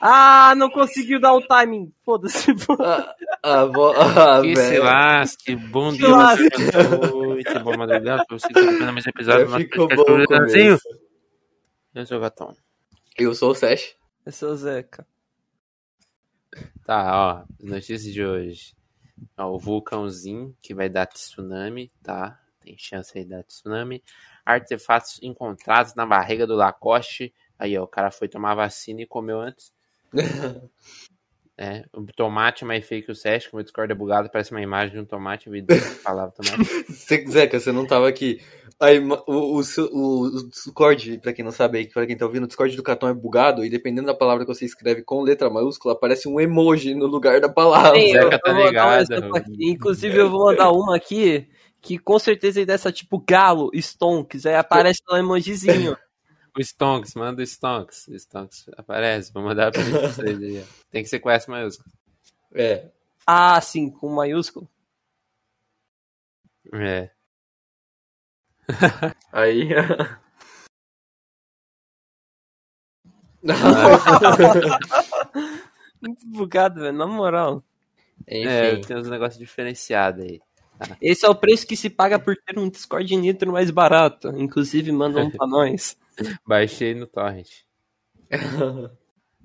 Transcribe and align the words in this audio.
Ah, 0.00 0.54
não 0.56 0.70
conseguiu 0.70 1.20
dar 1.20 1.34
o 1.34 1.46
timing. 1.46 1.92
Foda-se. 2.04 2.52
Ah, 2.80 3.14
ah, 3.42 3.64
vo- 3.66 3.92
ah, 3.96 4.40
Que 4.42 4.54
se 4.56 4.78
lasque, 4.78 5.56
bom 5.56 5.90
Que 5.92 5.98
dia, 5.98 6.08
lasque. 6.08 6.48
noite, 7.12 7.58
boa 7.60 7.76
madrugada, 7.76 8.24
pra 8.26 8.38
você 8.38 8.48
que 8.48 8.54
tá 8.54 8.60
vendo 8.60 8.92
mais 8.92 9.06
episódio 9.06 9.46
do 9.46 9.50
Já 9.52 9.58
nosso 9.58 9.64
ficou 9.70 9.88
podcast 9.88 10.70
bom. 10.70 10.78
Eu 11.94 12.06
sou 12.06 12.18
o 12.18 12.20
Gatão. 12.20 12.56
Eu 13.18 13.34
sou 13.34 13.50
o 13.50 13.54
Sesh. 13.54 13.96
Eu 14.26 14.32
sou 14.32 14.50
o 14.52 14.56
Zeca. 14.56 15.06
Tá, 16.84 17.10
ó, 17.16 17.44
as 17.62 17.68
notícias 17.70 18.02
de 18.04 18.24
hoje. 18.24 18.74
Ó, 19.36 19.54
o 19.54 19.58
vulcãozinho 19.58 20.54
que 20.62 20.74
vai 20.74 20.88
dar 20.88 21.06
tsunami, 21.06 21.90
tá? 22.02 22.38
Tem 22.60 22.76
chance 22.78 23.16
aí 23.16 23.24
de 23.24 23.30
dar 23.30 23.42
tsunami. 23.44 24.02
Artefatos 24.44 25.18
encontrados 25.22 25.94
na 25.94 26.04
barriga 26.06 26.46
do 26.46 26.54
Lacoste. 26.54 27.32
Aí, 27.60 27.76
ó, 27.76 27.84
o 27.84 27.86
cara 27.86 28.10
foi 28.10 28.26
tomar 28.26 28.54
vacina 28.54 29.02
e 29.02 29.06
comeu 29.06 29.38
antes. 29.40 29.70
É, 31.62 31.84
o 31.92 32.02
tomate 32.16 32.64
é 32.64 32.66
mais 32.66 32.86
feio 32.86 33.04
que 33.04 33.12
o 33.12 33.14
Sesc, 33.14 33.50
que 33.50 33.54
o 33.54 33.56
meu 33.58 33.62
Discord 33.62 33.92
é 33.92 33.94
bugado, 33.94 34.30
parece 34.30 34.50
uma 34.50 34.62
imagem 34.62 34.94
de 34.94 34.98
um 35.00 35.04
tomate, 35.04 35.46
eu 35.46 35.52
vi 35.52 35.60
duas 35.60 35.98
palavras 36.02 36.34
tomate. 36.34 36.56
Você- 36.88 37.26
Zeca, 37.28 37.60
você 37.60 37.70
não 37.70 37.86
tava 37.86 38.08
aqui. 38.08 38.40
Aí, 38.80 38.98
o, 38.98 39.12
o, 39.26 39.60
o, 39.60 40.22
o 40.22 40.48
Discord, 40.48 41.18
pra 41.18 41.34
quem 41.34 41.44
não 41.44 41.52
sabe 41.52 41.76
aí, 41.76 41.86
pra 41.86 42.06
quem 42.06 42.16
tá 42.16 42.24
ouvindo, 42.24 42.44
o 42.44 42.46
Discord 42.46 42.74
do 42.74 42.82
Catão 42.82 43.10
é 43.10 43.12
bugado 43.12 43.62
e 43.62 43.68
dependendo 43.68 44.06
da 44.06 44.14
palavra 44.14 44.46
que 44.46 44.54
você 44.54 44.64
escreve 44.64 45.02
com 45.02 45.20
letra 45.20 45.50
maiúscula, 45.50 45.92
aparece 45.92 46.26
um 46.30 46.40
emoji 46.40 46.94
no 46.94 47.04
lugar 47.04 47.42
da 47.42 47.48
palavra. 47.50 48.00
Sim, 48.00 48.12
Zeca 48.12 48.38
tá 48.38 48.52
ligado. 48.66 49.06
Inclusive, 49.60 50.16
eu 50.16 50.30
vou 50.30 50.46
mandar 50.46 50.70
uma 50.72 50.96
aqui 50.96 51.46
que 51.82 51.98
com 51.98 52.18
certeza 52.18 52.62
é 52.62 52.64
dessa 52.64 52.90
tipo 52.90 53.18
galo, 53.28 53.70
stonks. 53.74 54.46
Aí 54.46 54.54
aparece 54.54 55.00
um 55.10 55.16
emojizinho. 55.18 55.94
O 56.56 56.60
Stonks, 56.62 57.14
manda 57.14 57.42
o 57.42 57.46
Stonks. 57.46 58.08
O 58.08 58.14
Stonks 58.18 58.68
aparece, 58.76 59.32
vou 59.32 59.42
mandar 59.42 59.70
pra 59.70 59.82
vocês 59.82 60.42
aí. 60.42 60.64
Tem 60.90 61.02
que 61.02 61.08
ser 61.08 61.20
com 61.20 61.30
S 61.30 61.48
maiúsculo. 61.48 61.90
É. 62.54 62.88
Ah, 63.26 63.60
sim, 63.60 63.90
com 63.90 64.08
maiúsculo. 64.08 64.68
É. 66.72 67.10
Aí. 69.32 69.68
Muito 76.00 76.26
bugado, 76.26 76.80
velho, 76.80 76.96
na 76.96 77.06
moral. 77.06 77.62
É, 78.26 78.72
Enfim. 78.72 78.80
tem 78.82 78.96
uns 78.96 79.08
negócios 79.08 79.38
diferenciados 79.38 80.24
aí. 80.24 80.40
Esse 81.00 81.26
é 81.26 81.28
o 81.28 81.34
preço 81.34 81.66
que 81.66 81.76
se 81.76 81.90
paga 81.90 82.18
por 82.18 82.36
ter 82.36 82.58
um 82.58 82.68
Discord 82.68 83.14
Nitro 83.16 83.52
mais 83.52 83.70
barato. 83.70 84.28
Inclusive, 84.28 84.90
manda 84.92 85.20
um 85.20 85.30
pra 85.30 85.46
nós. 85.48 85.96
Baixei 86.46 86.94
no 86.94 87.06
Torrent. 87.06 87.48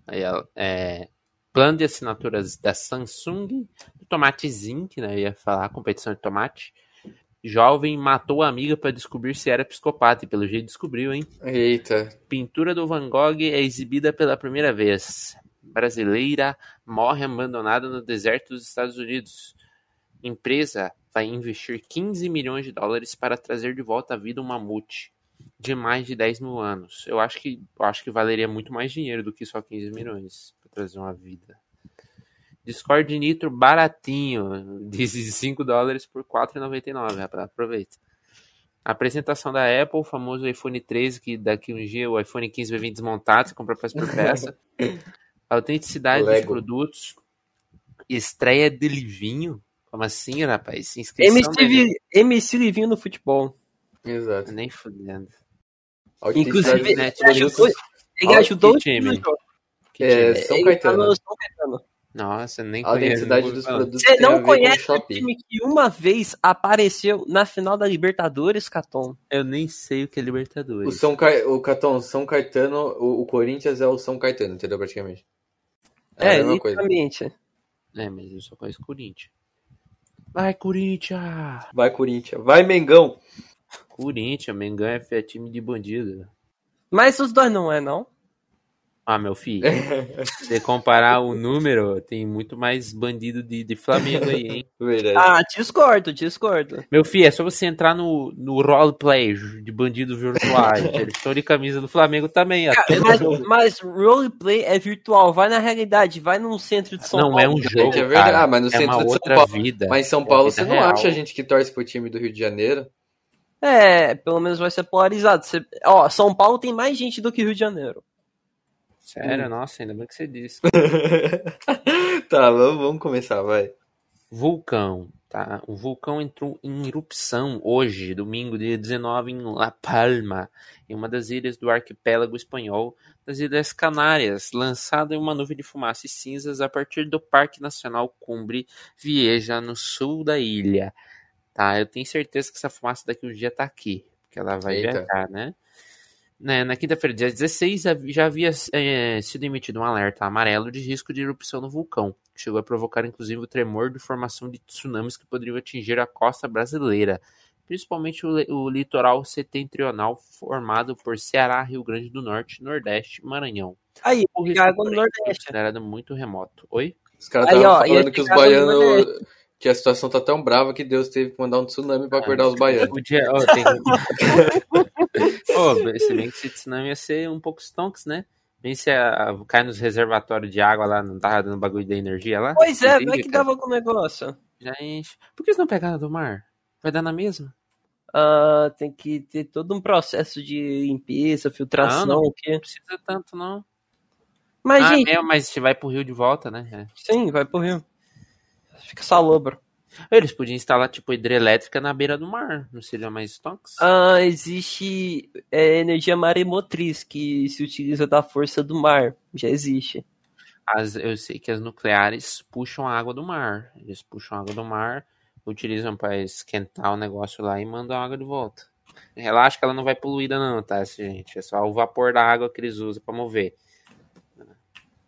Aí, 0.08 0.22
é, 0.56 1.10
plano 1.52 1.78
de 1.78 1.84
assinaturas 1.86 2.58
da 2.58 2.74
Samsung, 2.74 3.48
do 3.96 4.06
Tomate 4.08 4.50
Zinc, 4.50 5.00
né? 5.00 5.14
Eu 5.14 5.20
ia 5.20 5.34
falar, 5.34 5.70
competição 5.70 6.14
de 6.14 6.20
tomate. 6.20 6.74
Jovem 7.44 7.98
matou 7.98 8.44
a 8.44 8.48
amiga 8.48 8.76
para 8.76 8.92
descobrir 8.92 9.36
se 9.36 9.50
era 9.50 9.64
psicopata, 9.64 10.26
e 10.26 10.28
pelo 10.28 10.48
jeito 10.48 10.66
descobriu, 10.66 11.14
hein? 11.14 11.24
Eita. 11.44 12.10
Pintura 12.28 12.74
do 12.74 12.88
Van 12.88 13.10
Gogh 13.10 13.42
é 13.42 13.62
exibida 13.62 14.12
pela 14.12 14.36
primeira 14.36 14.74
vez. 14.74 15.38
Brasileira 15.62 16.58
morre 16.86 17.24
abandonada 17.24 17.88
no 17.88 18.02
deserto 18.02 18.50
dos 18.50 18.68
Estados 18.68 18.98
Unidos. 18.98 19.56
Empresa 20.24 20.92
vai 21.14 21.26
investir 21.26 21.82
15 21.88 22.28
milhões 22.30 22.66
de 22.66 22.72
dólares 22.72 23.16
para 23.16 23.38
trazer 23.38 23.76
de 23.76 23.82
volta 23.82 24.16
à 24.16 24.18
vida 24.18 24.42
um 24.42 24.46
mamute 24.46 25.15
de 25.60 25.74
mais 25.76 26.06
de 26.06 26.16
10 26.16 26.40
mil 26.40 26.60
anos. 26.60 27.06
Eu 27.08 27.20
acho 27.20 27.40
que, 27.42 27.62
eu 27.80 27.86
acho 27.86 28.04
que 28.04 28.12
valeria 28.12 28.48
muito 28.48 28.72
mais 28.72 28.92
dinheiro 28.92 29.24
do 29.24 29.34
que 29.34 29.46
só 29.46 29.62
15 29.62 29.92
milhões 29.92 30.54
para 30.62 30.70
trazer 30.72 31.00
uma 31.00 31.14
vida. 31.14 31.58
Discord 32.64 33.18
Nitro 33.20 33.50
baratinho, 33.52 34.88
de 34.90 35.08
5 35.08 35.64
dólares 35.64 36.06
por 36.06 36.24
4,99, 36.24 37.16
rapaz, 37.18 37.44
aproveita. 37.46 37.98
A 38.84 38.92
apresentação 38.92 39.52
da 39.52 39.66
Apple, 39.82 40.00
o 40.00 40.04
famoso 40.04 40.48
iPhone 40.48 40.80
13, 40.80 41.20
que 41.20 41.38
daqui 41.38 41.74
um 41.74 41.84
dia 41.84 42.10
o 42.10 42.20
iPhone 42.20 42.48
15 42.50 42.72
vai 42.72 42.80
vir 42.80 42.92
desmontado, 42.92 43.50
você 43.50 43.56
compra 43.56 43.76
peça 43.76 43.98
por 43.98 44.08
peça. 44.16 44.58
A 45.50 45.56
autenticidade 45.56 46.24
dos 46.24 46.32
Lego. 46.34 46.48
produtos. 46.54 47.16
Estreia 48.08 48.70
de 48.70 48.88
Livinho. 48.88 49.60
Como 49.90 50.04
assim, 50.04 50.44
rapaz? 50.44 50.96
Inscrição 50.98 51.36
MC, 51.36 51.50
da- 51.52 52.20
MC 52.20 52.58
Livinho 52.58 52.88
no 52.88 52.98
futebol. 52.98 53.58
Exato. 54.06 54.52
Nem 54.52 54.70
fudendo. 54.70 55.28
Inclusive, 56.36 56.80
dos 56.80 56.90
ele 56.90 56.96
produtos. 57.12 57.22
ajudou, 57.22 57.68
ele 58.22 58.34
ajudou 58.36 58.72
que 58.72 58.78
o 58.78 58.80
time. 58.80 59.22
É, 60.00 60.34
time? 60.34 60.46
São 60.46 60.56
Ele 60.58 60.66
Caetano. 60.66 60.98
tá 60.98 61.06
no 61.06 61.16
São 61.16 61.36
Caetano. 61.36 61.82
Nossa, 62.14 62.64
nem 62.64 62.82
A 62.86 62.92
conheço. 62.92 63.26
dos 63.28 63.66
produtos 63.66 64.02
Você 64.02 64.16
não 64.22 64.38
o 64.38 64.42
conhece 64.42 64.90
o 64.90 65.00
time 65.02 65.36
que 65.36 65.62
uma 65.62 65.90
vez 65.90 66.34
apareceu 66.42 67.26
na 67.28 67.46
final 67.46 67.76
da 67.78 67.86
Libertadores, 67.86 68.70
Caton? 68.70 69.18
Eu 69.30 69.44
nem 69.44 69.68
sei 69.68 70.06
o 70.06 70.08
que 70.08 70.20
é 70.20 70.24
O 70.24 70.26
Libertadores. 70.26 70.98
São 70.98 71.14
Ca... 71.14 71.28
o 71.46 71.60
Catão, 71.60 72.00
São 72.00 72.26
Caetano, 72.26 72.96
o, 72.98 73.22
o 73.22 73.26
Corinthians 73.26 73.82
é 73.82 73.88
o 73.88 73.98
São 73.98 74.18
Caetano, 74.18 74.54
entendeu? 74.56 74.78
Praticamente. 74.78 75.26
É, 76.16 76.30
a 76.30 76.34
É, 76.36 76.60
coisa. 76.60 76.82
É, 77.98 78.10
mas 78.10 78.32
eu 78.32 78.40
só 78.40 78.56
conheço 78.56 78.82
Corinthians. 78.82 79.30
Vai, 80.34 80.54
Corinthians! 80.54 81.66
Vai, 81.74 81.92
Corinthians. 81.92 82.42
Vai, 82.44 82.64
Mengão. 82.64 83.20
Corinthians, 83.96 84.58
Mengão 84.58 84.88
é 84.88 85.02
é 85.10 85.22
time 85.22 85.50
de 85.50 85.62
bandido. 85.62 86.28
Mas 86.92 87.18
os 87.18 87.32
dois 87.32 87.50
não 87.50 87.72
é, 87.72 87.80
não? 87.80 88.06
Ah, 89.08 89.20
meu 89.20 89.36
filho, 89.36 89.68
se 90.26 90.46
você 90.48 90.60
comparar 90.60 91.20
o 91.20 91.36
número, 91.36 92.02
tem 92.02 92.26
muito 92.26 92.58
mais 92.58 92.92
bandido 92.92 93.44
de, 93.44 93.64
de 93.64 93.76
Flamengo 93.76 94.28
aí, 94.30 94.48
hein? 94.48 94.66
Verdade. 94.82 95.16
Ah, 95.16 95.42
discordo, 95.56 96.12
discordo. 96.12 96.84
Meu 96.92 97.06
filho, 97.06 97.28
é 97.28 97.32
só 97.32 97.44
você 97.44 97.68
entrar 97.68 97.94
no, 97.94 98.34
no 98.36 98.62
roleplay 98.64 99.34
de 99.64 99.72
bandidos 99.72 100.20
virtuais. 100.20 100.84
Eles 100.94 101.16
estão 101.16 101.34
de 101.36 101.44
camisa 101.44 101.80
do 101.80 101.88
Flamengo 101.88 102.28
também. 102.28 102.68
Até 102.68 102.96
no 102.96 103.04
Mas, 103.06 103.22
mas 103.48 103.80
roleplay 103.80 104.64
é 104.64 104.78
virtual, 104.80 105.32
vai 105.32 105.50
na 105.50 105.60
realidade, 105.60 106.20
vai 106.20 106.40
num 106.40 106.58
centro 106.58 106.98
de 106.98 107.08
São 107.08 107.20
Não, 107.20 107.30
Paulo. 107.30 107.44
é 107.44 107.48
um 107.48 107.62
jogo, 107.62 107.96
é 107.96 108.04
verdade. 108.04 108.32
Ah, 108.38 108.48
mas 108.48 108.62
no 108.62 108.68
é 108.68 108.72
centro 108.72 108.96
uma 108.98 109.04
de 109.06 109.10
São 109.12 109.14
outra 109.14 109.36
Paulo. 109.36 109.54
vida. 109.54 109.88
Mas 109.88 110.08
em 110.08 110.10
São 110.10 110.22
É 110.24 110.26
Paulo 110.26 110.44
vida 110.50 110.56
você 110.56 110.66
não 110.66 110.76
real. 110.80 110.90
acha 110.92 111.12
gente 111.12 111.34
que 111.36 111.44
torce 111.44 111.72
pro 111.72 111.86
time 111.86 112.10
do 112.10 112.18
Rio 112.18 112.34
de 112.34 112.40
Janeiro? 112.40 112.88
É, 113.62 114.14
pelo 114.16 114.40
menos 114.40 114.60
vai 114.60 114.70
ser 114.70 114.84
polarizado. 114.84 115.44
Você- 115.46 115.66
Ó, 115.86 116.08
São 116.10 116.34
Paulo 116.36 116.60
tem 116.60 116.74
mais 116.74 116.98
gente 116.98 117.22
do 117.22 117.32
que 117.32 117.44
Rio 117.44 117.54
de 117.54 117.60
Janeiro. 117.60 118.04
Sério, 119.00 119.48
nossa, 119.50 119.84
ainda 119.84 119.94
bem 119.94 120.06
que 120.08 120.16
você 120.16 120.28
disse. 120.28 120.60
tá, 122.30 122.50
vamos, 122.52 122.78
vamos 122.82 123.02
começar, 123.02 123.42
vai. 123.42 123.72
Vulcão, 124.32 125.08
tá? 125.30 125.62
O 125.68 125.76
vulcão 125.76 126.20
entrou 126.22 126.60
em 126.64 126.88
erupção 126.88 127.62
hoje, 127.64 128.14
domingo, 128.16 128.58
dia 128.58 128.78
19, 128.78 129.32
em 129.32 129.42
La 129.42 129.72
Palma, 129.72 130.50
em 130.90 130.96
uma 130.96 131.08
das 131.08 131.30
ilhas 131.30 131.56
do 131.56 131.70
arquipélago 131.70 132.36
espanhol 132.36 132.96
das 133.26 133.40
Ilhas 133.40 133.72
Canárias, 133.72 134.52
lançado 134.54 135.14
em 135.14 135.18
uma 135.18 135.34
nuvem 135.34 135.56
de 135.56 135.64
fumaça 135.64 136.06
e 136.06 136.10
cinzas 136.10 136.60
a 136.60 136.68
partir 136.68 137.10
do 137.10 137.20
Parque 137.20 137.62
Nacional 137.62 138.14
Cumbre 138.20 138.68
Vieja, 138.98 139.62
no 139.62 139.76
sul 139.76 140.24
da 140.24 140.38
ilha. 140.38 140.94
Tá? 141.56 141.80
Eu 141.80 141.86
tenho 141.86 142.06
certeza 142.06 142.52
que 142.52 142.58
essa 142.58 142.70
fumaça 142.70 143.06
daqui 143.08 143.26
um 143.26 143.32
dia 143.32 143.50
tá 143.50 143.64
aqui, 143.64 144.06
porque 144.26 144.38
ela 144.38 144.60
vai 144.60 144.76
Eita. 144.76 144.92
viajar, 144.92 145.30
né? 145.30 145.56
Né, 146.38 146.66
Na 146.66 146.76
quinta-feira, 146.76 147.14
dia 147.16 147.30
16, 147.32 147.84
já- 148.08 148.26
havia 148.26 148.52
eh, 148.74 149.22
sido 149.22 149.46
emitido 149.46 149.80
um 149.80 149.84
alerta 149.86 150.26
amarelo 150.26 150.70
de 150.70 150.82
risco 150.82 151.14
de 151.14 151.22
erupção 151.22 151.62
no 151.62 151.70
vulcão, 151.70 152.14
que 152.36 152.42
chegou 152.42 152.60
a 152.60 152.64
provocar 152.64 153.06
inclusive 153.06 153.40
o 153.42 153.48
tremor 153.48 153.90
de 153.90 154.00
formação 154.00 154.50
de 154.50 154.60
tsunamis 154.60 155.16
que 155.16 155.26
poderiam 155.26 155.56
atingir 155.56 155.98
a 155.98 156.06
costa 156.06 156.46
brasileira, 156.46 157.22
principalmente 157.66 158.26
o, 158.26 158.32
o 158.54 158.70
litoral 158.70 159.24
setentrional 159.24 160.18
formado 160.38 160.94
por 160.94 161.18
Ceará, 161.18 161.64
Rio 161.64 161.86
Grande 161.86 162.10
do 162.10 162.22
Norte, 162.22 162.62
Nordeste 162.62 163.22
e 163.22 163.26
Maranhão. 163.26 163.78
Aí, 164.04 164.26
O 164.36 164.44
risco 164.44 164.62
no 164.68 164.76
porém, 164.76 164.92
é 164.92 164.96
Nordeste. 164.98 165.24
considerado 165.46 165.80
muito 165.80 166.14
remoto. 166.14 166.68
Oi? 166.70 166.98
Os 167.18 167.30
caras 167.30 167.48
estavam 167.48 167.72
ó, 167.72 167.80
falando 167.80 168.12
que 168.12 168.20
os 168.20 168.28
baianos. 168.28 169.06
Que 169.58 169.70
a 169.70 169.76
situação 169.76 170.10
tá 170.10 170.20
tão 170.20 170.44
brava 170.44 170.74
que 170.74 170.84
Deus 170.84 171.08
teve 171.10 171.32
que 171.32 171.40
mandar 171.40 171.60
um 171.60 171.66
tsunami 171.66 172.10
pra 172.10 172.20
acordar 172.20 172.48
os 172.48 172.56
baianos. 172.56 172.90
Podia, 172.90 173.24
ó, 173.32 173.40
tem... 173.46 173.64
Ô, 175.56 175.76
se 176.00 176.14
bem 176.14 176.30
que 176.30 176.38
esse 176.38 176.50
tsunami 176.50 176.90
ia 176.90 176.96
ser 176.96 177.30
um 177.30 177.40
pouco 177.40 177.62
stonks, 177.62 178.06
né? 178.06 178.26
Bem 178.62 178.76
se 178.76 178.90
a- 178.92 179.30
a- 179.32 179.46
cai 179.48 179.64
nos 179.64 179.80
reservatórios 179.80 180.52
de 180.52 180.60
água 180.60 180.86
lá, 180.86 181.04
não 181.04 181.20
tava 181.20 181.44
dando 181.44 181.58
bagulho 181.58 181.88
da 181.88 181.96
energia 181.96 182.40
lá? 182.40 182.54
Pois 182.56 182.82
é, 182.82 182.96
Entende, 182.96 183.06
vai 183.10 183.18
que 183.20 183.30
dava 183.30 183.56
com 183.56 183.68
o 183.68 183.70
negócio. 183.70 184.36
Já 184.60 184.74
enche. 184.82 185.16
Por 185.36 185.44
que 185.44 185.52
eles 185.52 185.58
não 185.58 185.68
pegaram 185.68 186.00
do 186.00 186.10
mar? 186.10 186.44
Vai 186.82 186.92
dar 186.92 187.02
na 187.02 187.14
mesma? 187.14 187.54
Ah, 188.14 188.72
tem 188.78 188.92
que 188.92 189.20
ter 189.22 189.46
todo 189.46 189.74
um 189.76 189.82
processo 189.82 190.42
de 190.44 190.86
limpeza, 190.86 191.52
filtração, 191.52 192.04
Ah, 192.04 192.06
não. 192.06 192.20
o 192.22 192.32
quê? 192.34 192.54
Não 192.54 192.60
precisa 192.60 193.00
tanto, 193.06 193.36
não. 193.36 193.64
Mas, 194.64 194.84
ah, 194.86 194.96
gente, 194.96 195.10
é, 195.12 195.22
mas 195.22 195.48
se 195.48 195.60
vai 195.60 195.76
pro 195.76 195.90
rio 195.90 196.04
de 196.04 196.12
volta, 196.12 196.50
né? 196.50 196.68
É. 196.72 196.88
sim, 196.96 197.30
vai 197.32 197.46
pro 197.46 197.60
rio. 197.60 197.84
Fica 198.80 199.04
salobro. 199.04 199.60
Eles 200.12 200.32
podiam 200.32 200.56
instalar, 200.56 200.90
tipo, 200.90 201.14
hidrelétrica 201.14 201.80
na 201.80 201.94
beira 201.94 202.18
do 202.18 202.28
mar. 202.28 202.68
Não 202.72 202.82
seria 202.82 203.10
mais 203.10 203.32
stonks? 203.32 203.76
Ah, 203.80 204.22
existe 204.22 205.30
é, 205.52 205.80
energia 205.80 206.18
maremotriz 206.18 207.04
que 207.04 207.48
se 207.50 207.64
utiliza 207.64 208.06
da 208.06 208.22
força 208.22 208.62
do 208.62 208.76
mar. 208.76 209.16
Já 209.34 209.48
existe. 209.48 210.06
As, 210.68 210.96
eu 210.96 211.16
sei 211.16 211.40
que 211.40 211.52
as 211.52 211.62
nucleares 211.62 212.44
puxam 212.52 212.88
a 212.88 212.98
água 212.98 213.14
do 213.14 213.24
mar. 213.24 213.72
Eles 213.78 214.02
puxam 214.02 214.38
a 214.38 214.42
água 214.42 214.54
do 214.54 214.64
mar, 214.64 215.06
utilizam 215.46 215.96
para 215.96 216.18
esquentar 216.18 216.94
o 216.94 216.98
negócio 216.98 217.44
lá 217.44 217.60
e 217.62 217.66
mandam 217.66 217.96
a 217.96 218.04
água 218.04 218.18
de 218.18 218.24
volta. 218.24 218.64
Relaxa 219.16 219.58
que 219.58 219.66
ela 219.66 219.74
não 219.74 219.84
vai 219.84 219.96
poluída 219.96 220.40
não, 220.40 220.62
tá, 220.62 220.84
gente? 220.84 221.38
É 221.38 221.42
só 221.42 221.62
o 221.64 221.74
vapor 221.74 222.14
da 222.14 222.24
água 222.24 222.50
que 222.50 222.60
eles 222.60 222.78
usam 222.78 223.02
para 223.04 223.16
mover. 223.16 223.56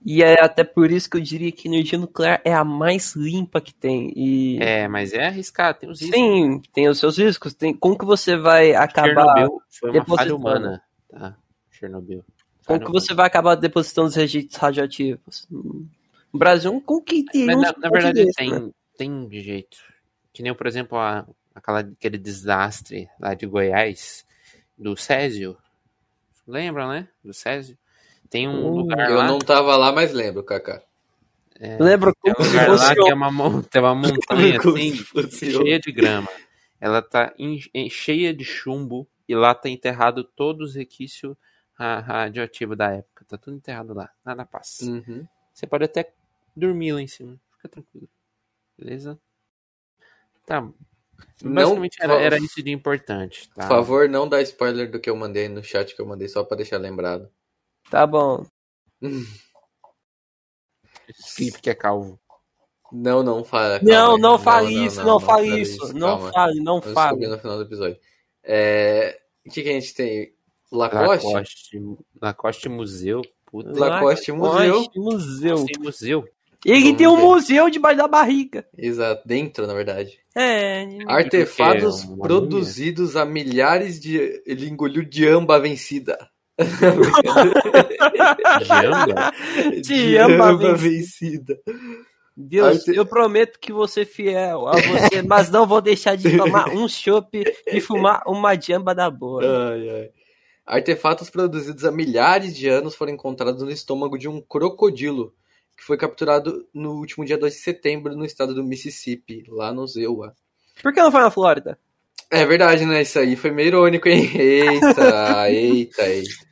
E 0.05 0.23
é 0.23 0.41
até 0.41 0.63
por 0.63 0.91
isso 0.91 1.09
que 1.09 1.17
eu 1.17 1.21
diria 1.21 1.51
que 1.51 1.67
energia 1.67 1.97
nuclear 1.97 2.41
é 2.45 2.53
a 2.53 2.63
mais 2.63 3.15
limpa 3.15 3.59
que 3.59 3.73
tem. 3.73 4.13
E... 4.15 4.57
É, 4.61 4.87
mas 4.87 5.13
é 5.13 5.27
arriscado, 5.27 5.79
tem 5.79 5.89
os 5.89 5.99
riscos. 5.99 6.17
Sim, 6.17 6.61
tem 6.71 6.87
os 6.87 6.99
seus 6.99 7.17
riscos. 7.17 7.53
Tem... 7.53 7.73
Como 7.73 7.97
que 7.97 8.05
você 8.05 8.37
vai 8.37 8.73
acabar. 8.73 9.35
Chernobyl 9.35 9.61
foi 9.69 9.91
uma 9.91 10.05
falha 10.05 10.35
humana, 10.35 10.83
tá? 11.09 11.37
Chernobyl. 11.71 12.23
Como 12.65 12.79
Falha 12.79 12.85
que 12.85 12.91
você 12.91 13.13
vai 13.13 13.27
acabar 13.27 13.55
depositando 13.55 14.07
os 14.07 14.15
rejeitos 14.15 14.57
radioativos? 14.57 15.47
No 15.49 15.87
Brasil, 16.33 16.81
com 16.81 17.01
que 17.01 17.23
tem 17.23 17.45
Mas 17.45 17.61
na, 17.61 17.73
na 17.77 17.89
verdade 17.89 18.25
desse, 18.25 18.33
tem, 18.33 18.51
né? 18.51 18.69
tem 18.97 19.29
jeito. 19.31 19.77
Que 20.33 20.43
nem, 20.43 20.53
por 20.53 20.67
exemplo, 20.67 20.97
a, 20.97 21.25
aquela, 21.55 21.79
aquele 21.79 22.17
desastre 22.17 23.09
lá 23.19 23.33
de 23.33 23.45
Goiás, 23.45 24.25
do 24.77 24.95
Césio. 24.97 25.57
Lembram, 26.45 26.89
né? 26.89 27.07
Do 27.23 27.33
Césio? 27.33 27.77
Tem 28.29 28.47
um 28.47 28.65
Uh, 28.67 28.75
lugar 28.77 29.09
Eu 29.09 29.17
lá. 29.17 29.27
não 29.27 29.39
tava 29.39 29.75
lá, 29.77 29.91
mas 29.91 30.11
lembro, 30.11 30.43
Kaká. 30.43 30.81
é, 31.59 31.77
Lembra 31.81 32.11
tem 32.21 32.33
como 32.33 32.45
um 32.47 32.49
se 32.49 32.55
lugar 32.57 32.65
fosse 32.67 32.85
lá 32.85 32.93
que 32.95 33.09
é 33.09 33.13
uma, 33.13 33.29
tem 33.71 33.81
uma 33.81 33.95
montanha 33.95 34.59
assim, 34.59 35.51
cheia 35.51 35.79
de 35.79 35.91
grama. 35.91 36.27
Ela 36.79 37.01
tá 37.01 37.33
em- 37.39 37.59
em- 37.73 37.89
cheia 37.89 38.33
de 38.33 38.43
chumbo 38.43 39.07
e 39.27 39.33
lá 39.35 39.55
tá 39.55 39.67
enterrado 39.69 40.23
todos 40.23 40.69
os 40.71 40.75
requisitos 40.75 41.35
ra- 41.73 41.99
radioativos 41.99 42.77
da 42.77 42.91
época. 42.91 43.25
Tá 43.27 43.37
tudo 43.37 43.55
enterrado 43.57 43.93
lá, 43.93 44.09
lá 44.25 44.35
na 44.35 44.45
paz. 44.45 44.79
Uhum. 44.81 45.25
Você 45.53 45.65
pode 45.65 45.85
até 45.85 46.11
dormir 46.55 46.91
lá 46.91 47.01
em 47.01 47.07
cima. 47.07 47.39
Fica 47.55 47.67
tranquilo. 47.69 48.07
Beleza? 48.77 49.17
Tá. 50.45 50.61
Não, 50.61 51.53
Basicamente 51.53 51.97
era, 51.99 52.13
por- 52.13 52.21
era 52.21 52.37
isso 52.37 52.61
de 52.61 52.71
importante. 52.71 53.49
Tá? 53.49 53.63
Por 53.63 53.69
favor, 53.69 54.07
não 54.07 54.29
dá 54.29 54.39
spoiler 54.41 54.89
do 54.91 54.99
que 54.99 55.09
eu 55.09 55.15
mandei 55.15 55.49
no 55.49 55.63
chat 55.63 55.95
que 55.95 56.01
eu 56.01 56.05
mandei 56.05 56.27
só 56.27 56.43
pra 56.43 56.55
deixar 56.57 56.77
lembrado. 56.77 57.27
Tá 57.89 58.05
bom. 58.05 58.45
Felipe 61.35 61.61
que 61.61 61.69
é 61.69 61.75
calvo. 61.75 62.19
Não, 62.91 63.21
não 63.21 63.43
fala. 63.43 63.79
Não, 63.81 64.17
não 64.17 64.39
fale 64.39 64.85
isso, 64.85 65.03
não, 65.03 65.19
fale 65.19 65.61
isso. 65.61 65.93
Não 65.93 66.31
fale, 66.31 66.59
não 66.61 66.81
fale. 66.81 67.27
no 67.27 67.37
final 67.37 67.57
do 67.57 67.63
episódio. 67.63 67.97
É... 68.43 69.19
O 69.45 69.49
que, 69.49 69.61
que 69.63 69.69
a 69.69 69.73
gente 69.73 69.93
tem? 69.93 70.33
Lacoste? 70.71 71.27
Lacoste, 71.27 71.81
Lacoste 72.21 72.69
Museu. 72.69 73.21
Puta. 73.45 73.79
Lacoste 73.79 74.31
Museu. 74.31 74.75
Lacoste 74.75 74.99
Museu. 74.99 75.65
Tem 75.65 75.83
museu. 75.83 76.25
Ele 76.65 76.81
Vamos 76.81 76.97
tem 76.97 77.07
um 77.07 77.15
ver. 77.15 77.21
museu 77.21 77.69
debaixo 77.69 77.97
da 77.97 78.07
barriga. 78.07 78.65
Exato, 78.77 79.25
dentro, 79.25 79.67
na 79.67 79.73
verdade. 79.73 80.19
É. 80.35 80.85
Artefatos 81.07 82.03
Uma 82.03 82.27
produzidos 82.27 83.15
a 83.15 83.25
milhares 83.25 83.99
de. 83.99 84.41
Ele 84.45 84.67
engoliu 84.67 85.03
Diamba 85.05 85.59
vencida. 85.59 86.17
Jamba? 88.65 89.31
Diamba 89.81 90.75
vencida. 90.75 91.59
Deus, 92.35 92.79
Arte- 92.87 92.95
eu 92.95 93.05
prometo 93.05 93.59
que 93.59 93.73
vou 93.73 93.87
ser 93.87 94.05
fiel 94.05 94.67
a 94.67 94.73
você, 94.73 95.21
mas 95.23 95.49
não 95.49 95.65
vou 95.65 95.81
deixar 95.81 96.15
de 96.15 96.37
tomar 96.37 96.69
um 96.75 96.87
chopp 96.87 97.43
e 97.65 97.81
fumar 97.81 98.21
uma 98.27 98.53
jamba 98.59 98.93
da 98.93 99.09
boa. 99.09 99.41
Ai, 99.43 99.89
ai. 99.89 100.09
Artefatos 100.65 101.29
produzidos 101.29 101.83
há 101.85 101.91
milhares 101.91 102.55
de 102.55 102.67
anos 102.67 102.93
foram 102.93 103.13
encontrados 103.13 103.63
no 103.63 103.71
estômago 103.71 104.17
de 104.17 104.27
um 104.27 104.39
crocodilo, 104.41 105.33
que 105.75 105.83
foi 105.83 105.97
capturado 105.97 106.67
no 106.73 106.91
último 106.93 107.23
dia 107.25 107.37
2 107.37 107.53
de 107.53 107.59
setembro 107.59 108.15
no 108.15 108.25
estado 108.25 108.53
do 108.53 108.63
Mississippi, 108.63 109.43
lá 109.47 109.73
no 109.73 109.87
Zewa. 109.87 110.35
Por 110.83 110.93
que 110.93 111.01
não 111.01 111.11
foi 111.11 111.21
na 111.21 111.31
Flórida? 111.31 111.79
É 112.29 112.45
verdade, 112.45 112.85
né? 112.85 113.01
Isso 113.01 113.17
aí 113.17 113.35
foi 113.37 113.49
meio 113.49 113.69
irônico, 113.69 114.09
hein? 114.09 114.29
Eita, 114.35 115.49
eita, 115.49 116.07
eita. 116.07 116.46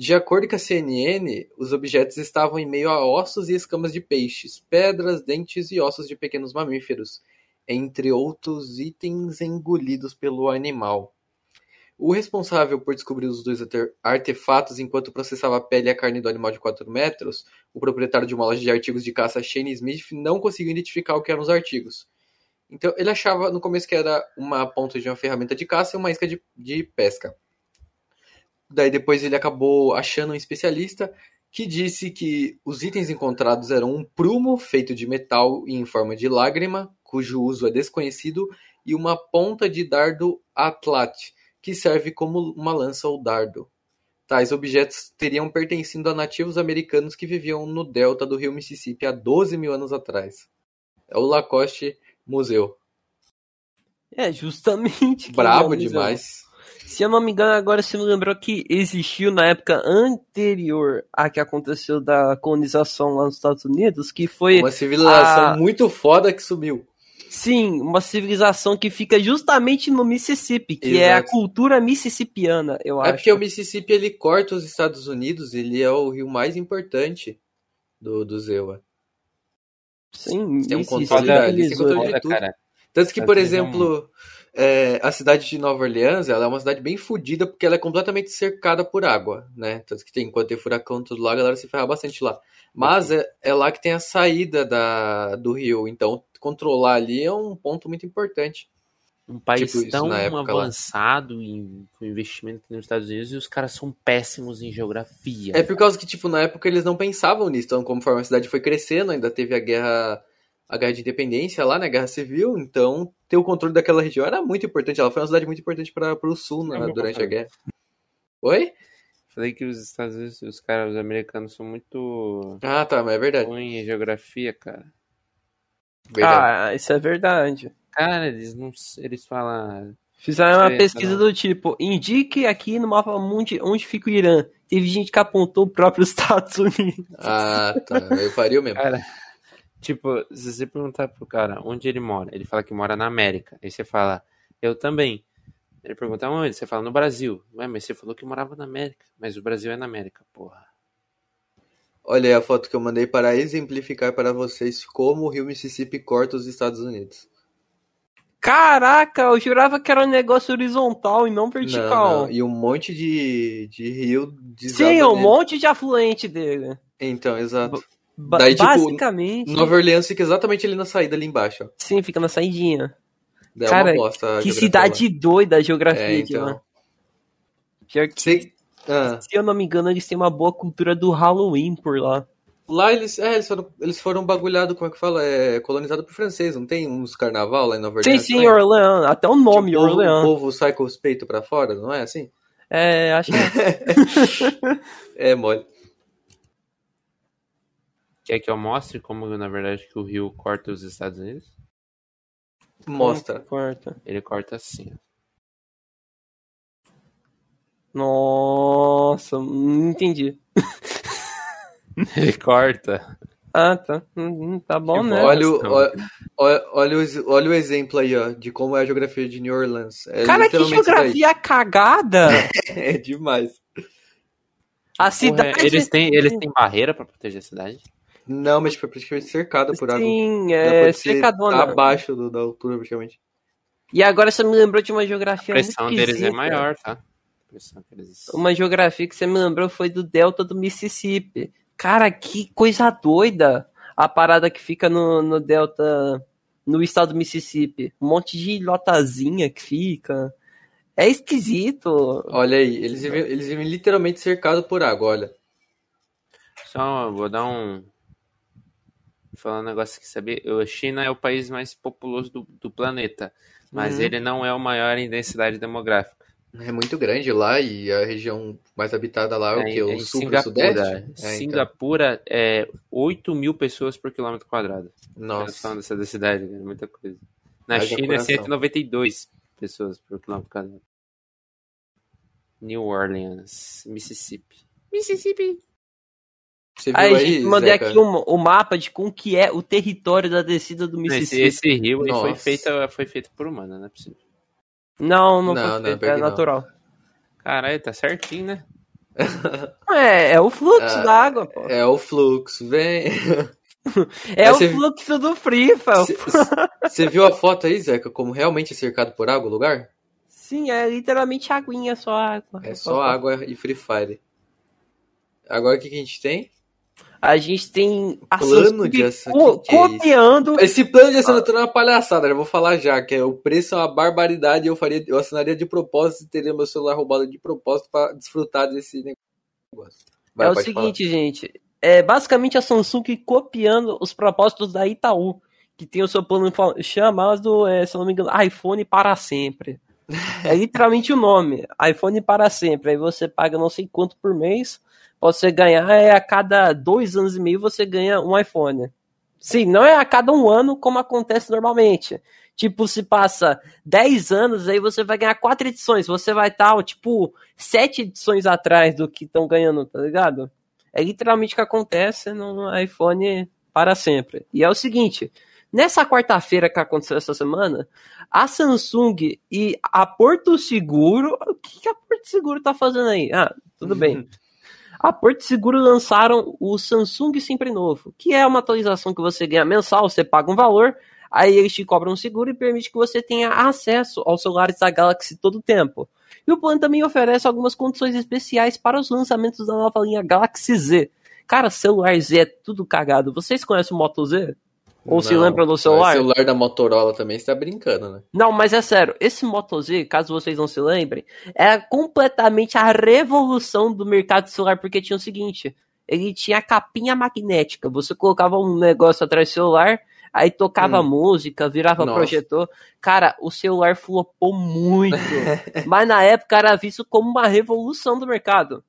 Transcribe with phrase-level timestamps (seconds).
[0.00, 4.00] De acordo com a CNN, os objetos estavam em meio a ossos e escamas de
[4.00, 7.20] peixes, pedras, dentes e ossos de pequenos mamíferos,
[7.68, 11.14] entre outros itens engolidos pelo animal.
[11.98, 16.22] O responsável por descobrir os dois arte- artefatos enquanto processava a pele e a carne
[16.22, 17.44] do animal de 4 metros,
[17.74, 21.22] o proprietário de uma loja de artigos de caça, Shane Smith, não conseguiu identificar o
[21.22, 22.08] que eram os artigos.
[22.70, 25.98] Então, ele achava no começo que era uma ponta de uma ferramenta de caça e
[25.98, 27.36] uma isca de, de pesca.
[28.70, 31.12] Daí depois ele acabou achando um especialista
[31.50, 36.28] que disse que os itens encontrados eram um prumo feito de metal em forma de
[36.28, 38.48] lágrima, cujo uso é desconhecido,
[38.86, 43.68] e uma ponta de dardo atlat, que serve como uma lança ou dardo.
[44.26, 49.10] Tais objetos teriam pertencido a nativos americanos que viviam no delta do rio Mississippi há
[49.10, 50.48] 12 mil anos atrás.
[51.08, 52.76] É o Lacoste Museu.
[54.16, 55.32] É, justamente.
[55.32, 56.44] Brabo é demais.
[56.90, 61.30] Se eu não me engano, agora você me lembrou que existiu na época anterior à
[61.30, 65.56] que aconteceu da colonização lá nos Estados Unidos, que foi, Uma civilização Ah.
[65.56, 66.84] muito foda que sumiu.
[67.28, 71.30] sim, uma civilização que fica justamente no Mississippi, que é a Exato.
[71.30, 73.12] cultura mississippiana, eu É acho.
[73.14, 77.38] porque o Mississippi ele corta os Estados Unidos, ele é o rio mais importante
[78.00, 78.82] do, do Zewa.
[80.12, 81.86] Sim, Tem um controle da- colonizou.
[81.86, 82.30] controle de tudo.
[82.32, 82.54] cara.
[82.92, 84.10] Tanto que, por é um- exemplo,
[84.54, 87.78] é, a cidade de Nova Orleans, ela é uma cidade bem fodida porque ela é
[87.78, 89.80] completamente cercada por água, né?
[89.86, 92.38] Tanto que tem, enquanto tem furacão tudo lá, a galera se ferra bastante lá.
[92.74, 97.32] Mas é, é lá que tem a saída da, do rio, então controlar ali é
[97.32, 98.68] um ponto muito importante.
[99.28, 100.62] Um país Tipo tão época lá.
[100.62, 105.52] avançado em com investimento nos Estados Unidos e os caras são péssimos em geografia.
[105.54, 107.66] É por causa que, tipo, na época eles não pensavam nisso.
[107.66, 110.20] Então, conforme a cidade foi crescendo, ainda teve a guerra,
[110.70, 111.88] a guerra de independência lá, né?
[111.88, 112.56] Guerra civil.
[112.56, 115.00] Então, ter o controle daquela região era muito importante.
[115.00, 117.48] Ela foi uma cidade muito importante para o sul né, É durante a guerra.
[118.40, 118.72] Oi?
[119.34, 123.18] Falei que os Estados Unidos, os caras, os americanos são muito Ah, tá, mas é
[123.18, 123.48] verdade.
[123.48, 124.86] ruins em geografia, cara.
[126.14, 126.70] verdade.
[126.70, 127.72] Ah, isso é verdade.
[127.92, 128.70] Cara, eles não.
[128.98, 129.94] Eles falam.
[130.18, 131.18] Fizeram uma Sim, pesquisa não.
[131.18, 134.44] do tipo, indique aqui no mapa mundi onde fica o Irã.
[134.68, 137.06] Teve gente que apontou o próprio Estados Unidos.
[137.18, 137.98] Ah, tá.
[137.98, 138.80] Eu faria o mesmo.
[138.80, 139.00] Cara,
[139.80, 143.58] tipo, se você perguntar pro cara onde ele mora, ele fala que mora na América.
[143.62, 144.22] Aí você fala,
[144.60, 145.24] eu também.
[145.82, 146.54] Ele pergunta onde?
[146.54, 147.42] Você fala no Brasil.
[147.54, 149.06] Ué, mas você falou que morava na América.
[149.18, 150.66] Mas o Brasil é na América, porra.
[152.04, 155.98] Olha aí a foto que eu mandei para exemplificar para vocês como o rio Mississippi
[155.98, 157.28] corta os Estados Unidos.
[158.40, 162.22] Caraca, eu jurava que era um negócio horizontal e não Não, vertical.
[162.22, 162.30] não.
[162.30, 166.78] E um monte de, de rio Sim, desaba é um monte de afluente dele.
[166.98, 167.82] Então, exato.
[168.16, 169.52] Ba- Daí, tipo, basicamente.
[169.52, 171.68] Nova Orleans fica exatamente ali na saída, ali embaixo, ó.
[171.78, 172.94] Sim, fica na saidinha.
[173.56, 176.10] Daí é Cara, a que cidade doida a geografia lá.
[176.12, 176.50] É, de lá.
[176.50, 176.60] então.
[177.92, 178.52] Pior que, Sei-
[178.88, 179.18] ah.
[179.20, 182.26] se eu não me engano, eles têm uma boa cultura do Halloween por lá.
[182.68, 185.24] Lá eles, é, eles foram, eles foram bagulhados, como é que fala?
[185.24, 188.26] É, colonizado por francês, não tem uns carnaval lá em Nova Sim, Orleans?
[188.26, 188.48] sim, também?
[188.48, 189.04] Orleans.
[189.06, 190.20] Até o nome, Tipo, Orleans.
[190.20, 192.30] O povo sai com os peitos pra fora, não é assim?
[192.72, 193.38] É, acho que
[195.16, 195.66] É mole.
[198.30, 201.50] Quer que eu mostre como, na verdade, que o rio corta os Estados Unidos?
[202.86, 203.40] Mostra.
[203.40, 204.00] Corta.
[204.06, 204.96] Ele corta assim, ó.
[207.92, 210.38] Nossa, não entendi.
[212.16, 213.18] Ele corta.
[213.52, 214.00] Ah, tá.
[214.16, 215.24] Hum, Tá bom, Tipo, né?
[215.24, 215.92] olha, o, olha,
[216.38, 219.52] olha, olha o olha o exemplo aí, ó, de como é a geografia de New
[219.52, 220.06] Orleans.
[220.06, 222.28] É Cara, que geografia cagada!
[222.76, 223.60] É demais.
[224.96, 225.66] A Porra, cidade.
[225.66, 227.82] eles, têm, eles têm barreira pra proteger a cidade?
[228.26, 230.00] Não, mas tipo, é praticamente cercada por água.
[230.00, 231.62] Sim, é ser secadona.
[231.62, 233.20] Abaixo do- da altura, praticamente.
[233.92, 236.36] E agora você me lembrou de uma A geografia muito pressão deles é esquisita.
[236.36, 236.92] maior, tá?
[236.92, 238.28] A pressão eles...
[238.32, 241.52] Uma geografia que você me lembrou foi do delta do Mississippi.
[241.76, 246.24] Cara, que coisa doida a parada que fica no, no delta,
[246.64, 247.92] no estado do Mississippi.
[248.00, 250.32] Um monte de ilhotazinha que fica.
[250.96, 252.22] É esquisito.
[252.28, 255.34] Olha aí, eles vivem, eles vivem literalmente cercados por água, olha.
[256.66, 257.82] Só vou dar um.
[259.40, 260.42] Falar um negócio que saber.
[260.60, 263.32] A China é o país mais populoso do, do planeta,
[263.72, 264.02] mas Uhum.
[264.02, 266.26] ele não é o maior em densidade demográfica.
[266.58, 269.78] É muito grande lá e a região mais habitada lá é o É, que?
[269.78, 270.42] é O sul o Singapura.
[270.42, 270.94] sudeste?
[270.94, 271.30] É, então.
[271.38, 274.92] Singapura é 8 mil pessoas por quilômetro quadrado.
[275.16, 275.76] Nossa.
[275.76, 277.16] Dessa densidade, cara, muita coisa.
[277.68, 278.34] Na Haja China coração.
[278.34, 280.82] é 192 pessoas por quilômetro quadrado.
[282.60, 284.56] New Orleans, Mississippi.
[284.92, 285.58] Mississippi.
[286.76, 287.88] Você viu Aí, aí, gente, mandei Zeca?
[287.88, 291.46] aqui um, o mapa de como que é o território da descida do Esse, Mississippi.
[291.46, 294.18] esse rio aí foi feito, foi feito por humano, não é possível.
[294.98, 296.66] Não, não, Não, foi feito, é natural.
[297.38, 298.64] Caralho, tá certinho, né?
[299.90, 301.62] É, é o fluxo Ah, da água, pô.
[301.68, 303.06] É o fluxo, vem.
[304.36, 306.16] É Aí o você- fluxo do Free, Fire.
[306.86, 309.88] Você viu a foto aí, Zeca, como realmente é cercado por água o lugar?
[310.28, 312.60] Sim, é literalmente aguinha, só água.
[312.62, 314.20] É só água e Free Fire.
[315.48, 316.50] Agora o que, que a gente tem?
[317.22, 320.58] A gente tem Plano de ação, co- é copiando.
[320.60, 323.74] Esse plano de assinatura é uma palhaçada, já vou falar já, que é o preço
[323.74, 327.38] é uma barbaridade, eu faria, eu assinaria de propósito e teria meu celular roubado de
[327.38, 329.98] propósito para desfrutar desse negócio.
[330.34, 331.52] Vai, é o seguinte, gente.
[331.82, 335.40] É basicamente a Samsung copiando os propósitos da Itaú,
[335.76, 336.50] que tem o seu plano
[336.82, 339.78] chamado, é, se não me engano, iPhone para sempre.
[340.44, 342.90] É literalmente o nome, iPhone para sempre.
[342.92, 344.80] Aí você paga não sei quanto por mês,
[345.20, 348.90] você ganhar é a cada dois anos e meio você ganha um iPhone.
[349.38, 352.20] Sim, não é a cada um ano como acontece normalmente.
[352.56, 356.06] Tipo, se passa 10 anos, aí você vai ganhar quatro edições.
[356.06, 360.50] Você vai estar, tipo, sete edições atrás do que estão ganhando, tá ligado?
[360.92, 364.44] É literalmente o que acontece no iPhone para sempre.
[364.52, 365.32] E é o seguinte:
[365.72, 367.88] nessa quarta-feira que aconteceu essa semana,
[368.30, 371.38] a Samsung e a Porto Seguro.
[371.46, 373.30] O que, que a Porto Seguro tá fazendo aí?
[373.32, 374.28] Ah, tudo bem.
[375.02, 379.64] A Porto Seguro lançaram o Samsung Sempre Novo, que é uma atualização que você ganha
[379.64, 380.94] mensal, você paga um valor,
[381.30, 384.90] aí eles te cobram um seguro e permite que você tenha acesso aos celulares da
[384.90, 386.06] Galaxy todo o tempo.
[386.46, 390.76] E o plano também oferece algumas condições especiais para os lançamentos da nova linha Galaxy
[390.76, 391.10] Z.
[391.46, 393.32] Cara, celular Z é tudo cagado.
[393.32, 394.54] Vocês conhecem o Moto Z?
[395.06, 396.12] Ou se Não, lembram do O celular?
[396.12, 398.22] celular da Motorola também, você tá brincando, né?
[398.32, 402.92] Não, mas é sério, esse Moto Z, caso vocês não se lembrem, era completamente a
[402.92, 405.74] revolução do mercado de celular, porque tinha o seguinte,
[406.06, 410.00] ele tinha a capinha magnética, você colocava um negócio atrás do celular,
[410.32, 411.08] aí tocava Hum.
[411.08, 412.18] música, virava Nossa.
[412.18, 412.68] projetor.
[413.00, 415.16] Cara, o celular flopou muito,
[415.88, 418.84] mas na época era visto como uma revolução do mercado.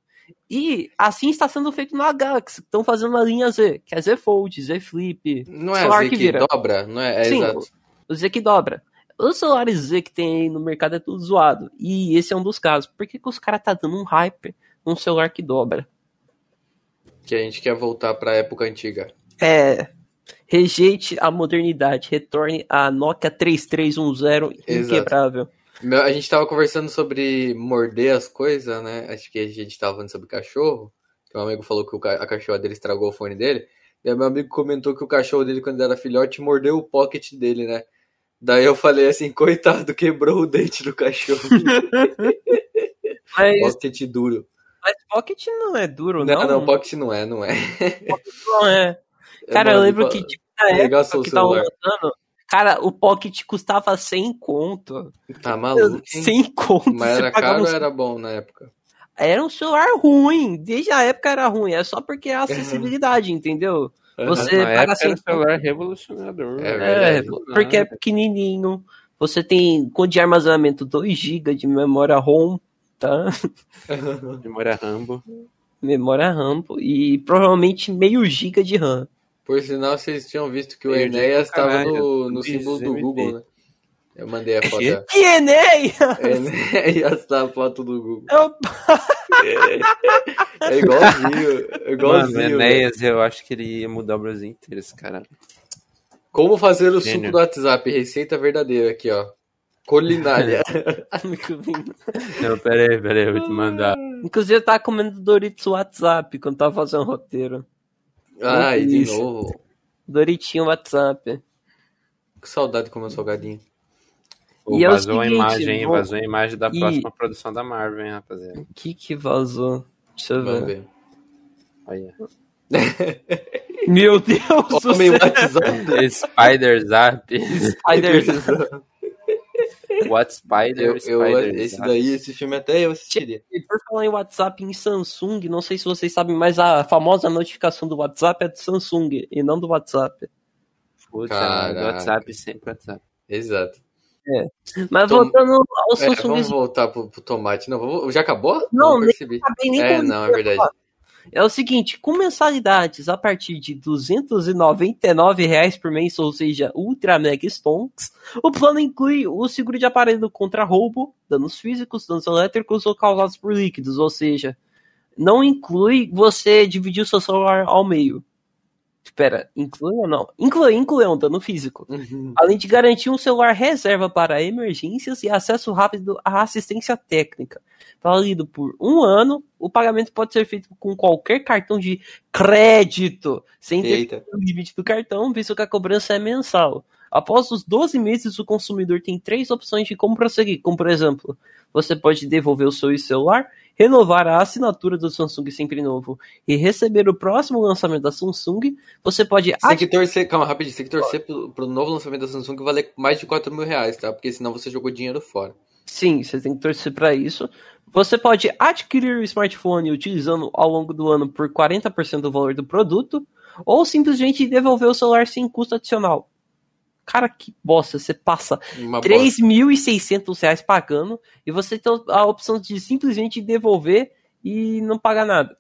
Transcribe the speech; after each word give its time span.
E 0.54 0.92
assim 0.98 1.30
está 1.30 1.48
sendo 1.48 1.72
feito 1.72 1.96
na 1.96 2.12
Galaxy, 2.12 2.60
estão 2.60 2.84
fazendo 2.84 3.16
a 3.16 3.24
linha 3.24 3.50
Z, 3.50 3.82
que 3.86 3.96
é 3.96 4.02
Z 4.02 4.18
Fold, 4.18 4.62
Z 4.62 4.82
Flip, 4.82 5.46
Não 5.48 5.74
é 5.74 5.86
a 5.88 5.90
Z 5.90 6.10
que 6.10 6.18
que 6.18 6.32
dobra? 6.34 6.86
Não 6.86 7.02
é? 7.02 7.22
É 7.22 7.24
Sim, 7.24 7.38
exato. 7.42 7.60
o 8.10 8.14
Z 8.14 8.30
que 8.30 8.42
dobra. 8.42 8.84
Os 9.18 9.38
celulares 9.38 9.78
Z 9.78 10.02
que 10.02 10.12
tem 10.12 10.42
aí 10.42 10.50
no 10.50 10.60
mercado 10.60 10.98
é 10.98 11.00
tudo 11.00 11.24
zoado. 11.24 11.72
E 11.80 12.18
esse 12.18 12.34
é 12.34 12.36
um 12.36 12.44
dos 12.44 12.60
casos. 12.60 12.92
Por 12.98 13.08
que, 13.08 13.18
que 13.18 13.30
os 13.30 13.40
caras 13.40 13.62
tá 13.64 13.74
dando 13.74 13.96
um 13.96 14.04
hype 14.04 14.54
num 14.86 14.96
celular 14.98 15.30
que 15.30 15.42
dobra? 15.42 15.88
Que 17.26 17.36
a 17.36 17.38
gente 17.38 17.62
quer 17.62 17.74
voltar 17.74 18.14
pra 18.16 18.34
época 18.34 18.66
antiga. 18.66 19.14
É. 19.40 19.88
Rejeite 20.48 21.16
a 21.22 21.32
modernidade. 21.32 22.10
Retorne 22.12 22.66
a 22.68 22.92
Nokia 22.92 23.32
3310 23.32 24.64
Exato. 24.68 24.96
inquebrável. 24.96 25.44
Meu, 25.46 25.54
A 26.04 26.12
gente 26.12 26.30
tava 26.30 26.46
conversando 26.46 26.90
sobre 26.90 27.54
morder 27.56 28.16
as 28.16 28.28
coisas, 28.28 28.84
né? 28.84 29.08
Acho 29.10 29.32
que 29.32 29.40
a 29.40 29.48
gente 29.48 29.78
tava 29.80 29.94
falando 29.94 30.12
sobre 30.12 30.28
cachorro. 30.28 30.94
Que 31.30 31.38
um 31.38 31.42
amigo 31.42 31.64
falou 31.64 31.86
que 31.86 32.08
a 32.08 32.28
cachorra 32.28 32.60
dele 32.60 32.74
estragou 32.74 33.10
o 33.10 33.14
fone 33.14 33.36
dele. 33.36 33.66
E 34.04 34.10
aí 34.10 34.16
meu 34.16 34.28
amigo 34.28 34.50
comentou 34.50 34.96
que 34.96 35.04
o 35.04 35.08
cachorro 35.08 35.44
dele, 35.46 35.62
quando 35.62 35.82
era 35.82 35.96
filhote, 35.96 36.42
mordeu 36.42 36.78
o 36.78 36.84
pocket 36.84 37.34
dele, 37.34 37.66
né? 37.68 37.84
Daí 38.40 38.66
eu 38.66 38.76
falei 38.76 39.08
assim, 39.08 39.32
coitado, 39.32 39.94
quebrou 39.94 40.40
o 40.42 40.48
dente 40.48 40.84
do 40.84 40.94
cachorro. 40.96 41.42
Mas, 43.38 43.62
pocket 43.74 44.02
duro. 44.08 44.46
mas 44.84 44.94
Pocket 45.10 45.48
não 45.48 45.78
é 45.78 45.88
duro, 45.88 46.26
Não, 46.26 46.36
não. 46.42 46.48
não, 46.48 46.66
pocket 46.66 46.94
não 46.94 47.14
é, 47.14 47.26
não 47.26 47.46
é. 47.46 47.54
Não 48.46 48.68
é. 48.68 49.00
Cara, 49.52 49.72
eu 49.72 49.76
Mano, 49.76 49.86
lembro 49.86 50.10
que, 50.10 50.22
tipo, 50.26 50.44
na 50.60 50.70
época 50.72 51.18
o 51.18 51.24
que 51.24 51.32
tava 51.32 51.48
lançando, 51.48 52.14
cara, 52.52 52.80
o 52.82 52.92
Pocket 52.92 53.44
custava 53.48 53.96
100 53.96 54.34
conto. 54.34 55.14
Tá 55.42 55.56
maluco, 55.56 56.04
hein? 56.14 56.24
100 56.24 56.44
conto. 56.52 56.94
Mas 56.94 57.18
era 57.18 57.32
caro 57.32 57.60
um 57.60 57.62
ou 57.62 57.68
era 57.70 57.90
bom 57.90 58.20
na 58.20 58.32
época? 58.32 58.70
Era 59.16 59.42
um 59.42 59.50
celular 59.50 59.88
ruim. 59.98 60.58
Desde 60.58 60.92
a 60.92 61.02
época 61.02 61.30
era 61.30 61.48
ruim. 61.48 61.72
É 61.72 61.82
só 61.82 62.02
porque 62.02 62.28
é 62.28 62.36
a 62.36 62.44
acessibilidade, 62.44 63.32
entendeu? 63.32 63.90
Você 64.18 64.58
Na 64.58 64.66
paga 64.66 64.82
época 64.82 64.96
cem 64.98 65.08
era 65.08 65.14
um 65.14 65.24
celular 65.24 65.60
revolucionador. 65.60 66.60
É 66.60 67.20
É, 67.20 67.24
porque 67.54 67.78
é 67.78 67.86
pequenininho. 67.86 68.84
Você 69.18 69.42
tem 69.42 69.90
quanto 69.90 70.12
de 70.12 70.20
armazenamento? 70.20 70.84
2 70.84 71.18
GB 71.18 71.56
de 71.56 71.68
memória 71.68 72.18
ROM, 72.18 72.58
tá? 73.00 73.28
Memória 74.44 74.78
Rambo. 74.82 75.24
Memória 75.82 76.32
RAM 76.32 76.64
e 76.78 77.18
provavelmente 77.20 77.92
meio 77.92 78.26
giga 78.26 78.62
de 78.62 78.76
RAM. 78.76 79.08
Por 79.52 79.62
sinal, 79.62 79.98
vocês 79.98 80.30
tinham 80.30 80.50
visto 80.50 80.80
que 80.80 80.88
o 80.88 80.94
digo, 80.94 81.18
Enéas 81.18 81.50
estava 81.50 81.84
no, 81.84 82.30
no 82.30 82.42
símbolo 82.42 82.80
do. 82.80 82.94
Google, 82.94 83.34
né? 83.34 83.42
Eu 84.16 84.26
mandei 84.26 84.58
a 84.58 84.62
foto. 84.62 84.78
Que 85.10 85.20
Enem! 85.26 85.94
Enéas 86.88 87.26
tá 87.26 87.42
a 87.44 87.50
foto 87.50 87.84
do 87.84 88.02
Google. 88.02 88.24
Eu- 88.32 88.56
É 90.72 90.78
igualzinho. 90.78 91.60
É 91.60 91.80
Mano, 91.80 91.92
igualzinho. 91.92 92.38
velho. 92.38 92.56
Enéas, 92.56 93.02
eu 93.02 93.22
acho 93.22 93.46
que 93.46 93.54
ele 93.54 93.82
ia 93.82 93.90
mudar 93.90 94.16
o 94.16 94.20
Brasil 94.20 94.48
inteiro, 94.48 94.80
esse 94.80 94.96
cara. 94.96 95.22
Como 96.32 96.58
fazer 96.58 96.88
o 96.94 97.02
Gênio. 97.02 97.20
suco 97.20 97.32
do 97.34 97.38
WhatsApp? 97.38 97.92
Receita 97.92 98.38
verdadeira 98.38 98.90
aqui, 98.92 99.12
ó. 99.12 99.26
Culinária. 99.86 100.62
Não, 102.42 102.58
pera 102.58 102.94
aí, 102.94 103.02
pera 103.02 103.20
aí, 103.20 103.28
eu 103.28 103.34
vou 103.34 103.44
te 103.44 103.50
mandar. 103.50 103.98
Inclusive, 104.24 104.60
eu 104.60 104.64
tava 104.64 104.80
comendo 104.80 105.20
Doritos 105.20 105.68
WhatsApp 105.68 106.40
quando 106.40 106.56
tava 106.56 106.74
fazendo 106.74 107.04
roteiro. 107.04 107.66
Ai, 108.42 108.86
de 108.86 109.02
Isso. 109.04 109.18
novo. 109.18 109.60
Doritinho 110.08 110.66
WhatsApp. 110.66 111.42
Que 112.42 112.50
saudade 112.50 112.86
de 112.86 112.92
comer 112.92 113.06
um 113.06 113.10
salgadinho. 113.10 113.60
Pô, 114.66 114.78
E 114.78 114.84
é 114.84 114.88
o 114.90 114.92
vazou 114.92 115.20
a 115.20 115.24
seguinte, 115.24 115.36
imagem, 115.40 115.80
hein? 115.80 115.86
vou- 115.86 115.96
Vazou 115.96 116.18
a 116.18 116.22
imagem 116.24 116.58
da 116.58 116.70
E- 116.74 116.80
próxima 116.80 117.12
produção 117.12 117.54
da 117.54 117.64
Marvel, 117.64 118.06
hein, 118.06 118.12
rapaziada. 118.12 118.60
O 118.60 118.68
que 118.74 118.94
que 118.94 119.16
vazou? 119.16 119.86
Deixa 120.16 120.34
eu 120.36 120.44
Vamos 120.44 120.66
ver. 120.66 120.82
ver. 120.82 120.88
Olha. 121.88 122.16
Meu 123.88 124.20
Deus 124.20 124.86
Homem! 124.86 125.10
WhatsApp. 125.12 126.10
Spider 126.12 126.88
Zap. 126.88 127.26
Spider. 127.38 128.24
What 130.10 130.34
Spider? 130.34 130.86
Eu, 130.86 130.94
eu, 130.94 131.00
Spider 131.00 131.56
esse 131.56 131.76
Zap. 131.76 131.88
daí, 131.88 132.08
esse 132.10 132.34
filme 132.34 132.56
até 132.56 132.80
eu 132.86 132.92
assistiria. 132.92 133.44
E 133.52 133.62
por 133.62 133.80
falar 133.90 134.06
em 134.06 134.10
WhatsApp 134.10 134.64
em 134.64 134.74
Samsung, 134.74 135.42
não 135.50 135.62
sei 135.62 135.78
se 135.78 135.86
vocês 135.86 136.14
sabem, 136.14 136.36
mas 136.36 136.60
a 136.60 136.84
famosa 136.84 137.30
notificação 137.30 137.88
do 137.88 137.98
WhatsApp 137.98 138.46
é 138.46 138.48
do 138.50 138.58
Samsung 138.58 139.28
e 139.32 139.44
não 139.44 139.60
do 139.60 139.68
WhatsApp. 139.68 140.28
Putz, 141.10 141.36
é, 141.36 141.84
WhatsApp 141.84 142.34
sempre 142.34 142.70
WhatsApp. 142.70 143.02
Exato. 143.28 143.80
Mas 144.90 145.10
Tom- 145.10 145.24
voltando 145.24 145.52
ao 145.54 145.94
É, 145.94 145.96
Samsung, 145.96 146.28
vamos 146.30 146.50
voltar 146.50 146.88
pro, 146.88 147.10
pro 147.10 147.22
tomate. 147.22 147.70
Não, 147.70 148.10
já 148.12 148.22
acabou? 148.22 148.66
Não, 148.72 149.00
nem 149.00 149.08
percebi. 149.10 149.40
acabei 149.44 149.72
nem 149.72 149.82
É, 149.82 150.02
não, 150.02 150.26
é 150.26 150.32
verdade. 150.32 150.62
É 151.32 151.44
o 151.44 151.50
seguinte, 151.50 152.00
com 152.00 152.18
mensalidades 152.18 153.10
a 153.10 153.18
partir 153.18 153.60
de 153.60 153.76
299 153.76 155.46
reais 155.46 155.78
por 155.78 155.92
mês, 155.92 156.18
ou 156.18 156.32
seja, 156.32 156.72
Ultra 156.74 157.20
Mega 157.20 157.48
Stonks, 157.50 158.12
o 158.42 158.52
plano 158.52 158.80
inclui 158.80 159.28
o 159.28 159.48
seguro 159.48 159.78
de 159.78 159.86
aparelho 159.86 160.30
contra 160.30 160.64
roubo, 160.64 161.14
danos 161.30 161.60
físicos, 161.60 162.08
danos 162.08 162.28
elétricos 162.28 162.86
ou 162.86 162.96
causados 162.96 163.38
por 163.38 163.54
líquidos, 163.54 163.98
ou 163.98 164.10
seja, 164.10 164.58
não 165.18 165.44
inclui 165.44 166.10
você 166.12 166.66
dividir 166.66 167.04
o 167.04 167.08
seu 167.08 167.20
celular 167.20 167.66
ao 167.68 167.84
meio. 167.84 168.24
Espera, 169.04 169.50
inclui 169.56 169.96
ou 169.96 170.08
não? 170.08 170.30
Inclui, 170.38 170.76
inclui 170.76 171.06
um 171.08 171.18
dano 171.18 171.42
físico. 171.42 171.86
Uhum. 171.90 172.34
Além 172.38 172.58
de 172.58 172.68
garantir 172.68 173.10
um 173.10 173.18
celular 173.18 173.52
reserva 173.52 174.10
para 174.10 174.42
emergências 174.42 175.24
e 175.24 175.30
acesso 175.30 175.72
rápido 175.74 176.20
à 176.24 176.42
assistência 176.42 176.96
técnica. 176.96 177.62
Válido 178.02 178.46
por 178.46 178.76
um 178.80 179.04
ano, 179.04 179.44
o 179.60 179.70
pagamento 179.70 180.12
pode 180.12 180.34
ser 180.34 180.46
feito 180.46 180.70
com 180.80 180.96
qualquer 180.96 181.40
cartão 181.40 181.80
de 181.80 182.00
crédito, 182.32 183.44
sem 183.60 183.82
ter 183.82 184.24
o 184.34 184.38
limite 184.38 184.76
do 184.76 184.84
cartão, 184.84 185.34
visto 185.34 185.56
que 185.56 185.62
a 185.62 185.68
cobrança 185.68 186.14
é 186.14 186.20
mensal. 186.20 186.86
Após 187.12 187.52
os 187.52 187.64
12 187.64 188.00
meses, 188.00 188.40
o 188.40 188.46
consumidor 188.46 189.02
tem 189.02 189.20
três 189.20 189.52
opções 189.52 189.88
de 189.88 189.96
como 189.96 190.16
prosseguir, 190.16 190.62
como 190.62 190.78
por 190.78 190.88
exemplo, 190.88 191.38
você 191.74 191.96
pode 191.96 192.26
devolver 192.26 192.68
o 192.68 192.72
seu 192.72 192.98
celular, 192.98 193.50
renovar 193.82 194.28
a 194.28 194.42
assinatura 194.42 194.98
do 194.98 195.10
Samsung 195.10 195.50
sempre 195.50 195.82
novo 195.82 196.20
e 196.48 196.56
receber 196.56 197.10
o 197.10 197.14
próximo 197.14 197.60
lançamento 197.60 198.04
da 198.04 198.12
Samsung, 198.12 198.76
você 199.04 199.26
pode 199.26 199.52
Você 199.52 199.68
tem 199.68 199.78
que 199.78 199.88
torcer, 199.88 200.28
calma, 200.28 200.46
rapidinho, 200.46 200.74
você 200.74 200.84
tem 200.84 200.86
que 200.86 200.92
torcer 200.92 201.26
pro, 201.26 201.50
pro 201.50 201.66
novo 201.66 201.92
lançamento 201.92 202.22
da 202.22 202.28
Samsung 202.28 202.64
valer 202.64 202.92
mais 202.96 203.20
de 203.20 203.26
4 203.26 203.54
mil 203.54 203.66
reais, 203.66 203.98
tá? 203.98 204.14
Porque 204.14 204.32
senão 204.32 204.54
você 204.54 204.70
jogou 204.70 204.92
dinheiro 204.92 205.20
fora. 205.20 205.56
Sim, 205.86 206.24
você 206.24 206.40
tem 206.40 206.54
que 206.54 206.62
torcer 206.62 206.94
para 206.94 207.14
isso. 207.14 207.50
Você 207.92 208.18
pode 208.18 208.50
adquirir 208.58 209.18
o 209.18 209.24
smartphone 209.24 209.92
utilizando 209.92 210.50
ao 210.54 210.70
longo 210.70 210.94
do 210.94 211.10
ano 211.10 211.28
por 211.28 211.52
40% 211.52 212.22
do 212.22 212.32
valor 212.32 212.54
do 212.54 212.64
produto, 212.64 213.26
ou 213.66 213.84
simplesmente 213.84 214.48
devolver 214.48 214.88
o 214.88 214.94
celular 214.94 215.28
sem 215.28 215.50
custo 215.50 215.76
adicional. 215.76 216.31
Cara, 217.12 217.28
que 217.28 217.54
bosta, 217.62 218.00
você 218.00 218.14
passa 218.14 218.58
Uma 218.78 219.02
3.600 219.02 220.42
reais 220.42 220.62
pagando 220.62 221.20
e 221.46 221.52
você 221.52 221.78
tem 221.78 221.92
a 222.08 222.26
opção 222.26 222.58
de 222.58 222.80
simplesmente 222.80 223.42
devolver 223.42 224.14
e 224.42 224.80
não 224.80 224.98
pagar 224.98 225.26
nada. 225.26 225.58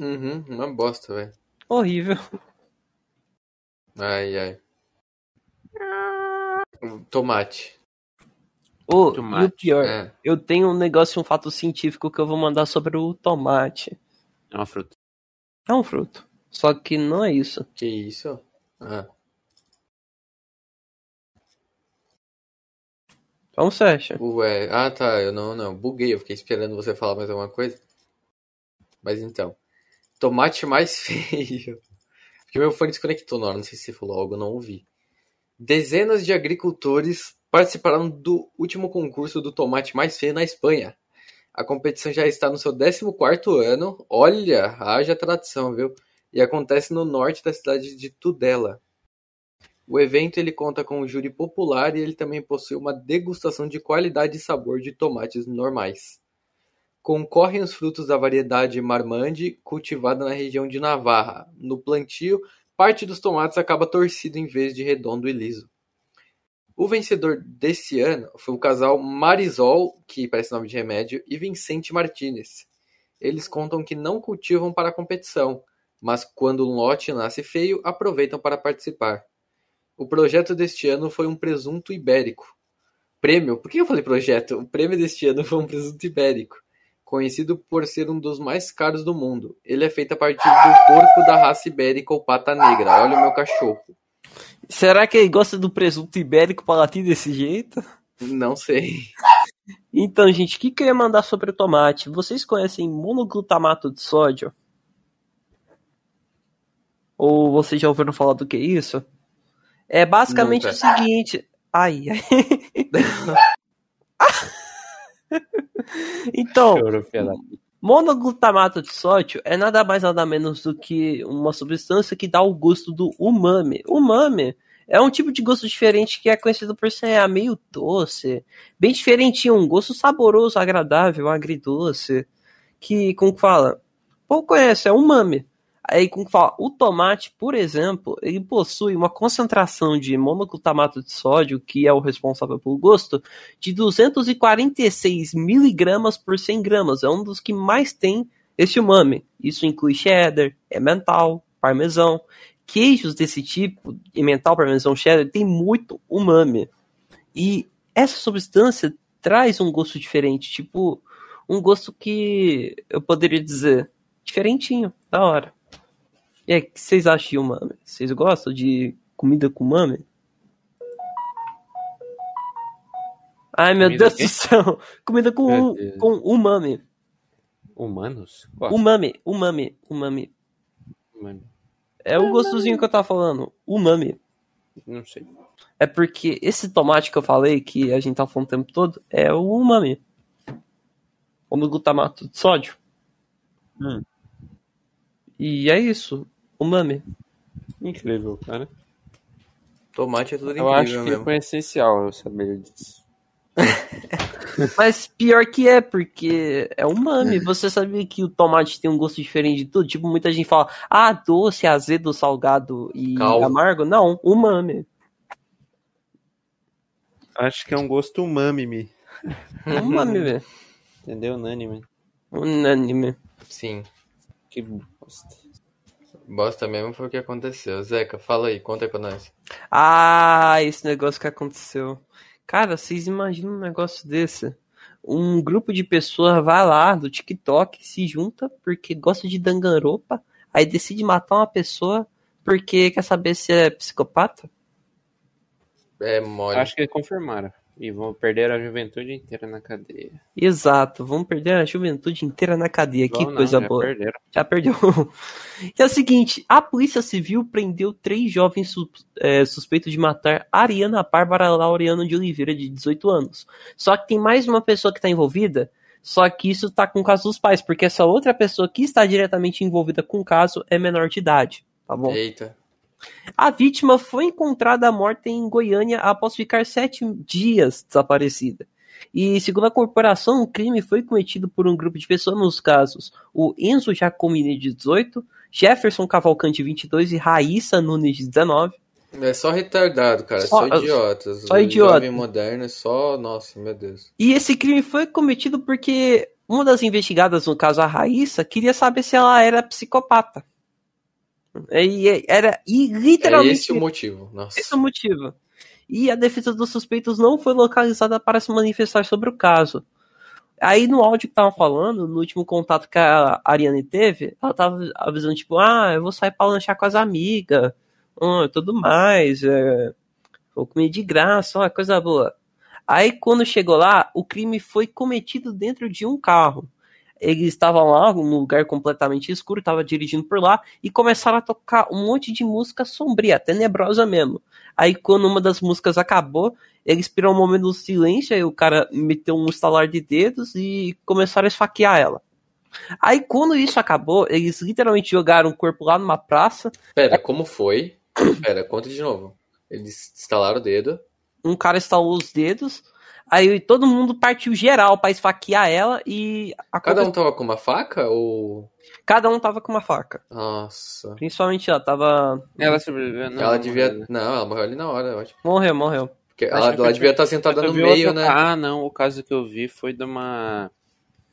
Uhum, 0.00 0.44
uma 0.48 0.72
bosta, 0.72 1.14
velho. 1.14 1.32
Horrível. 1.68 2.18
Ai, 3.96 4.36
ai. 4.36 4.58
Tomate. 7.08 7.78
Oh, 8.88 8.94
e 8.94 9.08
o 9.10 9.12
Tomate, 9.12 9.54
pior, 9.56 9.84
É. 9.84 10.12
eu 10.24 10.36
tenho 10.36 10.70
um 10.70 10.76
negócio, 10.76 11.20
um 11.20 11.24
fato 11.24 11.52
científico 11.52 12.10
que 12.10 12.20
eu 12.20 12.26
vou 12.26 12.36
mandar 12.36 12.66
sobre 12.66 12.96
o 12.96 13.14
tomate. 13.14 13.96
É 14.50 14.56
uma 14.56 14.66
fruta. 14.66 14.96
É 15.68 15.72
um 15.72 15.84
fruto. 15.84 16.26
Só 16.50 16.74
que 16.74 16.98
não 16.98 17.24
é 17.24 17.32
isso. 17.32 17.64
Que 17.76 17.86
isso? 17.86 18.40
Ah. 18.80 19.06
Então 23.60 23.70
você 23.70 23.84
acha? 23.84 24.16
Ué, 24.18 24.70
ah 24.70 24.90
tá, 24.90 25.20
eu 25.20 25.30
não, 25.30 25.54
não, 25.54 25.76
buguei, 25.76 26.14
eu 26.14 26.18
fiquei 26.18 26.32
esperando 26.32 26.74
você 26.74 26.94
falar 26.94 27.14
mais 27.14 27.28
alguma 27.28 27.46
coisa. 27.46 27.78
Mas 29.02 29.20
então, 29.20 29.54
tomate 30.18 30.64
mais 30.64 30.96
feio. 31.04 31.78
Porque 32.44 32.58
meu 32.58 32.72
fone 32.72 32.90
desconectou 32.90 33.38
na 33.38 33.48
hora, 33.48 33.56
não 33.58 33.62
sei 33.62 33.76
se 33.76 33.84
você 33.84 33.92
falou 33.92 34.18
algo, 34.18 34.34
não 34.34 34.46
ouvi. 34.46 34.86
Dezenas 35.58 36.24
de 36.24 36.32
agricultores 36.32 37.34
participaram 37.50 38.08
do 38.08 38.50
último 38.58 38.88
concurso 38.88 39.42
do 39.42 39.52
tomate 39.52 39.94
mais 39.94 40.18
feio 40.18 40.32
na 40.32 40.42
Espanha. 40.42 40.96
A 41.52 41.62
competição 41.62 42.10
já 42.14 42.26
está 42.26 42.48
no 42.48 42.56
seu 42.56 42.72
14º 42.72 43.58
ano, 43.62 44.06
olha, 44.08 44.74
haja 44.80 45.14
tradição, 45.14 45.74
viu? 45.74 45.94
E 46.32 46.40
acontece 46.40 46.94
no 46.94 47.04
norte 47.04 47.44
da 47.44 47.52
cidade 47.52 47.94
de 47.94 48.08
Tudela. 48.08 48.80
O 49.92 49.98
evento 49.98 50.38
ele 50.38 50.52
conta 50.52 50.84
com 50.84 51.00
um 51.00 51.08
júri 51.08 51.28
popular 51.28 51.96
e 51.96 52.00
ele 52.00 52.14
também 52.14 52.40
possui 52.40 52.76
uma 52.76 52.92
degustação 52.92 53.66
de 53.66 53.80
qualidade 53.80 54.36
e 54.36 54.40
sabor 54.40 54.78
de 54.78 54.92
tomates 54.92 55.48
normais. 55.48 56.20
Concorrem 57.02 57.60
os 57.60 57.74
frutos 57.74 58.06
da 58.06 58.16
variedade 58.16 58.80
Marmande, 58.80 59.58
cultivada 59.64 60.24
na 60.24 60.30
região 60.30 60.68
de 60.68 60.78
Navarra. 60.78 61.52
No 61.56 61.76
plantio, 61.76 62.40
parte 62.76 63.04
dos 63.04 63.18
tomates 63.18 63.58
acaba 63.58 63.84
torcido 63.84 64.38
em 64.38 64.46
vez 64.46 64.76
de 64.76 64.84
redondo 64.84 65.28
e 65.28 65.32
liso. 65.32 65.68
O 66.76 66.86
vencedor 66.86 67.42
desse 67.44 68.00
ano 68.00 68.30
foi 68.38 68.54
o 68.54 68.60
casal 68.60 68.96
Marisol, 68.96 70.00
que 70.06 70.28
parece 70.28 70.52
nome 70.52 70.68
de 70.68 70.76
remédio, 70.76 71.20
e 71.26 71.36
Vicente 71.36 71.92
Martinez. 71.92 72.64
Eles 73.20 73.48
contam 73.48 73.82
que 73.82 73.96
não 73.96 74.20
cultivam 74.20 74.72
para 74.72 74.90
a 74.90 74.94
competição, 74.94 75.64
mas 76.00 76.24
quando 76.24 76.64
um 76.64 76.76
lote 76.76 77.12
nasce 77.12 77.42
feio, 77.42 77.80
aproveitam 77.82 78.38
para 78.38 78.56
participar. 78.56 79.28
O 80.00 80.06
projeto 80.06 80.54
deste 80.54 80.88
ano 80.88 81.10
foi 81.10 81.26
um 81.26 81.36
presunto 81.36 81.92
ibérico. 81.92 82.56
Prêmio? 83.20 83.58
Por 83.58 83.70
que 83.70 83.82
eu 83.82 83.84
falei 83.84 84.02
projeto? 84.02 84.58
O 84.58 84.66
prêmio 84.66 84.96
deste 84.96 85.26
ano 85.26 85.44
foi 85.44 85.58
um 85.58 85.66
presunto 85.66 86.06
ibérico, 86.06 86.56
conhecido 87.04 87.58
por 87.58 87.86
ser 87.86 88.08
um 88.08 88.18
dos 88.18 88.38
mais 88.38 88.72
caros 88.72 89.04
do 89.04 89.12
mundo. 89.12 89.58
Ele 89.62 89.84
é 89.84 89.90
feito 89.90 90.12
a 90.12 90.16
partir 90.16 90.48
do 90.48 90.86
porco 90.86 91.20
da 91.26 91.36
raça 91.36 91.68
ibérica 91.68 92.14
ou 92.14 92.24
pata 92.24 92.54
negra. 92.54 93.02
Olha 93.02 93.18
o 93.18 93.20
meu 93.20 93.34
cachorro. 93.34 93.78
Será 94.70 95.06
que 95.06 95.18
ele 95.18 95.28
gosta 95.28 95.58
do 95.58 95.68
presunto 95.68 96.18
ibérico 96.18 96.64
para 96.64 96.80
latir 96.80 97.04
desse 97.04 97.34
jeito? 97.34 97.84
Não 98.22 98.56
sei. 98.56 99.00
Então, 99.92 100.32
gente, 100.32 100.56
o 100.56 100.60
que, 100.60 100.70
que 100.70 100.82
eu 100.82 100.86
ia 100.86 100.94
mandar 100.94 101.22
sobre 101.22 101.50
o 101.50 101.54
tomate? 101.54 102.08
Vocês 102.08 102.42
conhecem 102.42 102.88
monoglutamato 102.88 103.92
de 103.92 104.00
sódio? 104.00 104.50
Ou 107.18 107.52
vocês 107.52 107.78
já 107.78 107.86
ouviram 107.86 108.14
falar 108.14 108.32
do 108.32 108.46
que 108.46 108.56
é 108.56 108.60
isso? 108.60 109.04
É 109.92 110.06
basicamente 110.06 110.66
Nunca. 110.66 110.76
o 110.76 110.78
seguinte. 110.78 111.48
Ai, 111.72 112.04
ai. 112.08 112.22
então, 116.32 116.76
Monoglutamato 117.82 118.82
de 118.82 118.92
sódio 118.92 119.40
é 119.44 119.56
nada 119.56 119.82
mais 119.82 120.04
nada 120.04 120.24
menos 120.24 120.62
do 120.62 120.72
que 120.74 121.24
uma 121.24 121.52
substância 121.52 122.16
que 122.16 122.28
dá 122.28 122.40
o 122.40 122.54
gosto 122.54 122.92
do 122.92 123.10
umami. 123.18 123.82
Umami 123.88 124.56
é 124.86 125.00
um 125.00 125.10
tipo 125.10 125.32
de 125.32 125.42
gosto 125.42 125.66
diferente 125.66 126.20
que 126.20 126.28
é 126.28 126.36
conhecido 126.36 126.76
por 126.76 126.88
ser 126.90 127.26
meio 127.28 127.58
doce, 127.72 128.44
bem 128.78 128.92
diferentinho, 128.92 129.56
um 129.56 129.66
gosto 129.66 129.92
saboroso, 129.92 130.58
agradável, 130.58 131.28
agridoce, 131.28 132.26
que, 132.78 133.12
como 133.14 133.36
fala, 133.36 133.80
pouco 134.28 134.48
conhece, 134.48 134.86
é 134.86 134.92
umami. 134.92 135.46
Aí, 135.88 136.08
como 136.08 136.28
fala, 136.28 136.54
o 136.58 136.70
tomate, 136.70 137.34
por 137.38 137.54
exemplo, 137.54 138.16
ele 138.22 138.40
possui 138.40 138.94
uma 138.94 139.08
concentração 139.08 139.98
de 139.98 140.16
monoglutamato 140.16 141.02
de 141.02 141.12
sódio, 141.12 141.58
que 141.58 141.86
é 141.86 141.92
o 141.92 142.00
responsável 142.00 142.58
pelo 142.58 142.76
gosto, 142.76 143.22
de 143.58 143.72
246 143.72 145.34
miligramas 145.34 146.18
por 146.18 146.38
100 146.38 146.62
gramas. 146.62 147.02
É 147.02 147.08
um 147.08 147.24
dos 147.24 147.40
que 147.40 147.52
mais 147.52 147.92
tem 147.92 148.28
esse 148.56 148.78
umami. 148.78 149.24
Isso 149.42 149.64
inclui 149.64 149.94
cheddar, 149.94 150.54
emmental, 150.70 151.44
parmesão. 151.60 152.20
Queijos 152.66 153.14
desse 153.14 153.42
tipo, 153.42 153.98
emmental, 154.14 154.56
parmesão, 154.56 154.94
cheddar, 154.94 155.28
tem 155.30 155.44
muito 155.44 156.00
umami. 156.08 156.68
E 157.34 157.68
essa 157.94 158.16
substância 158.16 158.94
traz 159.20 159.60
um 159.60 159.72
gosto 159.72 159.98
diferente, 159.98 160.50
tipo, 160.50 161.02
um 161.48 161.60
gosto 161.60 161.92
que 161.92 162.76
eu 162.88 163.00
poderia 163.00 163.42
dizer 163.42 163.90
diferentinho, 164.22 164.92
da 165.10 165.24
hora. 165.24 165.59
E 166.50 166.52
aí, 166.52 166.60
o 166.62 166.64
que 166.68 166.80
vocês 166.80 167.06
acham 167.06 167.30
de 167.30 167.38
umami? 167.38 167.78
Vocês 167.84 168.10
gostam 168.10 168.52
de 168.52 168.98
comida 169.16 169.48
com 169.48 169.62
umami? 169.62 170.04
Ai, 173.56 173.72
meu 173.72 173.86
Comida 173.86 174.08
Deus 174.08 174.18
do 174.18 174.28
céu! 174.28 174.80
Comida 175.06 175.30
com, 175.30 175.70
um, 175.70 175.98
com 175.98 176.14
umami. 176.14 176.82
Humanos? 177.76 178.50
Gosto. 178.52 178.74
Umami, 178.74 179.14
umami, 179.24 179.78
umami. 179.88 180.34
Mano, 181.14 181.48
É 182.04 182.18
o 182.18 182.32
gostosinho 182.32 182.76
que 182.76 182.84
eu 182.84 182.88
tava 182.88 183.04
falando. 183.04 183.52
Umami. 183.64 184.20
Não 184.84 185.04
sei. 185.04 185.24
É 185.78 185.86
porque 185.86 186.40
esse 186.42 186.68
tomate 186.72 187.12
que 187.12 187.18
eu 187.18 187.22
falei, 187.22 187.60
que 187.60 187.92
a 187.92 188.00
gente 188.00 188.16
tá 188.16 188.26
falando 188.26 188.48
o 188.48 188.50
tempo 188.50 188.72
todo, 188.72 189.00
é 189.08 189.32
o 189.32 189.48
umami. 189.48 190.02
O 191.48 191.56
glutamato 191.56 192.28
de 192.28 192.36
sódio. 192.36 192.76
Hum. 193.80 194.02
E 195.38 195.70
é 195.70 195.78
isso. 195.78 196.26
Umami. 196.60 197.02
Incrível, 197.80 198.38
cara. 198.44 198.68
Tomate 199.94 200.34
é 200.34 200.38
tudo 200.38 200.56
Eu 200.56 200.68
acho 200.72 200.82
incrível 200.82 201.04
que 201.04 201.10
mesmo. 201.10 201.24
foi 201.24 201.36
essencial 201.36 202.04
eu 202.04 202.12
saber 202.12 202.58
disso. 202.58 203.00
Mas 204.76 205.06
pior 205.06 205.44
que 205.46 205.66
é, 205.68 205.80
porque 205.80 206.70
é 206.76 206.86
umami. 206.86 207.38
Você 207.40 207.68
sabia 207.70 208.06
que 208.06 208.22
o 208.22 208.28
tomate 208.28 208.80
tem 208.80 208.90
um 208.90 208.98
gosto 208.98 209.16
diferente 209.16 209.64
de 209.64 209.70
tudo? 209.70 209.88
Tipo, 209.88 210.08
muita 210.08 210.30
gente 210.30 210.46
fala, 210.46 210.70
ah, 210.88 211.12
doce, 211.12 211.66
azedo, 211.66 212.12
salgado 212.12 212.90
e 212.94 213.14
Calvo. 213.14 213.46
amargo. 213.46 213.84
Não, 213.84 214.20
umami. 214.22 214.86
Acho 217.36 217.66
que 217.66 217.72
é 217.74 217.78
um 217.78 217.88
gosto 217.88 218.22
umami. 218.22 218.90
Umami, 219.66 220.18
velho. 220.20 220.44
Entendeu? 221.02 221.34
Unânime. 221.34 221.82
Unânime. 222.30 223.16
Sim. 223.48 223.82
Que 224.50 224.60
bosta. 224.62 225.39
Bosta 226.30 226.68
mesmo 226.68 226.92
foi 226.92 227.08
o 227.08 227.10
que 227.10 227.16
aconteceu. 227.16 227.82
Zeca, 227.82 228.16
fala 228.16 228.46
aí, 228.46 228.60
conta 228.60 228.84
aí 228.84 228.88
pra 228.88 229.00
nós. 229.00 229.32
Ah, 229.68 230.62
esse 230.62 230.84
negócio 230.84 231.20
que 231.20 231.26
aconteceu. 231.26 231.98
Cara, 232.46 232.76
vocês 232.76 233.08
imaginam 233.08 233.54
um 233.54 233.58
negócio 233.58 234.08
desse? 234.08 234.54
Um 235.02 235.42
grupo 235.42 235.72
de 235.72 235.82
pessoas 235.82 236.44
vai 236.44 236.64
lá 236.64 236.94
do 236.94 237.10
TikTok, 237.10 237.84
se 237.84 238.06
junta 238.06 238.48
porque 238.62 238.94
gosta 238.94 239.26
de 239.26 239.40
danganropa, 239.40 240.22
aí 240.54 240.64
decide 240.64 241.02
matar 241.02 241.34
uma 241.34 241.46
pessoa 241.48 242.06
porque 242.44 242.92
quer 242.92 243.02
saber 243.02 243.34
se 243.34 243.52
é 243.52 243.68
psicopata? 243.68 244.48
É 246.00 246.20
mole. 246.20 246.56
Acho 246.56 246.76
que 246.76 246.86
confirmaram. 246.86 247.52
E 247.82 247.90
vão 247.90 248.12
perder 248.12 248.50
a 248.50 248.62
juventude 248.62 249.10
inteira 249.14 249.46
na 249.46 249.58
cadeia. 249.58 250.10
Exato, 250.36 251.02
vamos 251.02 251.26
perder 251.26 251.54
a 251.54 251.64
juventude 251.64 252.26
inteira 252.26 252.54
na 252.54 252.68
cadeia. 252.68 253.08
que 253.08 253.16
Vão 253.16 253.28
não, 253.30 253.36
coisa 253.36 253.58
já 253.58 253.66
boa. 253.66 253.82
Perderam. 253.82 254.20
Já 254.30 254.44
perdeu. 254.44 254.74
E 255.78 255.82
é 255.82 255.84
o 255.86 255.88
seguinte, 255.88 256.44
a 256.48 256.60
Polícia 256.60 257.00
Civil 257.02 257.42
prendeu 257.44 257.92
três 257.92 258.30
jovens 258.32 258.70
su- 258.70 258.88
é, 259.18 259.44
suspeitos 259.46 259.90
de 259.92 259.98
matar 259.98 260.46
Ariana 260.52 261.02
Bárbara 261.02 261.48
Laureano 261.50 262.06
de 262.06 262.14
Oliveira, 262.16 262.54
de 262.54 262.68
18 262.68 263.08
anos. 263.10 263.46
Só 263.76 263.96
que 263.96 264.08
tem 264.08 264.18
mais 264.18 264.46
uma 264.46 264.60
pessoa 264.60 264.92
que 264.92 264.98
está 264.98 265.08
envolvida, 265.08 265.70
só 266.02 266.28
que 266.30 266.50
isso 266.50 266.70
tá 266.70 266.86
com 266.86 267.00
o 267.00 267.04
caso 267.04 267.24
dos 267.24 267.38
pais, 267.38 267.60
porque 267.62 267.84
essa 267.86 268.04
outra 268.04 268.32
pessoa 268.34 268.68
que 268.70 268.82
está 268.82 269.04
diretamente 269.06 269.64
envolvida 269.64 270.02
com 270.02 270.20
o 270.20 270.24
caso 270.24 270.64
é 270.68 270.78
menor 270.78 271.08
de 271.08 271.18
idade, 271.18 271.64
tá 271.86 271.96
bom? 271.96 272.12
Eita. 272.12 272.56
A 273.36 273.50
vítima 273.50 273.98
foi 273.98 274.24
encontrada 274.26 274.90
morta 274.92 275.28
em 275.28 275.48
Goiânia 275.48 275.98
após 276.00 276.34
ficar 276.34 276.64
sete 276.66 277.04
dias 277.24 277.84
desaparecida. 277.86 278.66
E, 279.14 279.40
segundo 279.40 279.66
a 279.66 279.70
corporação, 279.70 280.42
o 280.42 280.46
crime 280.46 280.82
foi 280.82 281.02
cometido 281.02 281.48
por 281.48 281.66
um 281.66 281.76
grupo 281.76 281.98
de 281.98 282.06
pessoas 282.06 282.38
nos 282.38 282.60
casos 282.60 283.12
o 283.32 283.54
Enzo 283.58 283.94
Giacomini, 283.94 284.58
de 284.58 284.74
18, 284.74 285.24
Jefferson 285.50 286.06
Cavalcante, 286.06 286.62
22 286.62 287.12
e 287.12 287.16
Raíssa 287.16 287.80
Nunes, 287.80 288.16
de 288.18 288.26
19. 288.28 288.74
É 289.20 289.34
só 289.34 289.50
retardado, 289.50 290.22
cara. 290.22 290.42
Só- 290.42 290.68
Só, 290.68 290.76
idiotas. 290.76 291.42
só 291.42 291.58
idiota. 291.58 291.94
Jovem 291.94 292.10
moderno 292.10 292.64
é 292.64 292.68
só. 292.68 293.16
Nossa, 293.16 293.58
meu 293.58 293.74
Deus. 293.74 294.12
E 294.16 294.32
esse 294.32 294.54
crime 294.56 294.82
foi 294.82 295.06
cometido 295.06 295.58
porque 295.58 296.28
uma 296.48 296.64
das 296.64 296.82
investigadas, 296.82 297.46
no 297.46 297.56
caso 297.56 297.80
a 297.80 297.86
Raíssa, 297.86 298.44
queria 298.44 298.72
saber 298.72 299.02
se 299.02 299.16
ela 299.16 299.42
era 299.42 299.62
psicopata. 299.62 300.44
E 301.72 302.24
era 302.28 302.60
e 302.66 302.92
É 302.92 302.98
literalmente 302.98 303.52
esse 303.52 303.72
o 303.72 303.76
motivo. 303.76 304.30
Nossa. 304.32 304.60
Esse 304.60 304.72
é 304.72 304.76
o 304.76 304.80
motivo. 304.80 305.34
E 305.88 306.10
a 306.10 306.14
defesa 306.14 306.54
dos 306.54 306.70
suspeitos 306.70 307.18
não 307.18 307.36
foi 307.38 307.52
localizada 307.52 308.20
para 308.20 308.38
se 308.38 308.50
manifestar 308.52 309.04
sobre 309.04 309.28
o 309.28 309.36
caso. 309.36 309.84
Aí 310.60 310.86
no 310.86 311.02
áudio 311.02 311.28
que 311.28 311.34
tava 311.34 311.52
falando, 311.52 312.06
no 312.06 312.18
último 312.18 312.44
contato 312.44 312.88
que 312.88 312.98
a 312.98 313.40
Ariane 313.44 313.82
teve, 313.82 314.36
ela 314.42 314.54
tava 314.54 314.90
avisando, 314.96 315.34
tipo, 315.34 315.58
ah, 315.58 315.92
eu 315.94 316.02
vou 316.02 316.12
sair 316.12 316.32
pra 316.32 316.46
lanchar 316.46 316.76
com 316.76 316.84
as 316.84 316.94
amigas, 316.94 317.72
hum, 318.20 318.46
tudo 318.52 318.74
mais, 318.74 319.42
é, 319.42 319.94
vou 320.54 320.66
comer 320.66 320.90
de 320.90 321.02
graça, 321.02 321.58
ó, 321.58 321.70
coisa 321.70 322.00
boa. 322.00 322.34
Aí 322.86 323.12
quando 323.12 323.46
chegou 323.46 323.76
lá, 323.76 324.10
o 324.14 324.24
crime 324.24 324.60
foi 324.60 324.86
cometido 324.86 325.52
dentro 325.52 325.88
de 325.88 326.04
um 326.06 326.20
carro. 326.20 326.68
Eles 327.20 327.48
estavam 327.48 327.90
lá, 327.90 328.12
num 328.12 328.38
lugar 328.38 328.64
completamente 328.64 329.30
escuro, 329.30 329.60
estavam 329.60 329.84
dirigindo 329.84 330.24
por 330.24 330.40
lá, 330.40 330.60
e 330.82 330.90
começaram 330.90 331.38
a 331.38 331.42
tocar 331.42 331.86
um 331.92 332.06
monte 332.06 332.32
de 332.32 332.42
música 332.44 332.84
sombria, 332.84 333.38
tenebrosa 333.38 334.06
mesmo. 334.06 334.40
Aí 334.76 334.94
quando 334.94 335.26
uma 335.26 335.40
das 335.40 335.60
músicas 335.60 335.98
acabou, 335.98 336.56
eles 336.84 337.08
piraram 337.08 337.34
um 337.34 337.38
momento 337.38 337.62
do 337.62 337.74
silêncio, 337.74 338.34
aí 338.34 338.42
o 338.42 338.52
cara 338.52 338.88
meteu 338.90 339.36
um 339.36 339.46
estalar 339.46 339.86
de 339.86 340.00
dedos 340.00 340.54
e 340.54 340.96
começaram 341.04 341.46
a 341.46 341.48
esfaquear 341.48 341.98
ela. 341.98 342.22
Aí 343.00 343.20
quando 343.20 343.56
isso 343.56 343.78
acabou, 343.78 344.26
eles 344.30 344.62
literalmente 344.62 345.10
jogaram 345.10 345.50
o 345.50 345.56
corpo 345.56 345.84
lá 345.84 345.98
numa 345.98 346.16
praça, 346.16 346.70
Pera, 346.94 347.18
como 347.18 347.44
foi? 347.44 347.96
Pera, 348.42 348.64
conta 348.64 348.88
de 348.88 349.00
novo. 349.00 349.36
Eles 349.70 350.12
instalaram 350.16 350.58
o 350.58 350.62
dedo. 350.62 350.98
um 351.44 351.56
cara 351.56 351.78
estalou 351.78 352.16
os 352.16 352.32
dedos, 352.32 352.82
aí 353.30 353.60
todo 353.60 353.86
mundo 353.86 354.14
partiu 354.14 354.54
geral 354.54 354.98
pra 354.98 355.10
esfaquear 355.10 355.68
ela 355.70 356.00
e 356.06 356.54
a 356.72 356.80
Cada 356.80 357.02
um 357.04 357.10
tava 357.10 357.32
com 357.32 357.44
uma 357.44 357.56
faca 357.56 358.08
ou. 358.08 358.70
cada 359.06 359.28
um 359.28 359.38
tava 359.38 359.60
com 359.60 359.70
uma 359.72 359.80
faca. 359.80 360.22
Nossa. 360.30 361.14
Principalmente 361.14 361.70
ela 361.70 361.80
tava. 361.80 362.42
Ela 362.58 362.78
sobreviveu, 362.78 363.30
não. 363.30 363.42
ela 363.42 363.52
não, 363.54 363.60
devia. 363.60 363.92
né? 363.92 364.06
Não, 364.08 364.34
ela 364.36 364.46
morreu 364.46 364.64
ali 364.64 364.76
na 364.76 364.88
hora, 364.90 365.08
eu 365.08 365.18
acho. 365.20 365.34
Morreu, 365.44 365.74
morreu. 365.74 366.10
Porque 366.28 366.44
ela, 366.46 366.72
que 366.74 366.80
ela 366.80 366.92
devia 366.92 367.08
vi- 367.08 367.12
estar 367.12 367.26
sentada 367.26 367.60
Eu 367.62 367.68
no 367.68 367.74
meio, 367.74 368.08
outro- 368.08 368.22
né? 368.22 368.26
Ah, 368.28 368.56
não. 368.56 368.82
O 368.84 368.90
caso 368.90 369.22
que 369.22 369.32
eu 369.32 369.46
vi 369.46 369.68
foi 369.68 369.92
de 369.92 370.04
uma. 370.04 370.70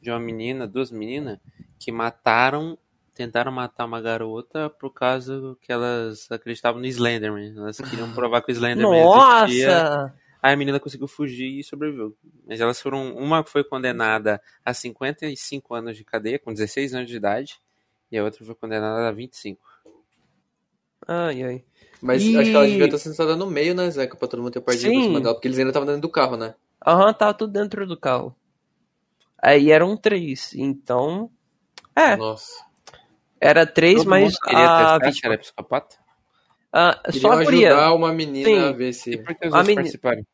De 0.02 0.12
uma 0.12 0.20
menina, 0.20 0.68
duas 0.68 0.92
meninas, 0.92 1.40
que 1.80 1.92
mataram. 1.92 2.78
Tentaram 3.16 3.52
matar 3.52 3.86
uma 3.86 4.00
garota 4.00 4.70
por 4.70 4.94
causa 4.94 5.56
que 5.60 5.72
elas 5.72 6.28
acreditavam 6.32 6.80
no 6.80 6.86
Slenderman. 6.86 7.52
Elas 7.58 7.78
queriam 7.80 8.12
provar 8.14 8.44
que 8.44 8.52
o 8.52 8.54
Slenderman 8.54 9.00
existia. 9.48 9.68
Nossa! 9.68 10.14
Aí 10.42 10.54
a 10.54 10.58
menina 10.58 10.80
conseguiu 10.80 11.08
fugir 11.08 11.60
e 11.60 11.64
sobreviveu. 11.64 12.16
Mas 12.46 12.62
elas 12.62 12.80
foram. 12.82 13.16
Uma 13.16 13.44
foi 13.44 13.64
condenada 13.64 14.42
a 14.64 14.74
55 14.74 15.74
anos 15.74 15.98
de 15.98 16.04
cadeia, 16.04 16.38
com 16.40 16.54
16 16.54 16.94
anos 16.94 17.10
de 17.10 17.16
idade. 17.18 17.60
E 18.12 18.18
a 18.18 18.24
outra 18.24 18.46
foi 18.46 18.56
condenada 18.56 19.08
a 19.08 19.12
25. 19.12 19.62
Ai, 21.08 21.44
ai. 21.44 21.66
Mas 22.02 22.24
E- 22.24 22.38
acho 22.38 22.50
que 22.52 22.56
ela 22.56 22.68
devia 22.68 22.86
estar 22.86 22.98
sentada 22.98 23.36
no 23.36 23.48
meio, 23.48 23.74
né, 23.74 23.90
Zeca? 23.90 24.16
Pra 24.16 24.28
todo 24.28 24.42
mundo 24.42 24.52
ter 24.54 24.62
partido 24.62 24.90
Sim. 24.90 24.94
por 25.00 25.04
cima 25.06 25.22
dela. 25.22 25.34
Porque 25.34 25.48
eles 25.48 25.58
ainda 25.58 25.70
estavam 25.72 25.86
dentro 25.88 26.02
do 26.02 26.10
carro, 26.10 26.38
né? 26.38 26.56
Aham, 26.86 27.14
tava 27.14 27.34
tudo 27.34 27.52
dentro 27.54 27.86
do 27.88 27.98
carro. 27.98 28.36
Aí 29.42 29.72
eram 29.72 29.96
três, 29.98 30.54
então. 30.54 31.32
É, 31.96 32.16
Nossa. 32.16 32.64
era 33.40 33.66
três, 33.66 33.98
Todo 34.00 34.10
mas 34.10 34.24
mundo 34.26 34.38
queria 34.44 34.66
a 34.96 35.00
testar 35.00 35.34
é 35.34 35.38
psicopata? 35.38 35.98
Ah, 36.72 37.00
só 37.12 37.32
a 37.32 37.44
guria. 37.44 37.70
ajudar 37.70 37.94
uma 37.94 38.12
menina 38.12 38.46
Sim. 38.50 38.60
a 38.60 38.72
ver 38.72 38.90
E 38.90 38.94
se. 38.94 39.18
por 39.18 39.36
que 39.36 39.48
os 39.48 39.54
A 39.54 39.58
outros 39.58 39.68
meni- 39.68 39.76
participaram? 39.76 40.20
É 40.20 40.26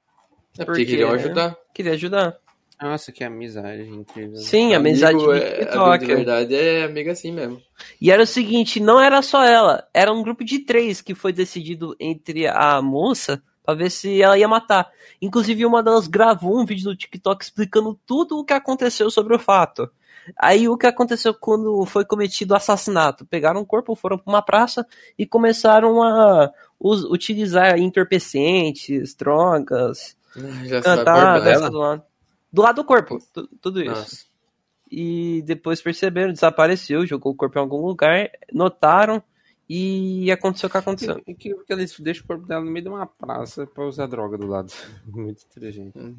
porque 0.66 0.66
porque- 0.66 0.86
queriam 0.86 1.12
ajudar. 1.12 1.56
Queria 1.74 1.92
ajudar. 1.94 2.38
Nossa, 2.82 3.12
que 3.14 3.24
amizade 3.24 3.84
incrível. 3.84 4.36
Sim, 4.36 4.74
a 4.74 4.78
amizade 4.78 5.16
Amigo, 5.16 5.34
de 5.34 5.40
é, 5.40 5.46
amigo 5.46 5.60
TikTok. 5.66 6.06
verdade 6.06 6.56
é 6.56 6.84
amiga 6.84 7.12
assim 7.14 7.32
mesmo. 7.32 7.62
E 8.02 8.12
era 8.12 8.22
o 8.24 8.28
seguinte, 8.28 8.80
não 8.80 9.00
era 9.00 9.22
só 9.22 9.44
ela, 9.46 9.88
era 9.94 10.12
um 10.12 10.22
grupo 10.22 10.44
de 10.44 10.60
três 10.60 11.00
que 11.02 11.16
foi 11.16 11.32
decidido 11.32 11.96
entre 12.00 12.46
a 12.48 12.82
moça 12.82 13.42
pra 13.64 13.74
ver 13.74 13.90
se 13.90 14.22
ela 14.22 14.38
ia 14.38 14.48
matar. 14.50 14.92
Inclusive, 15.22 15.66
uma 15.66 15.82
delas 15.82 16.08
gravou 16.08 16.60
um 16.60 16.66
vídeo 16.66 16.90
no 16.90 16.96
TikTok 16.98 17.42
explicando 17.46 17.98
tudo 18.06 18.38
o 18.38 18.44
que 18.44 18.52
aconteceu 18.54 19.10
sobre 19.10 19.34
o 19.34 19.40
fato. 19.40 19.90
Aí 20.38 20.68
o 20.70 20.78
que 20.78 20.88
aconteceu 20.88 21.34
quando 21.34 21.86
foi 21.86 22.06
cometido 22.06 22.54
o 22.54 22.58
assassinato? 22.58 23.26
Pegaram 23.26 23.62
o 23.62 23.66
corpo, 23.66 23.96
foram 23.96 24.18
pra 24.18 24.32
uma 24.32 24.42
praça 24.42 24.86
e 25.18 25.26
começaram 25.26 26.02
a 26.02 26.52
us- 26.80 27.04
utilizar 27.06 27.78
entorpecentes, 27.80 29.14
drogas, 29.16 30.16
Já 30.64 30.82
sabe 30.82 30.98
cantar, 30.98 31.40
do 31.70 31.78
lado. 31.78 32.04
Do 32.52 32.62
lado 32.62 32.76
do 32.76 32.84
corpo, 32.86 33.18
tu- 33.34 33.48
tudo 33.62 33.82
isso 33.82 33.90
Nossa. 33.92 34.26
e 34.92 35.42
depois 35.46 35.82
perceberam, 35.82 36.32
desapareceu, 36.34 37.06
jogou 37.06 37.32
o 37.34 37.36
corpo 37.36 37.58
em 37.58 37.62
algum 37.62 37.86
lugar, 37.86 38.30
notaram 38.52 39.22
e 39.68 40.32
aconteceu 40.32 40.68
o 40.68 40.72
que 40.72 40.78
aconteceu. 40.78 41.20
E 41.26 41.34
que, 41.34 41.54
que 41.56 41.74
eles 41.74 42.00
deixam 42.00 42.24
o 42.26 42.28
corpo 42.28 42.46
dela 42.46 42.64
no 42.64 42.70
meio 42.70 42.84
de 42.84 42.90
uma 42.90 43.06
praça 43.08 43.66
pra 43.66 43.86
usar 43.88 44.06
droga 44.08 44.38
do 44.38 44.46
lado. 44.46 44.72
Muito 45.08 45.44
inteligente. 45.50 45.98
É. 45.98 46.12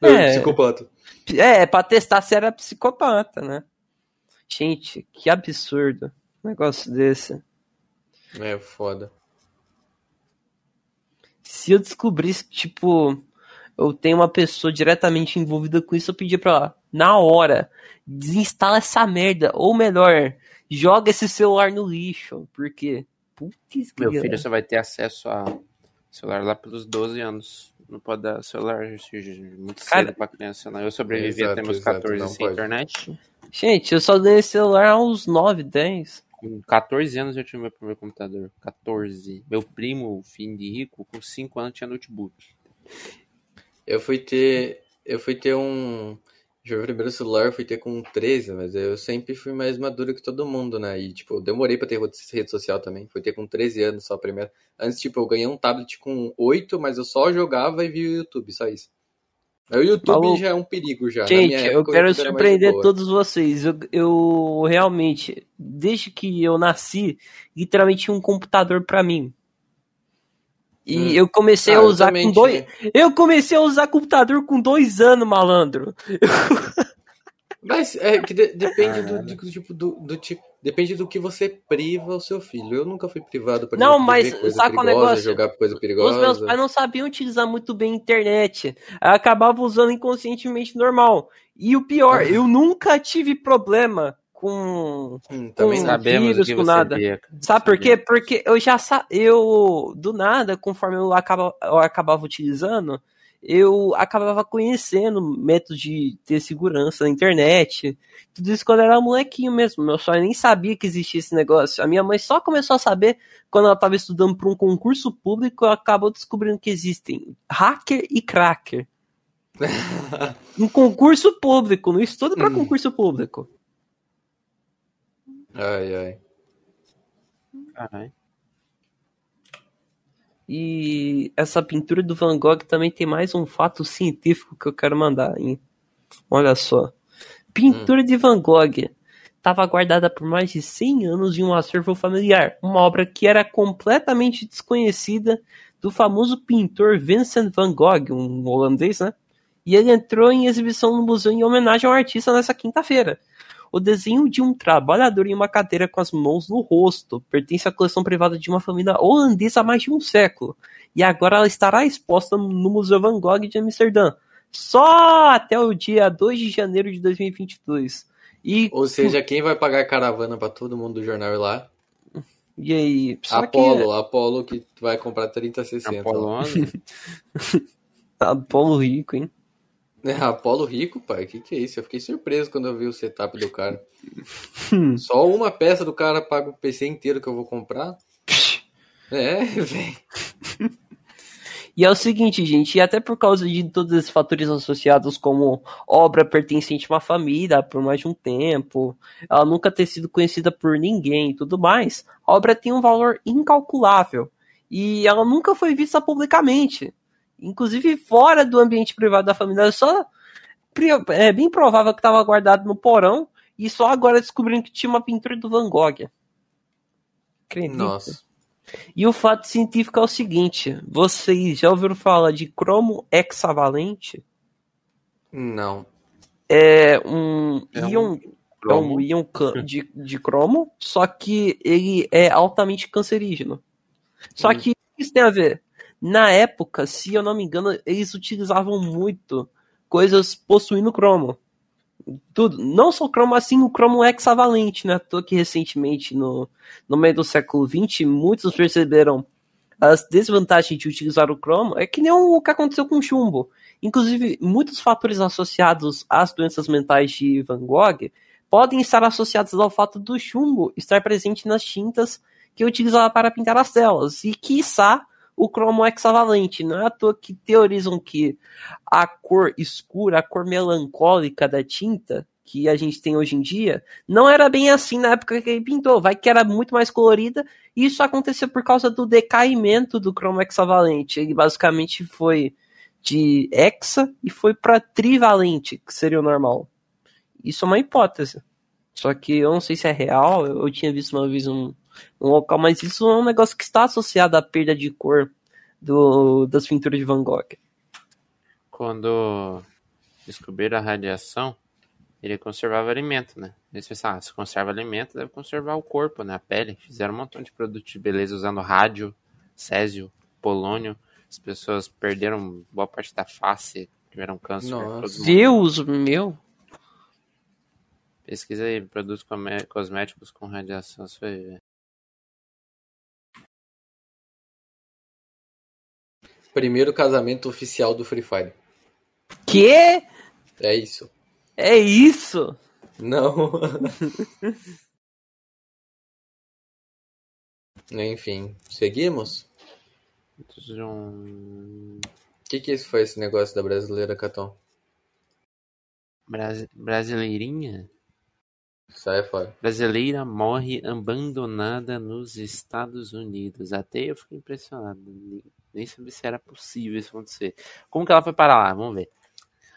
É. 0.00 0.32
Psicopata. 0.32 0.88
É, 1.36 1.66
pra 1.66 1.82
testar 1.82 2.22
se 2.22 2.34
era 2.34 2.52
psicopata, 2.52 3.40
né? 3.40 3.64
Gente, 4.48 5.06
que 5.12 5.28
absurdo 5.28 6.10
um 6.42 6.48
negócio 6.48 6.92
desse. 6.92 7.42
É 8.40 8.58
foda. 8.58 9.10
Se 11.42 11.72
eu 11.72 11.78
descobrisse 11.78 12.44
que, 12.44 12.56
tipo, 12.56 13.22
eu 13.76 13.92
tenho 13.92 14.16
uma 14.16 14.28
pessoa 14.28 14.72
diretamente 14.72 15.38
envolvida 15.38 15.80
com 15.80 15.96
isso, 15.96 16.10
eu 16.10 16.14
pedia 16.14 16.38
pra 16.38 16.50
ela, 16.50 16.78
na 16.92 17.18
hora, 17.18 17.70
desinstala 18.06 18.78
essa 18.78 19.06
merda. 19.06 19.50
Ou 19.54 19.74
melhor, 19.74 20.34
joga 20.70 21.10
esse 21.10 21.28
celular 21.28 21.72
no 21.72 21.86
lixo. 21.86 22.48
Porque, 22.52 23.06
putz, 23.34 23.92
Meu 23.98 24.12
filho 24.12 24.38
só 24.38 24.50
vai 24.50 24.62
ter 24.62 24.76
acesso 24.76 25.28
a 25.28 25.44
celular 26.10 26.42
lá 26.42 26.54
pelos 26.54 26.86
12 26.86 27.20
anos. 27.20 27.74
Não 27.88 27.98
pode 27.98 28.22
dar 28.22 28.42
celular 28.42 28.86
muito 28.86 29.80
cedo 29.82 29.88
Cara- 29.90 30.12
pra 30.12 30.28
criança, 30.28 30.70
não. 30.70 30.80
Eu 30.80 30.90
sobrevivi 30.90 31.40
Exato, 31.42 31.52
até 31.52 31.62
meus 31.62 31.78
exato, 31.78 31.96
14 32.02 32.20
não 32.20 32.28
sem 32.28 32.38
pode. 32.38 32.52
internet. 32.52 33.18
Gente, 33.50 33.94
eu 33.94 34.00
só 34.00 34.18
ganhei 34.18 34.42
celular 34.42 34.88
aos 34.88 35.26
9, 35.26 35.62
10. 35.62 36.22
Com 36.32 36.60
14 36.62 37.18
anos 37.18 37.36
eu 37.36 37.42
tive 37.44 37.62
meu 37.62 37.70
primeiro 37.70 37.98
computador. 37.98 38.50
14. 38.60 39.42
Meu 39.50 39.62
primo, 39.62 40.22
filho 40.22 40.56
de 40.56 40.70
rico, 40.70 41.04
com 41.06 41.20
5 41.20 41.58
anos 41.58 41.72
tinha 41.72 41.88
notebook. 41.88 42.34
Eu 43.86 43.98
fui 44.00 44.18
ter. 44.18 44.82
Eu 45.04 45.18
fui 45.18 45.34
ter 45.34 45.54
um. 45.54 46.18
Meu 46.68 46.82
primeiro 46.82 47.10
celular 47.10 47.46
eu 47.46 47.52
fui 47.52 47.64
ter 47.64 47.78
com 47.78 48.02
13, 48.02 48.52
mas 48.52 48.74
eu 48.74 48.96
sempre 48.96 49.34
fui 49.34 49.52
mais 49.52 49.78
maduro 49.78 50.14
que 50.14 50.22
todo 50.22 50.46
mundo, 50.46 50.78
né? 50.78 50.98
E, 51.00 51.12
tipo, 51.12 51.34
eu 51.34 51.40
demorei 51.40 51.76
pra 51.76 51.86
ter 51.86 52.00
rede 52.00 52.50
social 52.50 52.80
também. 52.80 53.06
Fui 53.08 53.20
ter 53.20 53.32
com 53.32 53.46
13 53.46 53.82
anos 53.82 54.04
só 54.04 54.14
a 54.14 54.18
primeira. 54.18 54.52
Antes, 54.78 55.00
tipo, 55.00 55.20
eu 55.20 55.26
ganhei 55.26 55.46
um 55.46 55.56
tablet 55.56 55.98
com 55.98 56.32
8, 56.36 56.78
mas 56.78 56.98
eu 56.98 57.04
só 57.04 57.32
jogava 57.32 57.84
e 57.84 57.88
via 57.88 58.08
o 58.08 58.12
YouTube, 58.12 58.52
só 58.52 58.68
isso. 58.68 58.88
O 59.70 59.76
YouTube 59.76 60.08
Maluco. 60.08 60.38
já 60.38 60.48
é 60.48 60.54
um 60.54 60.64
perigo 60.64 61.10
já. 61.10 61.26
Gente, 61.26 61.52
eu 61.52 61.80
época, 61.80 61.90
o 61.90 61.94
quero 61.94 62.14
surpreender 62.14 62.72
todos 62.80 63.06
vocês. 63.06 63.66
Eu, 63.66 63.78
eu 63.92 64.62
realmente, 64.62 65.46
desde 65.58 66.10
que 66.10 66.42
eu 66.42 66.56
nasci, 66.56 67.18
literalmente 67.54 68.04
tinha 68.04 68.16
um 68.16 68.20
computador 68.20 68.84
pra 68.84 69.02
mim. 69.02 69.32
E 70.88 70.96
Hum. 70.98 71.08
eu 71.10 71.28
comecei 71.28 71.74
Ah, 71.74 71.78
a 71.78 71.82
usar 71.82 72.10
com 72.12 72.32
dois. 72.32 72.64
Eu 72.94 73.12
comecei 73.12 73.58
a 73.58 73.60
usar 73.60 73.86
computador 73.88 74.46
com 74.46 74.58
dois 74.58 75.00
anos, 75.02 75.28
malandro. 75.28 75.94
Mas 77.62 77.96
é 77.96 78.20
que 78.20 78.32
de- 78.32 78.54
depende 78.54 79.02
do, 79.02 79.08
Caralho. 79.08 79.36
do 79.36 79.50
tipo 79.50 79.74
do, 79.74 79.90
do 80.00 80.16
tipo. 80.16 80.42
Depende 80.62 80.94
do 80.94 81.06
que 81.06 81.18
você 81.18 81.48
priva 81.68 82.16
o 82.16 82.20
seu 82.20 82.40
filho. 82.40 82.74
Eu 82.74 82.84
nunca 82.84 83.08
fui 83.08 83.20
privado 83.20 83.68
por 83.68 83.78
Não, 83.78 83.98
mas 83.98 84.32
coisa 84.34 84.56
sabe 84.56 84.74
qual 84.74 84.86
é 84.88 84.90
o 84.90 84.94
perigosa, 84.94 85.10
negócio? 85.10 85.30
jogar 85.30 85.48
coisa 85.50 85.78
perigosa. 85.78 86.14
Os 86.14 86.20
meus 86.20 86.38
pais 86.40 86.58
não 86.58 86.68
sabiam 86.68 87.06
utilizar 87.06 87.46
muito 87.46 87.74
bem 87.74 87.92
a 87.92 87.96
internet. 87.96 88.74
Eu 89.00 89.10
acabava 89.10 89.60
usando 89.62 89.92
inconscientemente 89.92 90.76
normal. 90.76 91.28
E 91.56 91.76
o 91.76 91.86
pior, 91.86 92.20
Ah. 92.20 92.24
eu 92.24 92.46
nunca 92.48 92.98
tive 92.98 93.34
problema 93.36 94.16
com 94.40 95.18
Hum, 95.30 95.50
também 95.50 95.80
com- 95.80 95.86
não. 95.86 95.90
Sabemos 95.90 96.36
vírus, 96.36 96.52
com 96.52 96.62
nada. 96.62 96.96
cara. 96.96 97.20
Sabe 97.40 97.64
por 97.64 97.76
quê? 97.78 97.96
Porque 97.96 98.40
eu 98.46 98.58
já 98.60 98.78
sa... 98.78 99.04
eu 99.10 99.92
do 99.96 100.12
nada, 100.12 100.56
conforme 100.56 100.96
eu, 100.96 101.12
acaba... 101.12 101.52
eu 101.60 101.78
acabava 101.78 102.24
utilizando, 102.24 103.00
eu 103.42 103.94
acabava 103.96 104.44
conhecendo 104.44 105.20
métodos 105.20 105.80
de 105.80 106.16
ter 106.24 106.38
segurança 106.40 107.02
na 107.04 107.10
internet. 107.10 107.98
Tudo 108.32 108.52
isso 108.52 108.64
quando 108.64 108.78
eu 108.80 108.84
era 108.86 109.00
molequinho 109.00 109.50
mesmo. 109.50 109.84
Meu 109.84 109.98
pai 109.98 110.20
nem 110.20 110.32
sabia 110.32 110.76
que 110.76 110.86
existia 110.86 111.18
esse 111.18 111.34
negócio. 111.34 111.82
A 111.82 111.86
minha 111.88 112.02
mãe 112.04 112.18
só 112.18 112.40
começou 112.40 112.76
a 112.76 112.78
saber 112.78 113.18
quando 113.50 113.64
ela 113.64 113.74
estava 113.74 113.96
estudando 113.96 114.36
para 114.36 114.48
um 114.48 114.54
concurso 114.56 115.10
público. 115.12 115.64
Ela 115.64 115.74
acabou 115.74 116.10
descobrindo 116.12 116.58
que 116.60 116.70
existem 116.70 117.36
hacker 117.50 118.06
e 118.08 118.22
cracker. 118.22 118.86
Um 120.58 120.68
concurso 120.68 121.32
público, 121.40 121.92
no 121.92 122.00
estudo 122.00 122.34
para 122.36 122.48
Hum. 122.48 122.54
concurso 122.54 122.90
público. 122.92 123.48
Ai, 125.54 125.94
ai. 125.94 126.18
Caralho. 127.74 128.12
E 130.48 131.30
essa 131.36 131.62
pintura 131.62 132.02
do 132.02 132.14
Van 132.14 132.38
Gogh 132.38 132.64
também 132.66 132.90
tem 132.90 133.06
mais 133.06 133.34
um 133.34 133.44
fato 133.44 133.84
científico 133.84 134.56
que 134.56 134.66
eu 134.66 134.72
quero 134.72 134.96
mandar, 134.96 135.38
hein? 135.38 135.60
Olha 136.30 136.54
só. 136.54 136.90
Pintura 137.52 138.02
de 138.02 138.16
Van 138.16 138.40
Gogh 138.40 138.88
estava 139.36 139.66
guardada 139.66 140.08
por 140.08 140.26
mais 140.26 140.50
de 140.50 140.62
100 140.62 141.06
anos 141.06 141.38
em 141.38 141.44
um 141.44 141.54
acervo 141.54 141.94
familiar, 141.94 142.56
uma 142.62 142.80
obra 142.80 143.04
que 143.04 143.26
era 143.26 143.44
completamente 143.44 144.46
desconhecida 144.46 145.40
do 145.80 145.90
famoso 145.90 146.40
pintor 146.44 146.98
Vincent 146.98 147.54
van 147.54 147.72
Gogh, 147.74 148.10
um 148.10 148.46
holandês, 148.46 149.00
né? 149.00 149.12
E 149.64 149.76
ele 149.76 149.90
entrou 149.90 150.32
em 150.32 150.46
exibição 150.46 150.96
no 150.96 151.04
museu 151.04 151.30
em 151.30 151.44
homenagem 151.44 151.88
ao 151.88 151.94
artista 151.94 152.32
nessa 152.32 152.54
quinta-feira. 152.54 153.20
O 153.70 153.78
desenho 153.78 154.28
de 154.28 154.40
um 154.40 154.54
trabalhador 154.54 155.26
em 155.26 155.34
uma 155.34 155.48
cadeira 155.48 155.86
com 155.86 156.00
as 156.00 156.10
mãos 156.12 156.48
no 156.48 156.60
rosto 156.60 157.20
pertence 157.30 157.68
à 157.68 157.72
coleção 157.72 158.02
privada 158.02 158.38
de 158.38 158.48
uma 158.50 158.60
família 158.60 158.96
holandesa 158.98 159.60
há 159.60 159.64
mais 159.64 159.82
de 159.82 159.90
um 159.90 160.00
século. 160.00 160.56
E 160.94 161.02
agora 161.02 161.36
ela 161.36 161.46
estará 161.46 161.84
exposta 161.84 162.36
no 162.36 162.70
Museu 162.70 163.00
Van 163.00 163.20
Gogh 163.20 163.46
de 163.46 163.58
Amsterdã. 163.58 164.12
Só 164.50 165.30
até 165.30 165.58
o 165.58 165.74
dia 165.74 166.08
2 166.08 166.38
de 166.38 166.50
janeiro 166.50 166.90
de 166.90 167.00
2022. 167.00 168.06
E, 168.44 168.70
Ou 168.72 168.86
seja, 168.86 169.22
quem 169.22 169.42
vai 169.42 169.54
pagar 169.54 169.84
caravana 169.84 170.36
pra 170.36 170.48
todo 170.48 170.76
mundo 170.76 170.94
do 170.94 171.04
jornal 171.04 171.34
ir 171.34 171.38
lá? 171.38 171.68
e 172.56 172.72
aí? 172.72 173.18
Apolo, 173.30 173.92
Apolo 173.92 174.44
que 174.44 174.64
vai 174.80 174.96
comprar 174.96 175.28
30, 175.28 175.64
60. 175.64 176.00
Apolo 176.00 176.26
11? 176.26 176.66
que 176.72 177.62
Apolo 178.18 178.78
rico, 178.78 179.16
hein? 179.16 179.30
É, 180.04 180.12
Apolo 180.12 180.64
rico, 180.64 181.00
pai. 181.00 181.26
Que 181.26 181.40
que 181.40 181.54
é 181.54 181.58
isso? 181.58 181.78
Eu 181.78 181.84
fiquei 181.84 182.00
surpreso 182.00 182.50
quando 182.50 182.68
eu 182.68 182.76
vi 182.76 182.86
o 182.86 182.92
setup 182.92 183.38
do 183.38 183.50
cara. 183.50 183.82
Hum. 184.72 184.96
Só 184.96 185.26
uma 185.26 185.50
peça 185.50 185.84
do 185.84 185.92
cara 185.92 186.22
paga 186.22 186.50
o 186.50 186.56
PC 186.56 186.86
inteiro 186.86 187.20
que 187.20 187.28
eu 187.28 187.34
vou 187.34 187.44
comprar? 187.44 187.96
É, 189.10 189.44
velho. 189.60 189.96
E 191.78 191.84
é 191.84 191.90
o 191.90 191.94
seguinte, 191.94 192.44
gente, 192.44 192.76
e 192.76 192.80
até 192.80 192.98
por 192.98 193.16
causa 193.16 193.46
de 193.46 193.62
todos 193.62 193.92
esses 193.92 194.10
fatores 194.10 194.48
associados, 194.48 195.16
como 195.16 195.62
obra 195.86 196.24
pertencente 196.24 196.86
a 196.90 196.94
uma 196.94 197.00
família 197.00 197.62
por 197.62 197.80
mais 197.80 198.00
de 198.00 198.08
um 198.08 198.12
tempo, 198.12 198.98
ela 199.30 199.44
nunca 199.44 199.70
ter 199.70 199.86
sido 199.86 200.08
conhecida 200.08 200.50
por 200.50 200.76
ninguém 200.76 201.30
e 201.30 201.36
tudo 201.36 201.56
mais, 201.56 202.04
a 202.26 202.34
obra 202.34 202.56
tem 202.56 202.72
um 202.72 202.80
valor 202.80 203.20
incalculável. 203.24 204.28
E 204.68 205.06
ela 205.06 205.24
nunca 205.24 205.54
foi 205.54 205.72
vista 205.72 206.00
publicamente. 206.00 206.92
Inclusive 207.40 207.96
fora 207.96 208.44
do 208.44 208.58
ambiente 208.58 208.94
privado 208.94 209.26
da 209.26 209.34
família. 209.34 209.62
É 209.62 209.70
só 209.72 210.06
é 211.08 211.32
bem 211.32 211.50
provável 211.50 211.92
que 211.92 211.98
estava 211.98 212.22
guardado 212.22 212.64
no 212.64 212.76
porão 212.76 213.28
e 213.58 213.68
só 213.68 213.88
agora 213.88 214.20
descobrindo 214.20 214.62
que 214.62 214.72
tinha 214.72 214.88
uma 214.90 215.00
pintura 215.00 215.36
do 215.36 215.48
Van 215.50 215.68
Gogh. 215.68 216.08
Acredita? 217.48 217.76
Nossa. 217.76 218.22
E 218.94 219.06
o 219.06 219.12
fato 219.12 219.46
científico 219.46 219.98
é 219.98 220.02
o 220.02 220.06
seguinte: 220.08 220.78
vocês 220.86 221.58
já 221.58 221.70
ouviram 221.70 221.94
falar 221.94 222.32
de 222.32 222.46
cromo 222.46 223.06
hexavalente? 223.10 224.22
Não. 225.32 225.86
É 226.48 226.98
um 227.06 227.66
É 227.72 227.84
um 227.84 227.88
íon, 227.88 228.18
é 228.68 228.74
um 228.74 228.94
cromo. 228.94 229.00
íon 229.00 229.24
de, 229.64 229.90
de 229.94 230.18
cromo, 230.18 230.70
só 230.78 231.06
que 231.06 231.58
ele 231.64 232.08
é 232.10 232.30
altamente 232.30 232.88
cancerígeno. 232.88 233.62
Só 234.34 234.50
Hum. 234.50 234.54
que 234.54 234.70
o 234.70 234.74
que 234.96 235.02
isso 235.02 235.12
tem 235.12 235.22
a 235.22 235.30
ver? 235.30 235.62
Na 236.00 236.30
época, 236.30 236.86
se 236.86 237.14
eu 237.14 237.22
não 237.22 237.34
me 237.34 237.44
engano, 237.44 237.76
eles 237.84 238.14
utilizavam 238.14 238.80
muito 238.80 239.48
coisas 239.88 240.34
possuindo 240.34 240.92
cromo. 240.92 241.36
Tudo. 242.32 242.58
Não 242.58 242.92
só 242.92 243.08
cromo, 243.08 243.34
assim 243.34 243.60
o 243.60 243.68
cromo 243.68 244.04
hexavalente, 244.04 244.86
né? 244.86 244.98
Tô 244.98 245.22
que 245.22 245.34
recentemente, 245.34 246.16
no, 246.16 246.48
no 246.88 246.96
meio 246.96 247.14
do 247.14 247.24
século 247.24 247.66
XX, 247.66 248.06
muitos 248.06 248.54
perceberam 248.54 249.26
as 249.80 250.06
desvantagens 250.08 250.78
de 250.78 250.88
utilizar 250.88 251.30
o 251.30 251.36
cromo 251.36 251.78
é 251.78 251.86
que 251.86 252.00
nem 252.00 252.10
o 252.10 252.40
que 252.40 252.50
aconteceu 252.50 252.86
com 252.86 252.98
o 252.98 253.02
chumbo. 253.02 253.48
Inclusive, 253.80 254.38
muitos 254.40 254.80
fatores 254.80 255.20
associados 255.20 256.04
às 256.08 256.32
doenças 256.32 256.66
mentais 256.66 257.12
de 257.12 257.42
Van 257.42 257.60
Gogh 257.60 258.10
podem 258.50 258.80
estar 258.80 259.04
associados 259.04 259.54
ao 259.54 259.70
fato 259.70 259.98
do 259.98 260.18
chumbo 260.18 260.72
estar 260.76 261.00
presente 261.02 261.46
nas 261.46 261.62
tintas 261.62 262.20
que 262.56 262.64
utilizava 262.64 263.08
para 263.08 263.30
pintar 263.30 263.56
as 263.56 263.72
telas, 263.72 264.24
e 264.24 264.34
quiçá 264.34 265.06
o 265.38 265.48
cromo 265.48 265.86
hexavalente. 265.86 266.64
Não 266.64 266.80
é 266.80 266.86
à 266.86 266.90
toa 266.90 267.14
que 267.14 267.32
teorizam 267.32 267.98
que 267.98 268.36
a 268.84 269.06
cor 269.06 269.54
escura, 269.56 270.18
a 270.18 270.22
cor 270.22 270.44
melancólica 270.44 271.48
da 271.48 271.62
tinta 271.62 272.26
que 272.44 272.66
a 272.66 272.76
gente 272.76 273.00
tem 273.02 273.14
hoje 273.14 273.36
em 273.36 273.42
dia, 273.42 273.84
não 274.08 274.26
era 274.26 274.48
bem 274.48 274.70
assim 274.70 274.98
na 274.98 275.12
época 275.12 275.42
que 275.42 275.50
ele 275.50 275.60
pintou, 275.60 276.00
vai 276.00 276.16
que 276.16 276.30
era 276.30 276.42
muito 276.42 276.72
mais 276.72 276.90
colorida, 276.90 277.44
e 277.76 277.84
isso 277.84 278.02
aconteceu 278.02 278.48
por 278.48 278.64
causa 278.64 278.90
do 278.90 279.04
decaimento 279.04 280.00
do 280.00 280.14
cromo 280.14 280.40
hexavalente. 280.40 281.20
Ele 281.20 281.34
basicamente 281.34 282.06
foi 282.06 282.54
de 283.02 283.50
hexa 283.52 284.10
e 284.24 284.30
foi 284.30 284.54
para 284.54 284.80
trivalente, 284.80 285.76
que 285.76 285.92
seria 285.92 286.18
o 286.18 286.22
normal. 286.22 286.66
Isso 287.44 287.66
é 287.66 287.68
uma 287.68 287.78
hipótese. 287.78 288.42
Só 288.94 289.12
que 289.12 289.36
eu 289.36 289.52
não 289.52 289.60
sei 289.60 289.76
se 289.76 289.86
é 289.86 289.92
real, 289.92 290.46
eu 290.46 290.70
tinha 290.72 290.90
visto 290.90 291.16
uma 291.16 291.28
vez 291.28 291.46
um, 291.46 291.74
um 292.20 292.28
local, 292.28 292.58
mas 292.58 292.82
isso 292.82 293.08
é 293.08 293.16
um 293.16 293.24
negócio 293.24 293.56
que 293.56 293.64
está 293.64 293.84
associado 293.84 294.36
à 294.36 294.42
perda 294.42 294.74
de 294.74 294.90
cor 294.90 295.30
do, 295.80 296.46
das 296.46 296.66
pinturas 296.66 296.98
de 296.98 297.04
Van 297.04 297.22
Gogh. 297.22 297.56
Quando 298.70 299.62
descobriram 300.26 300.78
a 300.78 300.80
radiação, 300.80 301.56
ele 302.22 302.36
conservava 302.36 302.90
alimento, 302.90 303.38
né? 303.38 303.54
Eles 303.72 303.86
pensaram, 303.86 304.18
ah, 304.18 304.20
se 304.20 304.32
conserva 304.32 304.70
alimento, 304.70 305.14
deve 305.14 305.30
conservar 305.30 305.74
o 305.76 305.82
corpo, 305.82 306.24
né? 306.24 306.34
A 306.34 306.38
pele. 306.38 306.76
Fizeram 306.80 307.14
um 307.14 307.18
montão 307.18 307.42
de 307.42 307.52
produtos 307.52 307.90
de 307.90 307.98
beleza 307.98 308.34
usando 308.34 308.60
rádio, 308.60 309.14
césio, 309.54 310.10
polônio. 310.40 310.96
As 311.28 311.38
pessoas 311.38 311.88
perderam 311.88 312.64
boa 312.72 312.86
parte 312.86 313.14
da 313.14 313.24
face, 313.24 313.88
tiveram 314.10 314.38
câncer. 314.38 314.70
Nossa. 314.70 315.22
Deus 315.22 315.78
meu! 315.78 316.36
Pesquisa 318.24 318.64
aí, 318.64 318.80
produtos 318.80 319.24
cosméticos 319.68 320.30
com 320.30 320.46
radiação, 320.46 321.06
você 321.06 321.18
vai 321.20 321.36
ver. 321.36 321.62
Primeiro 326.58 326.92
casamento 326.92 327.48
oficial 327.48 327.94
do 327.94 328.04
Free 328.04 328.20
Fire. 328.20 328.52
Que? 329.46 330.02
É 330.60 330.74
isso. 330.74 331.08
É 331.56 331.76
isso? 331.76 332.56
Não. 332.98 333.52
Enfim, 337.92 338.56
seguimos? 338.68 339.46
O 340.36 342.00
que, 342.50 342.58
que 342.58 342.72
isso 342.72 342.88
foi 342.88 343.02
esse 343.02 343.20
negócio 343.20 343.54
da 343.54 343.62
brasileira, 343.62 344.16
Catão? 344.16 344.56
Brasi- 346.28 346.68
Brasileirinha? 346.74 347.88
Sai 348.90 349.22
fora. 349.22 349.56
Brasileira 349.62 350.24
morre 350.24 350.82
abandonada 350.84 352.00
nos 352.00 352.36
Estados 352.36 353.12
Unidos. 353.12 353.72
Até 353.72 354.06
eu 354.10 354.16
fiquei 354.16 354.38
impressionado. 354.38 355.00
Nem- 355.78 355.86
sabia 355.86 356.10
se 356.10 356.26
era 356.26 356.38
possível 356.38 356.98
isso 356.98 357.10
acontecer. 357.10 357.54
Como 357.90 358.04
que 358.04 358.12
ela 358.12 358.22
foi 358.22 358.32
parar 358.32 358.56
lá? 358.56 358.74
Vamos 358.74 358.94
ver. 358.96 359.10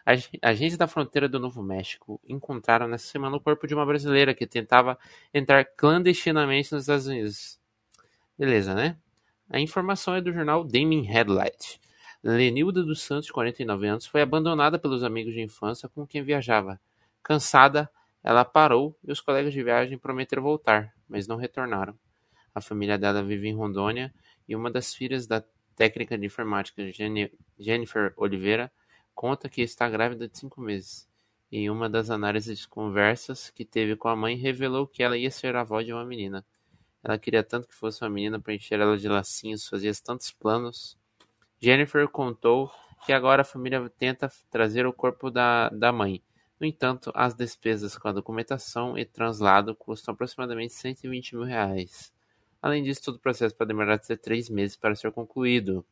Ag- 0.06 0.40
Agentes 0.42 0.78
da 0.78 0.88
fronteira 0.88 1.30
do 1.30 1.40
Novo 1.40 1.62
México 1.64 2.20
encontraram 2.28 2.88
nessa 2.88 3.08
semana 3.08 3.36
o 3.38 3.40
corpo 3.40 3.68
de 3.68 3.74
uma 3.76 3.86
brasileira 3.86 4.34
que 4.34 4.48
tentava 4.48 4.98
entrar 5.34 5.64
clandestinamente 5.66 6.72
nos 6.74 6.84
Estados 6.84 7.08
Unidos. 7.08 7.60
Beleza, 8.38 8.74
né? 8.74 8.98
A 9.50 9.60
informação 9.60 10.16
é 10.16 10.22
do 10.22 10.32
jornal 10.34 10.64
Damien 10.64 11.04
Headlight. 11.04 11.80
Lenilda 12.24 12.84
dos 12.84 13.02
Santos, 13.02 13.26
de 13.28 13.34
49 13.34 13.88
anos, 13.88 14.06
foi 14.06 14.22
abandonada 14.22 14.78
pelos 14.80 15.04
amigos 15.04 15.34
de 15.34 15.42
infância 15.42 15.90
com 15.90 16.06
quem 16.06 16.24
viajava. 16.24 16.80
Cansada, 17.24 17.90
ela 18.24 18.46
parou 18.46 18.96
e 19.04 19.12
os 19.12 19.20
colegas 19.20 19.54
de 19.54 19.64
viagem 19.64 19.98
prometeram 19.98 20.44
voltar, 20.44 20.94
mas 21.10 21.28
não 21.28 21.36
retornaram. 21.38 21.98
A 22.54 22.62
família 22.62 22.98
dela 22.98 23.24
vive 23.24 23.48
em 23.48 23.56
Rondônia 23.56 24.14
e 24.48 24.56
uma 24.56 24.70
das 24.70 24.94
filhas 24.94 25.26
da 25.28 25.44
técnica 25.76 26.18
de 26.18 26.26
informática, 26.26 26.84
Jennifer 27.60 28.14
Oliveira, 28.18 28.72
conta 29.14 29.50
que 29.50 29.62
está 29.62 29.90
grávida 29.90 30.28
de 30.28 30.38
cinco 30.38 30.62
meses. 30.62 31.10
E 31.52 31.70
uma 31.70 31.90
das 31.90 32.10
análises 32.10 32.60
de 32.60 32.68
conversas 32.68 33.50
que 33.50 33.66
teve 33.66 33.96
com 33.96 34.08
a 34.08 34.16
mãe 34.16 34.36
revelou 34.36 34.88
que 34.88 35.04
ela 35.04 35.18
ia 35.18 35.30
ser 35.30 35.56
avó 35.56 35.82
de 35.82 35.92
uma 35.92 36.06
menina. 36.06 36.46
Ela 37.04 37.18
queria 37.18 37.44
tanto 37.44 37.68
que 37.68 37.76
fosse 37.76 38.04
uma 38.04 38.10
menina 38.10 38.40
para 38.40 38.54
encher 38.54 38.80
ela 38.80 38.98
de 38.98 39.08
lacinhos, 39.08 39.68
fazia 39.68 39.92
tantos 40.04 40.32
planos. 40.32 40.98
Jennifer 41.60 42.08
contou 42.08 42.72
que 43.06 43.12
agora 43.12 43.42
a 43.42 43.46
família 43.46 43.90
tenta 43.98 44.32
trazer 44.50 44.86
o 44.86 44.94
corpo 44.94 45.30
da, 45.30 45.70
da 45.70 45.92
mãe. 45.92 46.24
No 46.60 46.68
entanto, 46.68 47.12
as 47.16 47.34
despesas 47.34 47.98
com 47.98 48.08
a 48.08 48.12
documentação 48.12 48.98
e 48.98 49.04
translado 49.04 49.76
custam 49.76 50.14
aproximadamente 50.14 50.74
120 50.74 51.36
mil 51.36 51.44
reais. 51.44 52.14
Além 52.62 52.84
disso, 52.84 53.02
todo 53.04 53.16
o 53.16 53.20
processo 53.20 53.56
pode 53.56 53.70
demorar 53.70 53.96
até 53.96 54.16
três 54.16 54.50
meses 54.50 54.76
para 54.76 54.94
ser 54.96 55.12
concluído. 55.12 55.84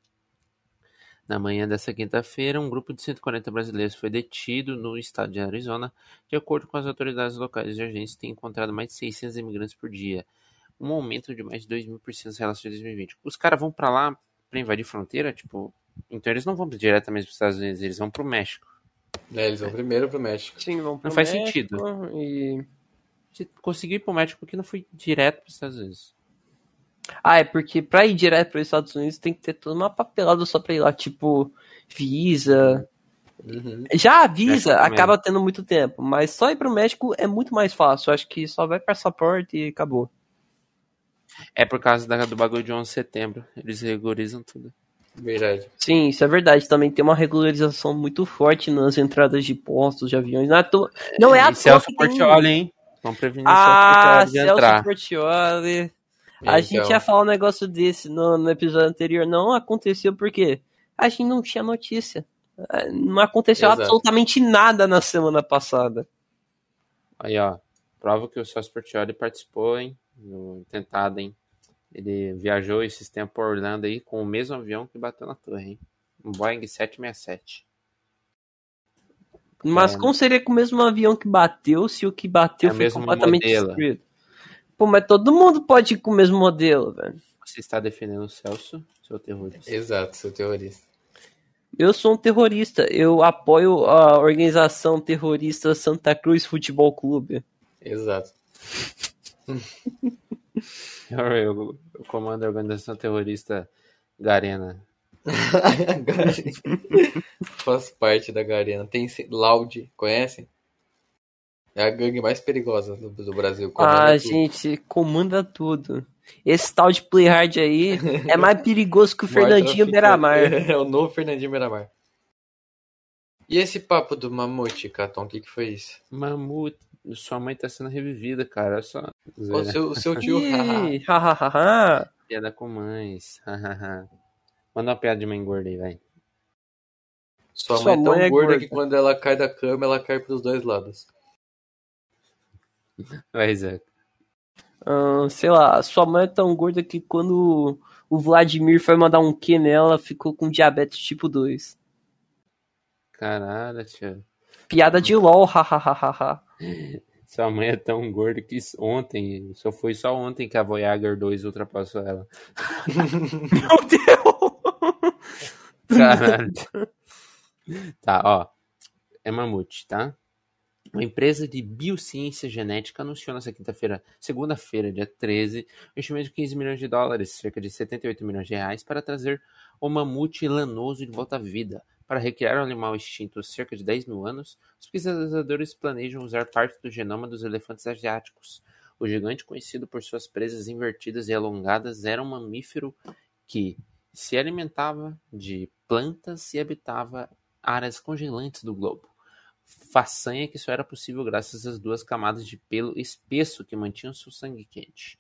Na 1.28 1.38
manhã 1.38 1.68
desta 1.68 1.94
quinta-feira, 1.94 2.60
um 2.60 2.70
grupo 2.70 2.92
de 2.92 3.02
140 3.04 3.52
brasileiros 3.52 3.96
foi 3.96 4.10
detido 4.10 4.76
no 4.76 4.98
estado 4.98 5.32
de 5.32 5.40
Arizona. 5.40 5.94
De 6.28 6.36
acordo 6.36 6.68
com 6.68 6.76
as 6.76 6.86
autoridades 6.86 7.38
locais, 7.38 7.70
os 7.70 7.80
agentes 7.80 8.16
têm 8.16 8.32
encontrado 8.32 8.74
mais 8.74 8.88
de 8.88 8.96
600 8.96 9.38
imigrantes 9.38 9.76
por 9.76 9.90
dia, 9.90 10.26
um 10.80 10.92
aumento 10.92 11.36
de 11.36 11.44
mais 11.44 11.68
de 11.68 11.76
2.000% 11.76 12.36
em 12.36 12.40
relação 12.40 12.70
a 12.70 12.72
2020. 12.72 13.18
Os 13.24 13.36
caras 13.36 13.60
vão 13.60 13.72
para 13.72 13.90
lá 13.90 14.18
para 14.50 14.60
invadir 14.60 14.84
fronteira, 14.84 15.32
tipo, 15.32 15.72
então 16.10 16.34
eles 16.34 16.46
não 16.46 16.56
vão 16.56 16.68
diretamente 16.68 17.26
para 17.26 17.30
os 17.30 17.36
Estados 17.36 17.58
Unidos, 17.58 17.82
eles 17.84 18.00
vão 18.00 18.10
para 18.10 18.24
o 18.24 18.26
México. 18.26 18.68
É, 19.36 19.48
eles 19.48 19.60
vão 19.60 19.72
primeiro 19.72 20.10
pro 20.10 20.20
México. 20.20 20.60
Sim, 20.60 20.82
vamos 20.82 21.02
pro 21.02 21.10
Não 21.10 21.16
faz 21.16 21.32
México 21.32 21.46
sentido. 21.46 21.78
E... 22.16 22.66
Se 23.32 23.46
conseguir 23.62 23.96
ir 23.96 24.00
para 24.00 24.12
o 24.12 24.16
México 24.16 24.40
porque 24.40 24.58
não 24.58 24.64
foi 24.64 24.88
direto 24.92 25.42
para 25.42 25.48
os 25.48 25.54
Estados 25.54 25.78
Unidos. 25.78 26.16
Ah, 27.24 27.38
é 27.40 27.44
porque 27.44 27.82
pra 27.82 28.06
ir 28.06 28.14
direto 28.14 28.52
para 28.52 28.62
os 28.62 28.68
Estados 28.68 28.96
Unidos 28.96 29.18
tem 29.18 29.34
que 29.34 29.42
ter 29.42 29.54
toda 29.54 29.76
uma 29.76 29.90
papelada 29.90 30.46
só 30.46 30.60
pra 30.60 30.74
ir 30.74 30.80
lá, 30.80 30.92
tipo, 30.94 31.52
Visa. 31.88 32.88
Uhum. 33.44 33.86
Já 33.94 34.24
a 34.24 34.28
Visa 34.28 34.52
México 34.74 34.94
acaba 34.94 35.18
tendo 35.18 35.40
muito 35.42 35.64
tempo, 35.64 36.02
mas 36.02 36.32
só 36.32 36.52
ir 36.52 36.56
pro 36.58 36.70
México 36.74 37.14
é 37.18 37.26
muito 37.26 37.54
mais 37.54 37.74
fácil. 37.74 38.12
Acho 38.14 38.28
que 38.28 38.48
só 38.48 38.68
vai 38.68 38.80
passaporte 38.80 39.58
e 39.58 39.68
acabou. 39.70 40.10
É 41.56 41.64
por 41.66 41.80
causa 41.80 42.08
da- 42.08 42.26
do 42.26 42.36
bagulho 42.36 42.64
de 42.64 42.74
11 42.74 42.90
de 42.90 42.94
setembro. 42.96 43.46
Eles 43.56 43.82
regularizam 43.82 44.44
tudo. 44.44 44.74
Verdade. 45.16 45.66
Sim, 45.78 46.10
isso 46.10 46.24
é 46.24 46.28
verdade. 46.28 46.68
Também 46.68 46.92
tem 46.92 47.04
uma 47.04 47.16
regularização 47.16 47.94
muito 47.98 48.26
forte 48.26 48.70
nas 48.72 48.98
entradas 48.98 49.46
de 49.46 49.54
postos, 49.56 50.10
de 50.10 50.16
aviões. 50.16 50.48
Não 50.50 50.56
é, 50.56 50.60
à 50.60 50.64
toa- 50.64 50.92
não 51.20 51.36
é 51.36 51.40
à 51.42 51.52
e 51.52 51.56
Celso 51.56 51.86
toa 51.88 51.96
tem- 51.98 52.18
Portioli, 52.18 52.48
hein? 52.48 52.74
Vamos 53.02 53.20
prevenir 53.20 53.48
o 53.48 53.50
Ah, 53.50 53.56
Celso 53.56 54.24
Portioli 54.24 54.26
de 54.26 54.32
Celso 54.32 54.54
entrar. 54.60 54.84
A 56.46 56.60
Então, 56.60 56.62
gente 56.80 56.90
ia 56.90 57.00
falar 57.00 57.22
um 57.22 57.26
negócio 57.26 57.68
desse 57.68 58.08
no, 58.10 58.38
no 58.38 58.50
episódio 58.50 58.88
anterior. 58.88 59.26
Não 59.26 59.52
aconteceu 59.54 60.16
porque 60.16 60.62
a 60.98 61.10
gente 61.10 61.26
não 61.26 61.42
tinha 61.42 61.64
notícia. 61.64 62.26
Eh, 62.72 62.90
Não 62.92 63.20
aconteceu 63.22 63.68
Exato. 63.68 63.82
absolutamente 63.84 64.40
nada 64.40 64.88
na 64.88 65.02
semana 65.02 65.42
passada. 65.44 66.08
Aí, 67.18 67.38
ó. 67.38 67.58
Prova 68.00 68.30
que 68.30 68.40
o 68.40 68.46
Celso 68.46 68.72
Portioli 68.72 69.12
participou, 69.14 69.78
hein? 69.78 69.98
No 70.18 70.66
tentado, 70.70 71.20
hein? 71.20 71.36
Ele 71.94 72.34
viajou 72.34 72.84
esses 72.84 73.10
tempos 73.10 73.34
por 73.34 73.46
Orlando 73.46 73.86
aí 73.88 74.00
com 74.00 74.22
o 74.22 74.26
mesmo 74.26 74.56
avião 74.56 74.88
que 74.88 74.98
bateu 74.98 75.28
na 75.28 75.36
torre, 75.36 75.72
hein? 75.72 75.80
Um 76.24 76.32
Boeing 76.32 76.66
767. 76.66 77.66
Mas 79.64 79.96
É. 79.96 79.98
como 79.98 80.14
seria 80.14 80.40
com 80.42 80.52
o 80.52 80.56
mesmo 80.56 80.82
avião 80.82 81.16
que 81.16 81.28
bateu 81.28 81.88
se 81.90 82.06
o 82.06 82.12
que 82.12 82.28
bateu 82.28 82.70
É 82.70 82.74
foi 82.74 82.90
completamente 82.92 83.44
modelo. 83.46 83.68
destruído? 83.68 84.02
Pô, 84.80 84.88
mas 84.88 85.06
todo 85.06 85.34
mundo 85.34 85.64
pode 85.64 85.96
ir 85.96 85.98
com 85.98 86.10
o 86.10 86.16
mesmo 86.16 86.40
modelo, 86.40 86.94
velho. 86.94 87.22
Você 87.46 87.60
está 87.60 87.82
defendendo 87.82 88.24
o 88.24 88.30
Celso, 88.30 88.82
seu 89.06 89.20
terrorista. 89.20 89.70
Exato, 89.70 90.16
seu 90.16 90.32
terrorista. 90.32 90.88
Eu 91.78 91.92
sou 91.92 92.14
um 92.14 92.18
terrorista. 92.18 92.88
Eu 92.90 93.22
apoio 93.22 93.86
a 93.86 94.18
organização 94.18 94.98
terrorista 94.98 95.76
Santa 95.76 96.16
Cruz 96.16 96.46
Futebol 96.46 96.94
Clube. 96.94 97.44
Exato. 97.82 98.32
Eu, 101.10 101.76
eu 101.96 102.06
comando 102.08 102.44
a 102.44 102.48
organização 102.48 102.96
terrorista 102.96 103.68
Garena. 104.20 104.80
Faz 107.42 107.90
parte 107.90 108.32
da 108.32 108.44
Garena. 108.44 108.86
Tem 108.86 109.08
Loud, 109.32 109.92
conhecem? 109.96 110.48
É 111.76 111.84
a 111.84 111.90
gangue 111.90 112.22
mais 112.22 112.40
perigosa 112.40 112.96
do, 112.96 113.10
do 113.10 113.32
Brasil. 113.32 113.72
Ah, 113.78 114.18
tudo. 114.18 114.20
gente, 114.20 114.78
comanda 114.88 115.44
tudo. 115.44 116.06
Esse 116.46 116.74
tal 116.74 116.92
de 116.92 117.02
Play 117.02 117.28
Hard 117.28 117.58
aí 117.58 118.00
é 118.28 118.38
mais 118.38 118.60
perigoso 118.64 119.16
que 119.16 119.26
o 119.26 119.28
Fernandinho. 119.28 119.90
Beiramar. 119.90 120.40
É 120.70 120.78
o 120.78 120.84
novo 120.84 121.14
Fernandinho 121.14 121.52
Beiramar. 121.52 121.90
E 123.48 123.58
esse 123.58 123.80
papo 123.80 124.16
do 124.16 124.30
mamute, 124.30 124.90
Caton, 124.90 125.24
o 125.24 125.28
que, 125.28 125.42
que 125.42 125.50
foi 125.50 125.70
isso? 125.70 126.00
Mamute, 126.12 126.78
sua 127.16 127.40
mãe 127.40 127.56
tá 127.56 127.68
sendo 127.68 127.90
revivida, 127.90 128.46
cara. 128.46 128.76
Olha 128.76 128.84
só. 128.84 129.12
O 129.36 129.64
seu, 129.66 129.90
o 129.90 129.96
seu 129.96 130.20
tio. 130.20 130.40
Piada 132.28 132.52
com 132.52 132.68
mães. 132.68 133.42
Manda 134.76 134.92
uma 134.92 134.96
piada 134.96 135.20
de 135.20 135.26
mãe 135.26 135.44
gorda 135.44 135.68
aí, 135.68 135.78
vai. 135.78 136.00
Sua, 137.54 137.78
Sua 137.78 137.96
mãe 137.96 138.02
é 138.02 138.04
tão 138.04 138.16
mãe 138.16 138.26
é 138.26 138.30
gorda, 138.30 138.48
gorda. 138.48 138.60
que 138.60 138.68
quando 138.70 138.96
ela 138.96 139.16
cai 139.16 139.36
da 139.36 139.50
cama, 139.50 139.86
ela 139.86 140.00
cai 140.00 140.20
pros 140.20 140.42
dois 140.42 140.64
lados. 140.64 141.08
Vai, 143.34 143.56
Zé. 143.56 143.82
Ahn, 144.86 145.30
sei 145.30 145.50
lá, 145.50 145.82
sua 145.84 146.06
mãe 146.06 146.24
é 146.24 146.28
tão 146.28 146.56
gorda 146.56 146.84
que 146.84 147.02
quando 147.02 147.80
o 148.10 148.18
Vladimir 148.18 148.82
foi 148.82 148.96
mandar 148.96 149.20
um 149.20 149.34
Q 149.34 149.60
nela, 149.60 150.00
ficou 150.00 150.34
com 150.34 150.50
diabetes 150.50 150.98
tipo 151.00 151.28
2. 151.28 151.78
Caralho, 153.14 153.84
tio. 153.86 154.24
Piada 154.68 155.02
de 155.02 155.16
LOL, 155.16 155.46
hahaha. 155.46 156.42
Sua 157.30 157.52
mãe 157.52 157.68
é 157.68 157.76
tão 157.76 158.12
gorda 158.12 158.42
que 158.42 158.58
ontem, 158.80 159.54
só 159.54 159.72
foi 159.72 159.94
só 159.94 160.16
ontem 160.16 160.50
que 160.50 160.58
a 160.58 160.64
Voyager 160.64 161.16
2 161.16 161.46
ultrapassou 161.46 162.02
ela. 162.02 162.28
Meu 162.90 163.78
Deus! 163.88 164.60
Caralho. 165.88 166.52
tá, 168.02 168.22
ó. 168.26 168.48
É 169.24 169.30
mamute, 169.30 169.86
tá? 169.88 170.16
Uma 170.92 171.04
empresa 171.04 171.48
de 171.48 171.62
biociência 171.62 172.50
genética 172.50 173.04
anunciou 173.04 173.36
nessa 173.36 173.54
quinta-feira, 173.54 174.04
segunda-feira, 174.20 174.92
dia 174.92 175.06
13, 175.06 175.60
um 175.60 175.92
investimento 175.92 176.26
de 176.26 176.32
15 176.34 176.56
milhões 176.56 176.80
de 176.80 176.88
dólares, 176.88 177.32
cerca 177.32 177.62
de 177.62 177.70
78 177.70 178.26
milhões 178.26 178.48
de 178.48 178.56
reais, 178.56 178.84
para 178.84 179.02
trazer 179.02 179.42
o 179.80 179.88
mamute 179.88 180.48
lanoso 180.48 181.06
de 181.06 181.12
volta 181.12 181.36
à 181.36 181.40
vida. 181.40 181.84
Para 182.08 182.20
recriar 182.20 182.58
o 182.58 182.64
animal 182.64 182.96
extinto 182.96 183.40
há 183.40 183.44
cerca 183.44 183.76
de 183.76 183.84
10 183.84 184.08
mil 184.08 184.26
anos, 184.26 184.58
os 184.82 184.88
pesquisadores 184.88 185.76
planejam 185.76 186.24
usar 186.24 186.46
parte 186.46 186.82
do 186.82 186.90
genoma 186.90 187.28
dos 187.28 187.44
elefantes 187.44 187.86
asiáticos. 187.86 188.64
O 189.00 189.08
gigante, 189.08 189.46
conhecido 189.46 189.86
por 189.86 190.02
suas 190.02 190.28
presas 190.28 190.68
invertidas 190.68 191.28
e 191.30 191.34
alongadas, 191.34 192.04
era 192.04 192.22
um 192.22 192.26
mamífero 192.26 192.96
que 193.46 193.78
se 194.12 194.38
alimentava 194.38 195.20
de 195.32 195.70
plantas 195.88 196.52
e 196.56 196.60
habitava 196.60 197.30
áreas 197.62 198.00
congelantes 198.00 198.64
do 198.64 198.74
globo. 198.74 199.08
Façanha 199.92 200.48
que 200.48 200.58
só 200.58 200.72
era 200.72 200.84
possível 200.84 201.24
graças 201.24 201.66
às 201.66 201.80
duas 201.80 202.04
camadas 202.04 202.46
de 202.48 202.58
pelo 202.58 203.00
espesso 203.00 203.64
que 203.64 203.76
mantinham 203.76 204.14
seu 204.14 204.32
sangue 204.32 204.66
quente. 204.66 205.20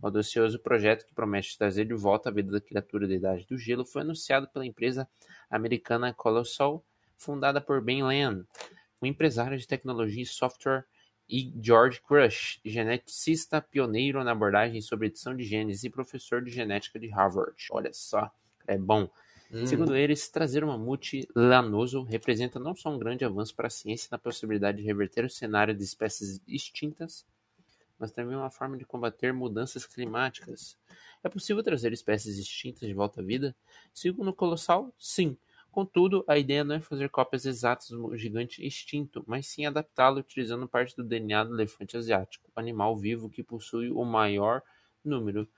O 0.00 0.06
audacioso 0.06 0.58
projeto 0.58 1.06
que 1.06 1.14
promete 1.14 1.58
trazer 1.58 1.84
de 1.84 1.94
volta 1.94 2.30
a 2.30 2.32
vida 2.32 2.50
da 2.50 2.60
criatura 2.60 3.06
da 3.06 3.14
Idade 3.14 3.46
do 3.46 3.58
Gelo 3.58 3.84
foi 3.84 4.00
anunciado 4.02 4.48
pela 4.48 4.64
empresa 4.64 5.06
americana 5.50 6.14
Colossal, 6.14 6.82
fundada 7.16 7.60
por 7.60 7.82
Ben 7.82 8.02
Lan, 8.02 8.46
um 9.02 9.06
empresário 9.06 9.58
de 9.58 9.66
tecnologia 9.66 10.22
e 10.22 10.26
software, 10.26 10.86
e 11.28 11.52
George 11.62 12.00
Crush, 12.00 12.58
geneticista 12.64 13.60
pioneiro 13.60 14.24
na 14.24 14.32
abordagem 14.32 14.80
sobre 14.80 15.06
edição 15.06 15.36
de 15.36 15.44
genes 15.44 15.84
e 15.84 15.90
professor 15.90 16.42
de 16.42 16.50
genética 16.50 16.98
de 16.98 17.08
Harvard. 17.08 17.54
Olha 17.70 17.92
só, 17.92 18.32
é 18.66 18.76
bom. 18.76 19.08
Hum. 19.52 19.66
Segundo 19.66 19.96
eles, 19.96 20.28
trazer 20.28 20.62
um 20.62 20.68
mamute 20.68 21.26
lanoso 21.34 22.02
representa 22.02 22.58
não 22.58 22.74
só 22.74 22.90
um 22.90 22.98
grande 22.98 23.24
avanço 23.24 23.54
para 23.54 23.66
a 23.66 23.70
ciência 23.70 24.08
na 24.10 24.18
possibilidade 24.18 24.78
de 24.78 24.84
reverter 24.84 25.24
o 25.24 25.30
cenário 25.30 25.74
de 25.74 25.82
espécies 25.82 26.40
extintas, 26.46 27.26
mas 27.98 28.12
também 28.12 28.36
uma 28.36 28.50
forma 28.50 28.76
de 28.76 28.84
combater 28.84 29.32
mudanças 29.32 29.86
climáticas. 29.86 30.78
É 31.22 31.28
possível 31.28 31.62
trazer 31.62 31.92
espécies 31.92 32.38
extintas 32.38 32.88
de 32.88 32.94
volta 32.94 33.20
à 33.20 33.24
vida? 33.24 33.54
Segundo 33.92 34.28
o 34.28 34.34
Colossal, 34.34 34.92
sim. 34.98 35.36
Contudo, 35.70 36.24
a 36.26 36.36
ideia 36.38 36.64
não 36.64 36.74
é 36.76 36.80
fazer 36.80 37.10
cópias 37.10 37.44
exatas 37.44 37.90
do 37.90 38.16
gigante 38.16 38.66
extinto, 38.66 39.22
mas 39.26 39.46
sim 39.46 39.66
adaptá-lo 39.66 40.18
utilizando 40.18 40.66
parte 40.66 40.96
do 40.96 41.04
DNA 41.04 41.44
do 41.44 41.54
elefante 41.54 41.96
asiático, 41.96 42.50
animal 42.56 42.96
vivo 42.96 43.30
que 43.30 43.42
possui 43.42 43.90
o 43.90 44.04
maior 44.04 44.62
número 45.04 45.48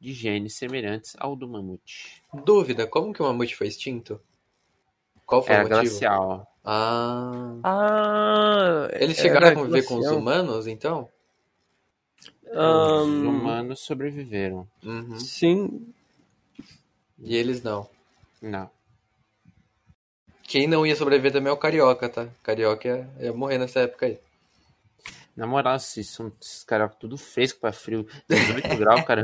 de 0.00 0.12
genes 0.12 0.54
semelhantes 0.56 1.14
ao 1.18 1.34
do 1.36 1.48
mamute. 1.48 2.22
Dúvida, 2.44 2.86
como 2.86 3.12
que 3.12 3.22
o 3.22 3.26
mamute 3.26 3.56
foi 3.56 3.66
extinto? 3.68 4.20
Qual 5.24 5.42
foi 5.42 5.54
Era 5.54 5.64
o 5.66 5.68
motivo? 5.70 5.90
glacial. 5.90 6.52
Ah. 6.64 7.54
Ah, 7.64 8.88
Eles 8.92 9.16
chegaram 9.16 9.48
a 9.48 9.54
conviver 9.54 9.82
com 9.84 9.94
os 9.94 10.00
glacial. 10.00 10.18
humanos, 10.18 10.66
então? 10.66 11.08
Os 12.44 12.52
Ahn, 12.56 13.26
humanos 13.26 13.80
sobreviveram. 13.80 14.68
Uhum. 14.84 15.18
Sim. 15.18 15.92
E 17.18 17.36
eles 17.36 17.62
não. 17.62 17.88
Não. 18.40 18.70
Quem 20.44 20.66
não 20.68 20.86
ia 20.86 20.94
sobreviver 20.94 21.32
também 21.32 21.50
é 21.50 21.52
o 21.52 21.56
Carioca, 21.56 22.08
tá? 22.08 22.28
Carioca 22.42 22.86
ia, 22.86 23.10
ia 23.26 23.32
morrer 23.32 23.58
nessa 23.58 23.80
época 23.80 24.06
aí. 24.06 24.18
Na 25.36 25.46
moral, 25.46 25.76
esses, 25.76 26.08
são 26.08 26.32
esses 26.40 26.64
caras 26.64 26.92
tudo 26.98 27.18
fresco 27.18 27.60
pra 27.60 27.70
frio. 27.70 28.06
18 28.28 28.68
graus, 28.78 29.02
cara. 29.04 29.22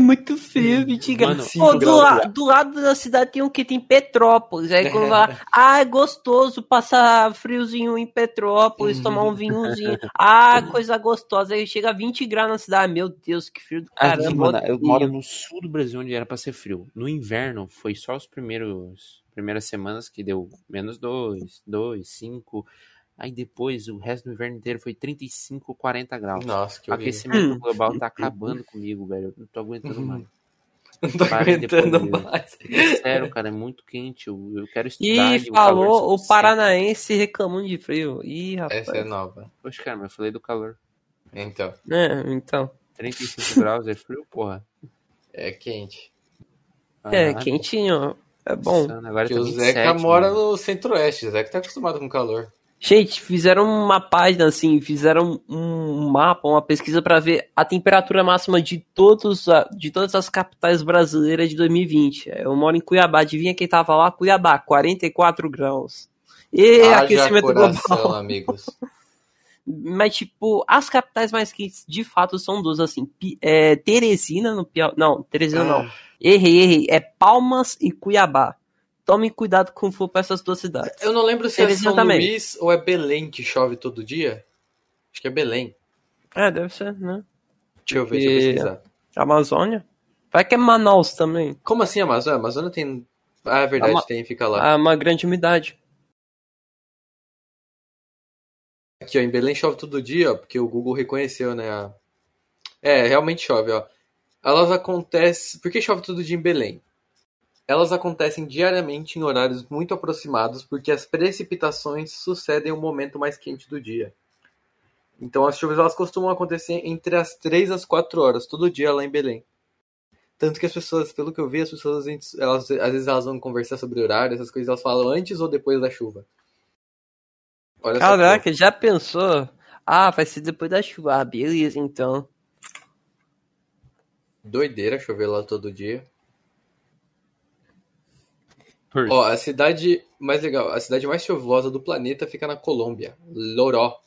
Muito 0.00 0.36
frio, 0.36 0.84
mentira. 0.86 1.28
Mano, 1.28 1.42
Ô, 1.42 1.46
cinco 1.46 1.72
do, 1.74 1.78
graus, 1.78 2.00
la- 2.02 2.24
do 2.24 2.44
lado 2.44 2.74
da 2.82 2.94
cidade 2.94 3.30
tem 3.32 3.42
um 3.42 3.48
que 3.48 3.64
tem 3.64 3.78
Petrópolis. 3.78 4.72
Aí 4.72 4.90
quando 4.90 5.08
lá, 5.08 5.38
ah, 5.54 5.78
é 5.80 5.84
gostoso 5.84 6.62
passar 6.62 7.32
friozinho 7.34 7.96
em 7.96 8.06
Petrópolis, 8.06 9.00
tomar 9.00 9.22
um 9.22 9.34
vinhozinho. 9.34 9.96
Ah, 10.18 10.60
coisa 10.62 10.98
gostosa. 10.98 11.54
Aí 11.54 11.66
chega 11.66 11.90
a 11.90 11.92
20 11.92 12.26
graus 12.26 12.48
na 12.50 12.58
cidade. 12.58 12.92
Meu 12.92 13.08
Deus, 13.08 13.48
que 13.48 13.60
frio 13.62 13.82
do 13.82 13.90
Aqui, 13.96 14.22
caramba. 14.22 14.52
mano, 14.52 14.66
eu 14.66 14.78
moro 14.80 15.06
no 15.06 15.22
sul 15.22 15.60
do 15.60 15.68
Brasil, 15.68 16.00
onde 16.00 16.12
era 16.12 16.26
pra 16.26 16.36
ser 16.36 16.52
frio. 16.52 16.88
No 16.94 17.08
inverno, 17.08 17.68
foi 17.68 17.94
só 17.94 18.16
os 18.16 18.26
primeiros 18.26 19.22
primeiras 19.32 19.66
semanas 19.66 20.08
que 20.08 20.24
deu 20.24 20.48
menos 20.68 20.98
2, 20.98 21.62
2, 21.64 22.08
5. 22.08 22.66
Aí 23.18 23.32
depois, 23.32 23.88
o 23.88 23.98
resto 23.98 24.26
do 24.26 24.32
inverno 24.34 24.56
inteiro 24.58 24.78
foi 24.78 24.94
35, 24.94 25.74
40 25.74 26.16
graus. 26.18 26.44
Nossa, 26.46 26.80
que 26.80 26.88
O 26.90 26.94
horrível. 26.94 27.10
aquecimento 27.10 27.58
global 27.60 27.98
tá 27.98 28.06
acabando 28.06 28.62
comigo, 28.62 29.04
velho. 29.06 29.28
Eu 29.28 29.34
não 29.36 29.46
tô 29.46 29.60
aguentando 29.60 30.00
mais. 30.00 30.24
Não 31.00 31.10
tô 31.10 31.26
Parem 31.26 31.54
aguentando 31.54 32.10
mais. 32.10 32.58
Sério, 33.02 33.30
cara, 33.30 33.48
é 33.48 33.50
muito 33.52 33.84
quente. 33.84 34.26
Eu, 34.26 34.52
eu 34.56 34.66
quero 34.66 34.88
estudar. 34.88 35.06
Ih, 35.36 35.46
e 35.46 35.50
o 35.50 35.54
falou 35.54 35.86
o 36.06 36.08
suficiente. 36.18 36.28
paranaense 36.28 37.14
reclamando 37.14 37.68
de 37.68 37.78
frio. 37.78 38.20
Ih, 38.24 38.56
rapaz. 38.56 38.80
Essa 38.80 38.96
é 38.96 39.04
nova. 39.04 39.48
Poxa, 39.62 39.80
cara, 39.84 39.96
mas 39.96 40.10
eu 40.10 40.16
falei 40.16 40.32
do 40.32 40.40
calor. 40.40 40.76
Então, 41.32 41.72
É, 41.88 42.32
então. 42.32 42.68
35 42.94 43.54
graus 43.60 43.86
é 43.86 43.94
frio, 43.94 44.26
porra. 44.28 44.64
é 45.32 45.52
quente. 45.52 46.10
É, 47.04 47.32
Caralho, 47.32 47.38
quentinho. 47.44 48.16
É 48.44 48.56
bom. 48.56 48.88
Agora 49.04 49.28
Que 49.28 49.34
tá 49.34 49.40
o 49.40 49.44
27, 49.44 49.72
Zeca 49.72 49.94
mora 49.94 50.30
mano. 50.32 50.50
no 50.52 50.56
centro-oeste. 50.56 51.26
O 51.26 51.30
Zeca 51.30 51.50
tá 51.50 51.58
acostumado 51.58 52.00
com 52.00 52.08
calor. 52.08 52.52
Gente, 52.80 53.20
fizeram 53.20 53.64
uma 53.64 54.00
página 54.00 54.46
assim, 54.46 54.80
fizeram 54.80 55.40
um 55.48 56.08
mapa, 56.10 56.46
uma 56.46 56.62
pesquisa 56.62 57.02
para 57.02 57.18
ver 57.18 57.50
a 57.54 57.64
temperatura 57.64 58.22
máxima 58.22 58.62
de 58.62 58.78
todos 58.94 59.46
de 59.76 59.90
todas 59.90 60.14
as 60.14 60.28
capitais 60.28 60.80
brasileiras 60.82 61.50
de 61.50 61.56
2020. 61.56 62.30
Eu 62.36 62.54
moro 62.54 62.76
em 62.76 62.80
Cuiabá, 62.80 63.20
adivinha 63.20 63.54
quem 63.54 63.66
tava 63.66 63.96
lá? 63.96 64.12
Cuiabá, 64.12 64.58
44 64.60 65.50
graus. 65.50 66.08
E 66.52 66.82
Haja 66.82 67.00
aquecimento 67.02 67.46
coração, 67.46 67.96
global. 67.96 68.14
amigos. 68.14 68.70
Mas 69.66 70.16
tipo, 70.16 70.64
as 70.66 70.88
capitais 70.88 71.32
mais 71.32 71.52
quentes 71.52 71.84
de 71.86 72.04
fato 72.04 72.38
são 72.38 72.62
duas 72.62 72.80
assim, 72.80 73.10
é, 73.42 73.76
Teresina 73.76 74.54
no 74.54 74.64
Piauí, 74.64 74.94
não, 74.96 75.22
Teresina 75.24 75.64
não. 75.64 75.80
Ah, 75.80 75.92
Errei, 76.20 76.62
errei, 76.62 76.86
é 76.88 77.00
Palmas 77.00 77.76
e 77.80 77.92
Cuiabá. 77.92 78.56
Tomem 79.08 79.30
cuidado 79.30 79.72
com 79.72 79.90
for 79.90 80.06
para 80.06 80.20
essas 80.20 80.42
duas 80.42 80.58
cidades. 80.58 81.00
Eu 81.00 81.14
não 81.14 81.22
lembro 81.24 81.48
se 81.48 81.62
é 81.62 81.74
São 81.74 81.96
também. 81.96 82.18
Luís 82.20 82.58
ou 82.60 82.70
é 82.70 82.76
Belém 82.76 83.30
que 83.30 83.42
chove 83.42 83.74
todo 83.74 84.04
dia. 84.04 84.44
Acho 85.10 85.22
que 85.22 85.28
é 85.28 85.30
Belém. 85.30 85.74
É, 86.34 86.50
deve 86.50 86.68
ser, 86.74 86.92
né? 86.92 87.24
Deixa 87.86 87.98
eu 88.00 88.04
ver, 88.04 88.18
deixa 88.20 88.28
eu 88.28 88.34
pesquisar. 88.34 88.82
Amazônia? 89.16 89.82
Vai 90.30 90.44
que 90.44 90.54
é 90.54 90.58
Manaus 90.58 91.14
também. 91.14 91.54
Como 91.64 91.82
assim 91.82 92.02
Amazônia? 92.02 92.38
Amazônia 92.38 92.70
tem. 92.70 93.08
Ah, 93.46 93.60
é 93.60 93.66
verdade, 93.66 93.92
Ama- 93.92 94.02
tem, 94.02 94.22
fica 94.26 94.46
lá. 94.46 94.74
Ah, 94.74 94.76
uma 94.76 94.94
grande 94.94 95.24
umidade. 95.24 95.78
Aqui, 99.00 99.16
ó, 99.18 99.22
em 99.22 99.30
Belém 99.30 99.54
chove 99.54 99.78
todo 99.78 100.02
dia, 100.02 100.32
ó, 100.32 100.36
porque 100.36 100.60
o 100.60 100.68
Google 100.68 100.92
reconheceu, 100.92 101.54
né? 101.54 101.70
a- 101.70 101.94
É, 102.82 103.06
realmente 103.06 103.40
chove, 103.46 103.72
ó. 103.72 103.86
Elas 104.44 104.70
acontecem. 104.70 105.58
Por 105.62 105.70
que 105.72 105.80
chove 105.80 106.02
todo 106.02 106.22
dia 106.22 106.36
em 106.36 106.42
Belém? 106.42 106.82
Elas 107.68 107.92
acontecem 107.92 108.46
diariamente 108.46 109.18
em 109.18 109.22
horários 109.22 109.64
muito 109.68 109.92
aproximados, 109.92 110.64
porque 110.64 110.90
as 110.90 111.04
precipitações 111.04 112.14
sucedem 112.14 112.72
o 112.72 112.80
momento 112.80 113.18
mais 113.18 113.36
quente 113.36 113.68
do 113.68 113.78
dia. 113.78 114.14
Então 115.20 115.46
as 115.46 115.58
chuvas 115.58 115.78
elas 115.78 115.94
costumam 115.94 116.30
acontecer 116.30 116.80
entre 116.82 117.14
as 117.14 117.34
3 117.34 117.70
às 117.70 117.84
4 117.84 118.22
horas, 118.22 118.46
todo 118.46 118.70
dia 118.70 118.90
lá 118.90 119.04
em 119.04 119.10
Belém. 119.10 119.44
Tanto 120.38 120.58
que 120.58 120.64
as 120.64 120.72
pessoas, 120.72 121.12
pelo 121.12 121.30
que 121.30 121.40
eu 121.40 121.48
vi, 121.48 121.60
as 121.60 121.68
pessoas, 121.68 122.06
elas, 122.38 122.70
às 122.70 122.92
vezes 122.92 123.06
elas 123.06 123.26
vão 123.26 123.38
conversar 123.38 123.76
sobre 123.76 124.00
horário, 124.00 124.34
essas 124.34 124.50
coisas, 124.50 124.68
elas 124.68 124.80
falam 124.80 125.08
antes 125.08 125.38
ou 125.40 125.48
depois 125.48 125.78
da 125.78 125.90
chuva. 125.90 126.24
Olha 127.82 127.98
Caraca, 127.98 128.50
já 128.50 128.72
pensou? 128.72 129.46
Ah, 129.84 130.10
vai 130.10 130.24
ser 130.24 130.40
depois 130.40 130.70
da 130.70 130.80
chuva. 130.80 131.16
Ah, 131.16 131.24
beleza, 131.24 131.78
então. 131.78 132.26
Doideira 134.42 134.98
chover 134.98 135.26
lá 135.26 135.42
todo 135.42 135.72
dia. 135.72 136.06
Por- 138.90 139.08
Ó, 139.10 139.24
a 139.24 139.36
cidade 139.36 140.02
mais 140.18 140.42
legal, 140.42 140.70
a 140.70 140.80
cidade 140.80 141.06
mais 141.06 141.22
chuvosa 141.24 141.70
do 141.70 141.80
planeta 141.80 142.26
fica 142.26 142.46
na 142.46 142.56
Colômbia, 142.56 143.14
Loró. 143.34 143.98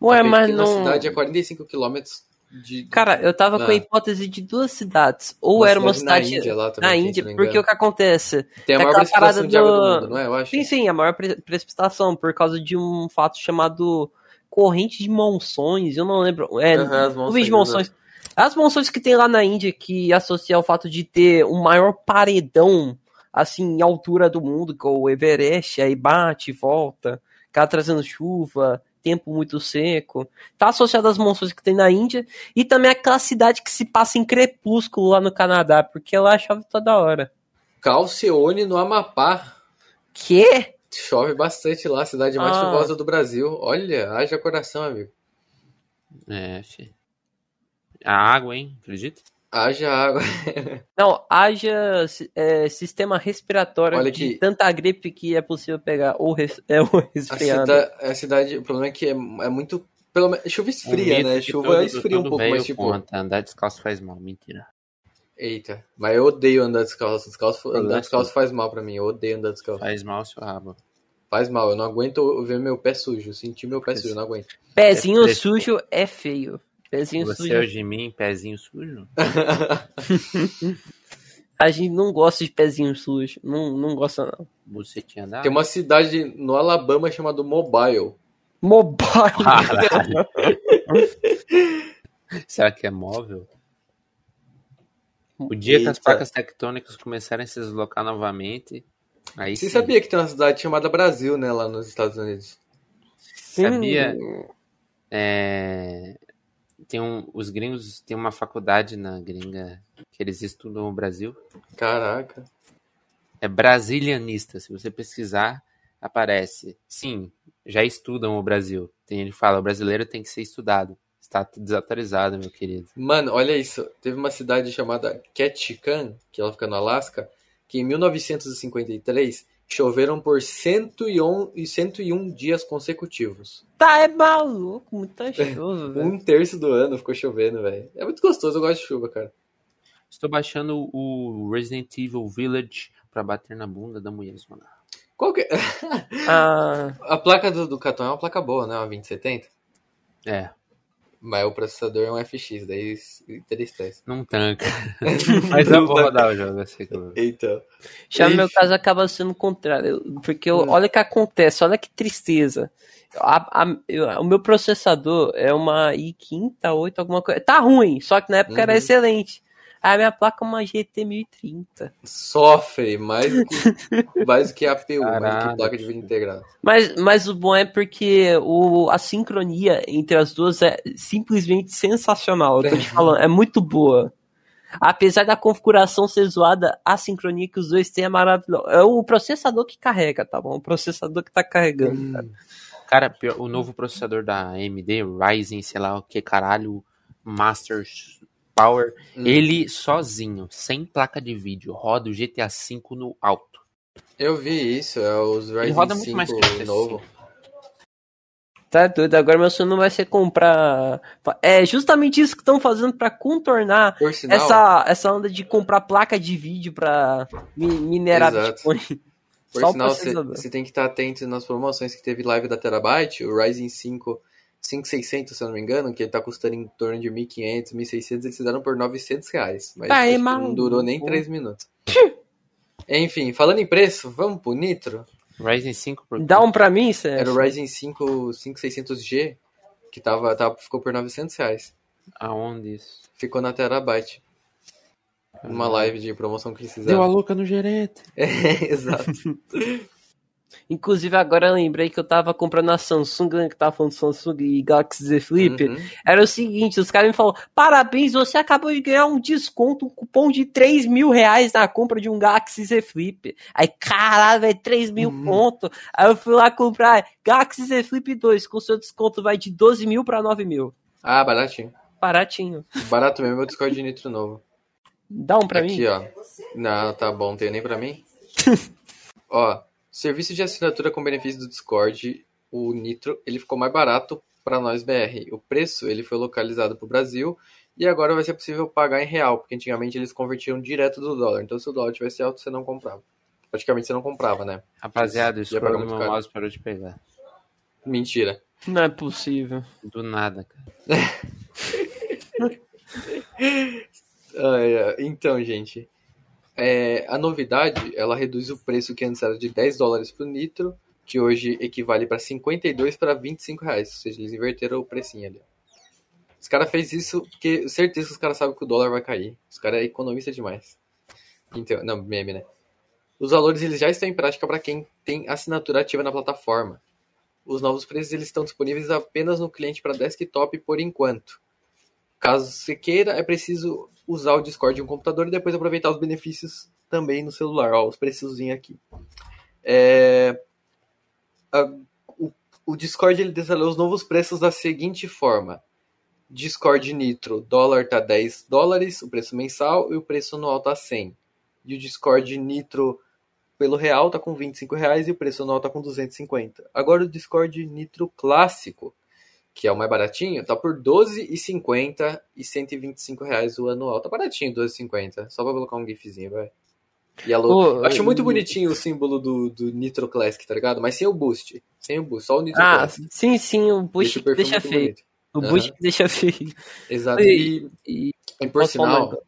Ué, 0.00 0.20
A 0.20 0.24
mas 0.24 0.54
não. 0.54 0.66
cidade 0.78 1.06
é 1.08 1.10
45 1.10 1.64
quilômetros 1.66 2.22
de. 2.64 2.84
Cara, 2.84 3.20
eu 3.22 3.34
tava 3.34 3.56
Ah. 3.56 3.64
com 3.66 3.70
a 3.70 3.74
hipótese 3.74 4.26
de 4.28 4.40
duas 4.40 4.70
cidades. 4.72 5.36
Ou 5.40 5.58
Uma 5.58 5.68
era 5.70 5.78
uma 5.80 5.92
cidade 5.92 6.30
na 6.30 6.36
Índia 6.38 6.54
lá 6.54 6.70
também, 6.70 6.88
na 6.90 6.96
Índia, 6.96 7.24
porque 7.36 7.58
o 7.58 7.64
que 7.64 7.70
acontece? 7.70 8.44
Tem 8.66 8.76
a 8.76 8.78
tem 8.78 8.86
maior 8.86 8.94
precipitação 8.94 9.46
de 9.46 9.56
água 9.56 9.70
do 9.70 9.76
do- 9.78 9.94
mundo, 10.00 10.08
não 10.10 10.18
é? 10.18 10.26
Eu 10.26 10.34
acho. 10.34 10.50
Sim, 10.52 10.64
sim, 10.64 10.88
a 10.88 10.92
maior 10.92 11.12
pre- 11.14 11.36
precipitação, 11.42 12.16
por 12.16 12.32
causa 12.32 12.58
de 12.60 12.76
um 12.76 13.08
fato 13.10 13.36
chamado 13.38 14.10
corrente 14.48 15.02
de 15.02 15.08
monções, 15.10 15.96
eu 15.96 16.04
não 16.04 16.20
lembro. 16.20 16.58
É, 16.60 16.76
Aham, 16.76 17.06
as 17.08 17.14
nuvens 17.16 17.44
de 17.44 17.50
monções, 17.50 17.88
monções. 17.88 18.00
As 18.34 18.54
monções 18.56 18.88
que 18.90 19.00
tem 19.00 19.16
lá 19.16 19.28
na 19.28 19.44
Índia 19.44 19.70
que 19.72 20.12
associa 20.12 20.56
ao 20.56 20.62
fato 20.62 20.88
de 20.88 21.04
ter 21.04 21.44
o 21.44 21.62
maior 21.62 21.92
paredão, 22.06 22.96
assim, 23.32 23.76
em 23.76 23.82
altura 23.82 24.28
do 24.28 24.40
mundo, 24.40 24.74
que 24.76 24.86
é 24.86 24.90
o 24.90 25.08
Everest, 25.08 25.80
aí 25.80 25.94
bate 25.94 26.50
e 26.50 26.54
volta, 26.54 27.20
acaba 27.50 27.66
trazendo 27.66 28.02
chuva, 28.02 28.82
tempo 29.02 29.32
muito 29.32 29.58
seco. 29.60 30.28
Tá 30.58 30.68
associado 30.68 31.08
às 31.08 31.16
monções 31.18 31.52
que 31.52 31.62
tem 31.62 31.74
na 31.74 31.90
Índia 31.90 32.26
e 32.54 32.64
também 32.64 32.90
aquela 32.90 33.18
cidade 33.18 33.62
que 33.62 33.70
se 33.70 33.84
passa 33.84 34.18
em 34.18 34.24
crepúsculo 34.24 35.08
lá 35.08 35.20
no 35.20 35.32
Canadá, 35.32 35.82
porque 35.82 36.18
lá 36.18 36.36
chove 36.38 36.64
toda 36.70 36.98
hora. 36.98 37.32
Calceone 37.80 38.66
no 38.66 38.76
Amapá. 38.76 39.56
Que? 40.12 40.74
Chove 40.92 41.34
bastante 41.34 41.86
lá, 41.88 42.02
a 42.02 42.06
cidade 42.06 42.36
mais 42.36 42.56
Ah. 42.56 42.60
chuvosa 42.62 42.94
do 42.96 43.04
Brasil. 43.04 43.56
Olha, 43.60 44.10
haja 44.12 44.36
coração, 44.36 44.82
amigo. 44.82 45.10
É, 46.28 46.62
fi. 46.62 46.92
A 48.04 48.12
água, 48.34 48.56
hein? 48.56 48.76
Acredita? 48.82 49.22
Haja 49.52 49.90
água. 49.90 50.20
Não, 50.96 51.24
haja 51.28 52.06
é, 52.36 52.68
sistema 52.68 53.18
respiratório 53.18 53.98
Olha 53.98 54.10
de 54.10 54.30
que- 54.34 54.38
tanta 54.38 54.70
gripe 54.70 55.10
que 55.10 55.34
é 55.34 55.42
possível 55.42 55.78
pegar 55.78 56.14
ou, 56.18 56.32
res, 56.32 56.60
é, 56.68 56.80
ou 56.80 56.88
A 56.92 57.08
resfriado. 57.14 57.60
cidade, 57.72 57.92
a 58.00 58.14
cidade, 58.14 58.58
o 58.58 58.62
problema 58.62 58.86
é 58.88 58.92
que 58.92 59.06
é, 59.06 59.10
é 59.10 59.14
muito. 59.48 59.84
Pelo 60.12 60.28
menos, 60.28 60.50
chuva 60.52 60.70
esfria, 60.70 61.22
né? 61.22 61.40
Chuva 61.40 61.68
todo- 61.68 61.82
esfria 61.84 62.18
um 62.18 62.22
pouco, 62.22 62.38
mas 62.38 62.64
tipo. 62.64 62.82
conta, 62.82 63.16
andar 63.18 63.40
descalço 63.42 63.82
faz 63.82 64.00
mal. 64.00 64.16
Mentira. 64.20 64.66
Eita, 65.36 65.84
mas 65.96 66.16
eu 66.16 66.24
odeio 66.26 66.62
andar 66.62 66.82
descalço. 66.82 67.26
descalço 67.28 67.68
andar 67.68 67.78
Problema 67.78 68.00
descalço 68.00 68.32
faz 68.32 68.52
mal 68.52 68.70
pra 68.70 68.82
mim. 68.82 68.94
Eu 68.96 69.04
odeio 69.06 69.36
andar 69.38 69.52
descalço. 69.52 69.80
Faz 69.80 70.02
mal 70.02 70.24
seu 70.24 70.42
rabo. 70.42 70.76
Faz 71.30 71.48
mal. 71.48 71.70
Eu 71.70 71.76
não 71.76 71.84
aguento 71.84 72.44
ver 72.44 72.58
meu 72.58 72.76
pé 72.76 72.92
sujo. 72.92 73.32
Sentir 73.32 73.66
meu 73.66 73.80
pé 73.80 73.96
sujo, 73.96 74.08
eu 74.10 74.14
não 74.16 74.22
aguento. 74.24 74.48
Pezinho 74.74 75.24
É 75.24 75.34
sujo 75.34 75.78
é 75.90 76.06
feio. 76.06 76.60
Pezinho 76.90 77.24
Você 77.26 77.42
sujo. 77.42 77.54
é 77.54 77.82
o 77.82 77.86
mim, 77.86 78.10
pezinho 78.10 78.58
sujo? 78.58 79.06
A 81.56 81.70
gente 81.70 81.90
não 81.90 82.12
gosta 82.12 82.44
de 82.44 82.50
pezinho 82.50 82.96
sujo. 82.96 83.38
Não, 83.44 83.76
não 83.76 83.94
gosta, 83.94 84.24
não. 84.24 84.46
Você 84.66 85.00
tinha? 85.02 85.28
Tem 85.42 85.50
uma 85.50 85.62
cidade 85.62 86.24
no 86.24 86.56
Alabama 86.56 87.10
chamada 87.10 87.42
Mobile. 87.42 88.14
Mobile. 88.60 89.44
Caralho. 89.44 90.26
Será 92.48 92.72
que 92.72 92.86
é 92.86 92.90
móvel? 92.90 93.46
O 95.38 95.54
dia 95.54 95.78
que 95.78 95.86
as 95.88 95.96
Eita. 95.96 96.04
placas 96.04 96.30
tectônicas 96.30 96.96
começarem 96.96 97.44
a 97.44 97.46
se 97.46 97.60
deslocar 97.60 98.04
novamente, 98.04 98.84
aí 99.36 99.56
Você 99.56 99.66
sim. 99.66 99.72
sabia 99.72 100.00
que 100.00 100.08
tem 100.08 100.18
uma 100.18 100.28
cidade 100.28 100.60
chamada 100.60 100.88
Brasil, 100.88 101.36
né, 101.38 101.50
lá 101.52 101.68
nos 101.68 101.88
Estados 101.88 102.16
Unidos? 102.18 102.58
Sim. 103.18 103.62
Sabia? 103.70 104.16
É, 105.10 106.18
Tem 106.88 107.00
um, 107.00 107.28
os 107.32 107.50
gringos 107.50 108.00
têm 108.00 108.16
uma 108.16 108.32
faculdade 108.32 108.96
na 108.96 109.20
gringa 109.20 109.82
que 110.10 110.22
eles 110.22 110.42
estudam 110.42 110.88
o 110.88 110.92
Brasil. 110.92 111.36
Caraca. 111.76 112.44
É 113.40 113.48
brasilianista. 113.48 114.60
Se 114.60 114.72
você 114.72 114.90
pesquisar, 114.90 115.62
aparece. 116.00 116.76
Sim, 116.88 117.30
já 117.64 117.84
estudam 117.84 118.38
o 118.38 118.42
Brasil. 118.42 118.90
Tem, 119.06 119.20
ele 119.20 119.32
fala, 119.32 119.58
o 119.58 119.62
brasileiro 119.62 120.06
tem 120.06 120.22
que 120.22 120.28
ser 120.28 120.42
estudado. 120.42 120.96
Está 121.20 121.48
desatualizado, 121.56 122.38
meu 122.38 122.50
querido. 122.50 122.88
Mano, 122.96 123.32
olha 123.32 123.56
isso. 123.56 123.88
Teve 124.00 124.16
uma 124.16 124.30
cidade 124.30 124.72
chamada 124.72 125.22
Ketchikan, 125.32 126.16
que 126.32 126.40
ela 126.40 126.50
fica 126.50 126.66
no 126.66 126.74
Alasca, 126.74 127.30
que 127.68 127.78
em 127.78 127.84
1953 127.84 129.46
choveram 129.72 130.20
por 130.20 130.42
101, 130.42 131.52
e 131.54 131.66
101 131.66 132.32
dias 132.34 132.64
consecutivos. 132.64 133.66
Tá, 133.78 134.00
é 134.00 134.08
maluco. 134.08 134.96
Muita 134.96 135.32
chuva, 135.32 135.88
velho. 135.94 136.06
Um 136.06 136.18
terço 136.18 136.58
do 136.58 136.72
ano 136.72 136.98
ficou 136.98 137.14
chovendo, 137.14 137.62
velho. 137.62 137.90
É 137.94 138.04
muito 138.04 138.20
gostoso, 138.20 138.58
eu 138.58 138.60
gosto 138.60 138.80
de 138.80 138.86
chuva, 138.86 139.08
cara. 139.08 139.32
Estou 140.10 140.28
baixando 140.28 140.90
o 140.92 141.50
Resident 141.52 141.96
Evil 141.96 142.26
Village 142.28 142.90
pra 143.10 143.22
bater 143.22 143.56
na 143.56 143.66
bunda 143.66 144.00
da 144.00 144.10
mulher 144.10 144.36
zona. 144.36 144.66
Qual 145.16 145.32
que 145.32 145.42
é? 145.42 145.48
Ah, 146.28 146.94
A 147.02 147.16
placa 147.16 147.50
do, 147.50 147.68
do 147.68 147.78
Caton 147.78 148.04
é 148.04 148.08
uma 148.08 148.18
placa 148.18 148.40
boa, 148.40 148.66
né? 148.66 148.74
Uma 148.74 148.86
2070. 148.86 149.48
É, 150.26 150.50
Mas 151.20 151.44
o 151.44 151.52
processador 151.52 152.02
é 152.06 152.10
um 152.10 152.16
FX, 152.24 152.66
daí 152.66 152.96
entristece. 153.28 154.02
não 154.06 154.24
tanca. 154.24 154.64
Mas 155.50 155.70
eu 155.70 155.86
vou 155.86 156.00
rodar 156.00 156.28
o 156.28 156.34
jogo, 156.34 156.60
assim. 156.60 156.88
Então. 157.14 157.60
já 158.08 158.28
no 158.28 158.36
meu 158.36 158.48
caso 158.50 158.72
acaba 158.72 159.06
sendo 159.06 159.30
o 159.32 159.34
contrário. 159.34 160.02
Porque 160.24 160.50
eu- 160.50 160.60
Hum. 160.62 160.70
olha 160.70 160.86
o 160.86 160.90
que 160.90 160.98
acontece, 160.98 161.62
olha 161.62 161.76
que 161.76 161.90
tristeza. 161.90 162.70
A- 163.16 163.62
a- 163.64 163.76
eu- 163.88 164.06
o 164.20 164.24
meu 164.24 164.40
processador 164.40 165.32
é 165.34 165.52
uma 165.52 165.92
i5, 165.94 166.54
8, 166.74 166.98
alguma 167.00 167.20
coisa. 167.20 167.40
Tá 167.40 167.58
ruim, 167.58 168.00
só 168.00 168.20
que 168.20 168.30
na 168.30 168.38
época 168.38 168.62
era 168.62 168.72
Uhum. 168.72 168.78
excelente. 168.78 169.42
A 169.82 169.96
minha 169.96 170.12
placa 170.12 170.44
é 170.44 170.46
uma 170.48 170.64
GT 170.64 171.04
1030. 171.06 171.92
Sofre 172.04 172.98
mais 172.98 173.32
do 173.32 173.44
que, 173.46 173.56
mais 174.26 174.48
do 174.48 174.54
que 174.54 174.66
APU, 174.66 175.00
mais 175.00 175.00
do 175.00 175.00
que 175.00 175.20
Caralho, 175.30 175.56
placa 175.56 175.76
de 175.78 175.86
vídeo 175.86 176.02
integrada. 176.02 176.42
Mas, 176.62 176.94
mas 176.96 177.28
o 177.28 177.34
bom 177.34 177.54
é 177.56 177.64
porque 177.64 178.36
o, 178.42 178.90
a 178.90 178.98
sincronia 178.98 179.82
entre 179.88 180.16
as 180.16 180.34
duas 180.34 180.60
é 180.60 180.76
simplesmente 180.96 181.72
sensacional. 181.72 182.62
Eu 182.62 182.70
tô 182.70 182.76
te 182.76 182.90
falando, 182.90 183.18
é 183.22 183.26
muito 183.28 183.60
boa. 183.60 184.12
Apesar 184.80 185.24
da 185.24 185.34
configuração 185.34 186.06
ser 186.06 186.26
zoada, 186.26 186.78
a 186.84 186.96
sincronia 186.96 187.48
que 187.48 187.58
os 187.58 187.70
dois 187.70 187.90
têm 187.90 188.04
é 188.04 188.08
maravilhosa. 188.08 188.68
É 188.70 188.82
o 188.82 189.02
processador 189.02 189.64
que 189.64 189.78
carrega, 189.78 190.24
tá 190.24 190.40
bom? 190.40 190.56
O 190.56 190.60
processador 190.60 191.24
que 191.24 191.32
tá 191.32 191.42
carregando. 191.42 192.12
cara. 192.12 192.28
Cara, 192.86 193.10
pior- 193.10 193.36
o 193.40 193.48
novo 193.48 193.72
processador 193.72 194.22
da 194.22 194.50
AMD, 194.50 195.02
Ryzen, 195.18 195.62
sei 195.62 195.80
lá 195.80 195.96
o 195.98 196.02
que 196.02 196.20
caralho, 196.20 196.84
Master 197.24 197.82
Power, 198.62 198.94
Hum. 199.16 199.26
ele 199.26 199.68
sozinho, 199.68 200.46
sem 200.50 200.84
placa 200.84 201.20
de 201.20 201.34
vídeo, 201.34 201.72
roda 201.72 202.08
o 202.10 202.12
GTA 202.12 202.48
V 202.48 202.80
no 202.96 203.16
alto. 203.20 203.60
Eu 204.18 204.36
vi 204.36 204.78
isso, 204.78 205.00
é 205.00 205.18
os 205.20 205.50
Ryzen 205.50 205.72
roda 205.72 205.94
muito 205.94 206.04
5 206.06 206.16
mais 206.16 206.28
que 206.30 206.36
o 206.36 206.40
PS5. 206.40 206.64
novo. 206.66 207.02
Tá 208.68 208.86
doido, 208.86 209.16
agora 209.16 209.36
meu 209.36 209.50
sonho 209.50 209.68
não 209.68 209.76
vai 209.78 209.90
ser 209.90 210.04
comprar. 210.04 211.00
É 211.42 211.66
justamente 211.66 212.20
isso 212.20 212.36
que 212.36 212.42
estão 212.42 212.60
fazendo 212.60 212.92
pra 212.92 213.10
contornar 213.10 213.96
sinal, 214.12 214.36
essa, 214.36 214.84
essa 214.86 215.12
onda 215.12 215.28
de 215.28 215.42
comprar 215.42 215.80
placa 215.80 216.20
de 216.20 216.36
vídeo 216.36 216.72
pra 216.72 217.26
mi- 217.56 217.66
minerar 217.66 218.32
Exato. 218.32 218.52
Bitcoin. 218.52 219.00
por 219.52 219.60
Só 219.60 219.72
sinal 219.72 219.88
você 220.26 220.48
tem 220.48 220.62
que 220.62 220.70
estar 220.70 220.84
atento 220.84 221.26
nas 221.26 221.44
promoções 221.44 221.96
que 221.96 222.02
teve 222.02 222.22
live 222.22 222.46
da 222.46 222.56
Terabyte, 222.56 223.24
o 223.24 223.36
Ryzen 223.36 223.68
5 223.68 224.22
5600, 224.62 225.36
se 225.36 225.42
eu 225.42 225.48
não 225.48 225.54
me 225.54 225.60
engano, 225.60 225.92
que 225.94 226.02
ele 226.02 226.10
tá 226.10 226.20
custando 226.20 226.54
em 226.54 226.66
torno 226.78 227.00
de 227.00 227.10
1.500, 227.10 227.72
1.600, 227.74 228.24
eles 228.24 228.36
fizeram 228.36 228.60
por 228.60 228.76
900 228.76 229.28
reais. 229.30 229.72
Mas 229.76 229.88
Tá 229.88 229.98
aí, 229.98 230.14
acho 230.14 230.24
que 230.24 230.30
não 230.30 230.54
durou 230.54 230.82
nem 230.82 231.00
3 231.04 231.28
minutos. 231.28 231.66
Enfim, 232.88 233.32
falando 233.32 233.58
em 233.60 233.66
preço, 233.66 234.10
vamos 234.10 234.40
pro 234.40 234.52
Nitro? 234.52 235.06
Ryzen 235.38 235.72
5 235.72 236.06
por 236.08 236.20
Dá 236.20 236.40
um 236.40 236.52
pra 236.52 236.68
mim, 236.68 236.92
Sérgio? 236.92 237.20
Era 237.20 237.32
o 237.32 237.36
Ryzen 237.38 237.66
5 237.66 238.04
5600G, 238.32 239.36
que 239.90 240.00
tava, 240.00 240.34
tava, 240.36 240.56
ficou 240.56 240.80
por 240.80 240.92
900 240.92 241.34
reais. 241.36 241.74
Aonde 242.18 242.74
isso? 242.74 243.02
Ficou 243.14 243.40
na 243.40 243.52
Terabyte. 243.52 244.22
Numa 245.44 245.68
live 245.68 245.98
de 246.00 246.12
promoção 246.12 246.52
que 246.52 246.62
eles 246.62 246.74
Deu 246.74 246.82
a 246.82 246.86
fizeram. 246.86 247.06
louca 247.06 247.34
no 247.34 247.46
gerente. 247.46 248.02
É, 248.16 248.72
exato. 248.72 249.10
Inclusive, 250.68 251.16
agora 251.16 251.48
eu 251.48 251.54
lembrei 251.54 251.88
que 251.90 251.98
eu 251.98 252.04
tava 252.04 252.34
comprando 252.34 252.70
a 252.70 252.78
Samsung, 252.78 253.28
né, 253.34 253.48
que 253.48 253.56
tava 253.56 253.70
falando 253.74 253.92
Samsung 253.92 254.36
e 254.40 254.62
Galaxy 254.62 255.04
Z 255.04 255.20
Flip. 255.20 255.64
Uhum. 255.64 255.76
Era 256.06 256.22
o 256.22 256.26
seguinte, 256.26 256.80
os 256.80 256.90
caras 256.90 257.08
me 257.08 257.14
falaram, 257.14 257.38
parabéns, 257.54 258.12
você 258.12 258.36
acabou 258.38 258.70
de 258.72 258.80
ganhar 258.80 259.06
um 259.06 259.20
desconto, 259.20 259.86
um 259.86 259.90
cupom 259.90 260.30
de 260.30 260.44
3 260.44 260.86
mil 260.86 261.10
reais 261.10 261.52
na 261.52 261.66
compra 261.68 262.00
de 262.00 262.08
um 262.08 262.18
Galaxy 262.18 262.64
Z 262.64 262.82
Flip. 262.82 263.36
Aí, 263.54 263.68
caralho, 263.68 264.40
velho, 264.40 264.58
3 264.62 264.90
mil 264.90 265.10
Uhum. 265.10 265.24
ponto. 265.24 265.70
Aí 265.96 266.06
eu 266.08 266.16
fui 266.16 266.34
lá 266.34 266.50
comprar 266.50 267.06
Galaxy 267.24 267.64
Z 267.64 267.82
Flip 267.84 268.14
2, 268.14 268.46
com 268.46 268.58
seu 268.60 268.78
desconto 268.78 269.22
vai 269.22 269.36
de 269.38 269.50
12 269.50 269.86
mil 269.86 270.04
pra 270.04 270.22
9 270.22 270.44
mil. 270.44 270.74
Ah, 271.02 271.22
baratinho. 271.24 271.72
Baratinho. 272.00 272.64
Barato 272.88 273.22
mesmo 273.22 273.40
é 273.40 273.42
o 273.44 273.46
Discord 273.46 273.74
de 273.74 273.82
Nitro 273.82 274.10
novo. 274.10 274.42
Dá 275.08 275.38
um 275.38 275.46
pra 275.46 275.60
Aqui, 275.60 275.78
mim? 275.80 275.86
ó. 275.86 276.02
Não, 276.54 276.94
tá 276.94 277.10
bom, 277.12 277.30
não 277.30 277.36
tenho 277.36 277.50
nem 277.52 277.60
pra 277.62 277.76
mim. 277.76 278.02
ó, 279.28 279.60
serviço 279.90 280.34
de 280.34 280.42
assinatura 280.42 280.90
com 280.90 281.02
benefício 281.02 281.40
do 281.40 281.48
Discord, 281.48 282.24
o 282.50 282.72
Nitro, 282.72 283.20
ele 283.26 283.38
ficou 283.38 283.58
mais 283.58 283.72
barato 283.72 284.22
pra 284.44 284.60
nós 284.60 284.82
BR. 284.82 285.32
O 285.32 285.38
preço, 285.38 285.88
ele 285.88 286.02
foi 286.02 286.18
localizado 286.18 286.76
pro 286.76 286.86
Brasil 286.86 287.36
e 287.76 287.86
agora 287.86 288.14
vai 288.14 288.24
ser 288.24 288.34
possível 288.34 288.68
pagar 288.68 289.02
em 289.02 289.06
real, 289.06 289.38
porque 289.38 289.54
antigamente 289.54 289.96
eles 289.96 290.12
convertiam 290.12 290.60
direto 290.60 291.00
do 291.00 291.14
dólar. 291.16 291.42
Então 291.42 291.58
se 291.58 291.68
o 291.68 291.72
dólar 291.72 291.92
tivesse 291.92 292.22
alto, 292.22 292.40
você 292.40 292.50
não 292.50 292.64
comprava. 292.64 293.02
Praticamente 293.50 293.86
você 293.86 293.92
não 293.92 294.02
comprava, 294.02 294.44
né? 294.44 294.62
Rapaziada, 294.80 295.40
o 295.40 295.44
Já 295.44 295.56
scroll 295.58 295.62
pagou 295.62 295.78
do 295.78 295.78
muito 295.80 295.90
meu 295.90 295.98
caro. 295.98 296.12
mouse 296.12 296.28
parou 296.28 296.48
de 296.48 296.58
pegar. 296.58 297.00
Mentira. 297.84 298.40
Não 298.66 298.82
é 298.82 298.88
possível. 298.88 299.64
Do 299.82 300.02
nada, 300.02 300.44
cara. 300.44 300.64
Ah, 304.36 304.60
é. 304.60 304.96
Então, 305.00 305.42
gente, 305.42 305.88
é, 306.60 307.06
a 307.08 307.16
novidade, 307.16 307.96
ela 307.96 308.14
reduz 308.14 308.50
o 308.50 308.58
preço 308.58 308.94
que 308.94 309.02
antes 309.02 309.22
era 309.22 309.38
de 309.38 309.48
10 309.48 309.78
dólares 309.78 310.12
pro 310.12 310.26
nitro, 310.26 310.76
que 311.06 311.18
hoje 311.18 311.56
equivale 311.58 312.06
para 312.06 312.18
52 312.18 312.98
para 312.98 313.14
25 313.14 313.64
reais. 313.64 313.88
Ou 313.88 313.96
seja, 313.96 314.20
eles 314.20 314.34
inverteram 314.34 314.78
o 314.78 314.84
precinho 314.84 315.26
ali. 315.26 315.40
Os 316.38 316.48
caras 316.48 316.70
fez 316.70 316.92
isso 316.92 317.22
porque 317.22 317.66
certeza 317.66 318.08
que 318.08 318.12
os 318.12 318.18
caras 318.18 318.36
sabem 318.36 318.54
que 318.54 318.62
o 318.62 318.66
dólar 318.66 318.90
vai 318.90 319.00
cair. 319.00 319.34
Os 319.50 319.58
caras 319.58 319.80
é 319.80 319.84
economista 319.84 320.30
demais. 320.30 320.78
Então, 321.56 321.82
não, 321.82 322.02
meme, 322.02 322.34
né? 322.34 322.44
Os 323.18 323.30
valores 323.30 323.62
eles 323.62 323.80
já 323.80 323.88
estão 323.88 324.08
em 324.08 324.14
prática 324.14 324.46
para 324.46 324.58
quem 324.58 324.86
tem 325.02 325.28
assinatura 325.28 325.80
ativa 325.80 326.02
na 326.02 326.12
plataforma. 326.12 326.80
Os 327.44 327.62
novos 327.62 327.86
preços 327.86 328.12
eles 328.12 328.26
estão 328.26 328.44
disponíveis 328.44 328.90
apenas 328.90 329.40
no 329.40 329.48
cliente 329.48 329.80
para 329.80 329.94
desktop 329.94 330.58
por 330.58 330.78
enquanto. 330.78 331.40
Caso 332.18 332.52
você 332.52 332.76
queira, 332.76 333.12
é 333.12 333.22
preciso 333.22 333.88
usar 334.10 334.34
o 334.34 334.40
Discord 334.40 334.80
em 334.80 334.82
um 334.82 334.86
computador 334.86 335.28
e 335.28 335.30
depois 335.30 335.54
aproveitar 335.54 335.90
os 335.90 335.98
benefícios 335.98 336.70
também 336.88 337.22
no 337.22 337.30
celular. 337.30 337.72
Ó, 337.72 337.88
os 337.88 337.96
preços 337.96 338.38
aqui. 338.52 338.78
É, 339.62 340.40
a- 341.52 341.72
o, 342.18 342.32
o 342.66 342.76
Discord 342.76 343.20
ele 343.20 343.32
detalhou 343.32 343.68
os 343.68 343.76
novos 343.76 344.02
preços 344.02 344.40
da 344.40 344.50
seguinte 344.50 345.06
forma. 345.06 345.62
Discord 346.28 346.92
Nitro, 346.92 347.40
dólar 347.40 347.88
tá 347.88 347.98
10 348.00 348.46
dólares, 348.48 349.02
o 349.02 349.08
preço 349.08 349.34
mensal, 349.36 349.92
e 349.92 349.96
o 349.96 350.02
preço 350.02 350.36
anual 350.36 350.60
tá 350.60 350.74
100. 350.74 351.16
E 351.64 351.74
o 351.74 351.78
Discord 351.78 352.36
Nitro 352.38 353.00
pelo 353.58 353.76
real 353.76 354.10
tá 354.10 354.18
com 354.18 354.34
25 354.34 354.74
reais 354.74 355.06
e 355.06 355.10
o 355.10 355.14
preço 355.14 355.42
anual 355.42 355.60
tá 355.60 355.68
com 355.68 355.82
250. 355.82 356.68
Agora 356.72 357.04
o 357.04 357.08
Discord 357.08 357.64
Nitro 357.66 358.08
clássico, 358.16 358.94
que 359.60 359.68
é 359.68 359.72
o 359.72 359.76
mais 359.76 359.90
baratinho, 359.90 360.42
tá 360.42 360.56
por 360.56 360.80
12,50 360.82 362.18
e 362.34 362.42
125 362.42 363.24
reais 363.24 363.58
o 363.58 363.68
anual. 363.68 364.00
Tá 364.00 364.08
baratinho, 364.08 364.54
12,50. 364.54 365.28
Só 365.28 365.44
pra 365.44 365.52
colocar 365.52 365.76
um 365.76 365.86
gifzinho, 365.86 366.30
vai. 366.30 366.50
E 367.26 367.34
a 367.34 367.38
logo. 367.38 367.80
Eu 367.80 367.84
acho 367.84 368.02
muito 368.02 368.24
bonitinho 368.24 368.70
o 368.70 368.74
símbolo 368.74 369.18
do, 369.18 369.50
do 369.50 369.70
Nitro 369.70 370.08
Classic, 370.08 370.46
tá 370.46 370.54
ligado? 370.54 370.80
Mas 370.80 370.94
sem 370.94 371.06
o 371.06 371.12
boost. 371.12 371.62
Sem 371.78 371.98
o 371.98 372.02
boost, 372.02 372.26
só 372.26 372.38
o 372.38 372.42
Nitro 372.42 372.62
Ah, 372.62 372.78
Classic. 372.78 373.06
sim, 373.10 373.36
sim, 373.36 373.70
o 373.70 373.82
Bush 373.82 374.14
Deixa 374.14 374.20
o 374.20 374.34
deixa 374.34 374.60
feio. 374.62 374.80
bonito. 374.80 375.02
O. 375.34 375.40
Bush 375.42 375.70
que 375.70 375.82
deixa 375.82 376.08
feio. 376.08 376.54
Exato. 376.88 377.22
E- 377.22 377.70
E, 377.86 378.10
E 378.40 378.48
por 378.48 378.66
sinal, 378.66 379.22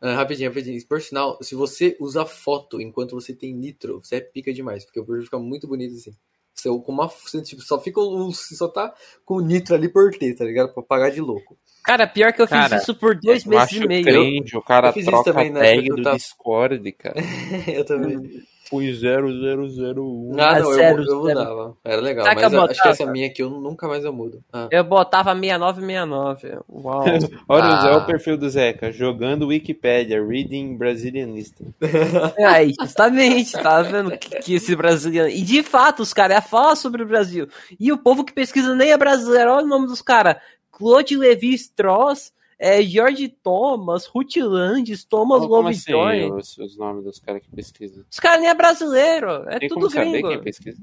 ah, 0.00 0.14
rapidinho, 0.14 0.48
rapidinho. 0.50 0.84
Por 0.88 1.00
sinal, 1.00 1.38
se 1.40 1.54
você 1.54 1.96
usar 2.00 2.26
foto 2.26 2.80
enquanto 2.80 3.14
você 3.14 3.32
tem 3.32 3.54
nitro, 3.54 4.00
você 4.02 4.16
é 4.16 4.20
pica 4.20 4.52
demais, 4.52 4.84
porque 4.84 4.98
o 4.98 5.04
perfil 5.06 5.24
fica 5.26 5.38
muito 5.38 5.68
bonito 5.68 5.94
assim. 5.94 6.12
Você, 6.56 6.68
com 6.70 6.90
uma, 6.92 7.06
você 7.08 7.42
tipo, 7.42 7.60
só 7.62 7.78
fica 7.80 8.00
o- 8.00 8.32
só 8.32 8.66
tá 8.68 8.94
com 9.24 9.34
o 9.34 9.40
nitro 9.40 9.74
ali 9.74 9.88
por 9.88 10.10
ter, 10.12 10.34
tá 10.34 10.44
ligado? 10.44 10.72
Pra 10.72 10.82
pagar 10.82 11.10
de 11.10 11.20
louco. 11.20 11.56
Cara, 11.84 12.06
pior 12.06 12.32
que 12.32 12.40
eu 12.42 12.48
fiz 12.48 12.56
Cara, 12.58 12.76
isso 12.78 12.94
por 12.96 13.14
dois 13.14 13.44
meses 13.44 13.72
e 13.72 13.86
meio. 13.86 14.02
cringe, 14.04 14.56
o 14.56 14.62
cara 14.62 14.88
eu 14.88 14.92
fiz 14.94 15.02
isso 15.02 15.10
troca 15.10 15.32
também 15.32 15.50
a 15.50 15.52
na 15.52 15.60
época 15.60 15.76
tag 15.76 15.88
eu 15.88 15.96
do 15.96 16.02
tava- 16.02 16.16
Discord, 16.16 16.92
cara. 16.92 17.14
eu 17.68 17.84
também. 17.84 18.42
Fui 18.68 18.92
0001. 18.92 20.40
Ah, 20.40 20.58
não, 20.58 20.70
eu, 20.70 20.74
zero, 20.74 21.04
eu 21.04 21.20
mudava. 21.20 21.76
Era 21.84 22.00
legal, 22.00 22.24
Sabe 22.24 22.42
mas 22.42 22.50
que 22.50 22.56
acho 22.72 22.82
que 22.82 22.88
essa 22.88 23.06
minha 23.06 23.26
aqui 23.28 23.42
eu 23.42 23.48
nunca 23.50 23.86
mais 23.86 24.04
eu 24.04 24.12
mudo. 24.12 24.42
Ah. 24.52 24.68
Eu 24.70 24.82
botava 24.82 25.34
6969. 25.34 26.58
Uau. 26.68 27.04
Olha, 27.48 27.64
Ah. 27.64 27.80
Zé, 27.82 27.90
o 27.92 28.06
perfil 28.06 28.36
do 28.36 28.48
Zeca. 28.50 28.90
Jogando 28.90 29.46
Wikipédia, 29.46 30.24
Reading 30.24 30.76
Brasilianista. 30.76 31.64
Aí, 32.44 32.72
justamente, 32.80 33.52
tá 33.52 33.82
vendo 33.82 34.10
que, 34.18 34.30
que 34.40 34.54
esse 34.54 34.74
brasileiro. 34.74 35.28
E 35.28 35.42
de 35.42 35.62
fato, 35.62 36.02
os 36.02 36.12
caras 36.12 36.44
falam 36.48 36.74
sobre 36.74 37.02
o 37.02 37.06
Brasil. 37.06 37.48
E 37.78 37.92
o 37.92 37.98
povo 37.98 38.24
que 38.24 38.32
pesquisa 38.32 38.74
nem 38.74 38.90
é 38.90 38.96
brasileiro. 38.96 39.52
Olha 39.52 39.64
o 39.64 39.68
nome 39.68 39.86
dos 39.86 40.02
caras: 40.02 40.36
Claude 40.72 41.16
Levi 41.16 41.54
Strauss, 41.54 42.32
é, 42.58 42.82
George 42.82 43.28
Thomas, 43.28 44.06
Ruth 44.06 44.36
Landes, 44.36 45.04
Thomas 45.04 45.46
Como 45.46 45.68
assim, 45.68 45.92
Lovejoy. 45.92 46.32
os, 46.32 46.56
os 46.58 46.76
nomes 46.76 47.04
dos 47.04 47.18
caras 47.18 47.42
que 47.42 47.50
pesquisam? 47.50 48.04
Os 48.10 48.18
caras 48.18 48.40
nem 48.40 48.48
é 48.48 48.54
brasileiro. 48.54 49.30
É 49.48 49.58
Tem 49.58 49.68
tudo 49.68 49.80
como 49.82 49.90
saber 49.90 50.10
gringo. 50.10 50.28
quem 50.28 50.42
pesquisa? 50.42 50.78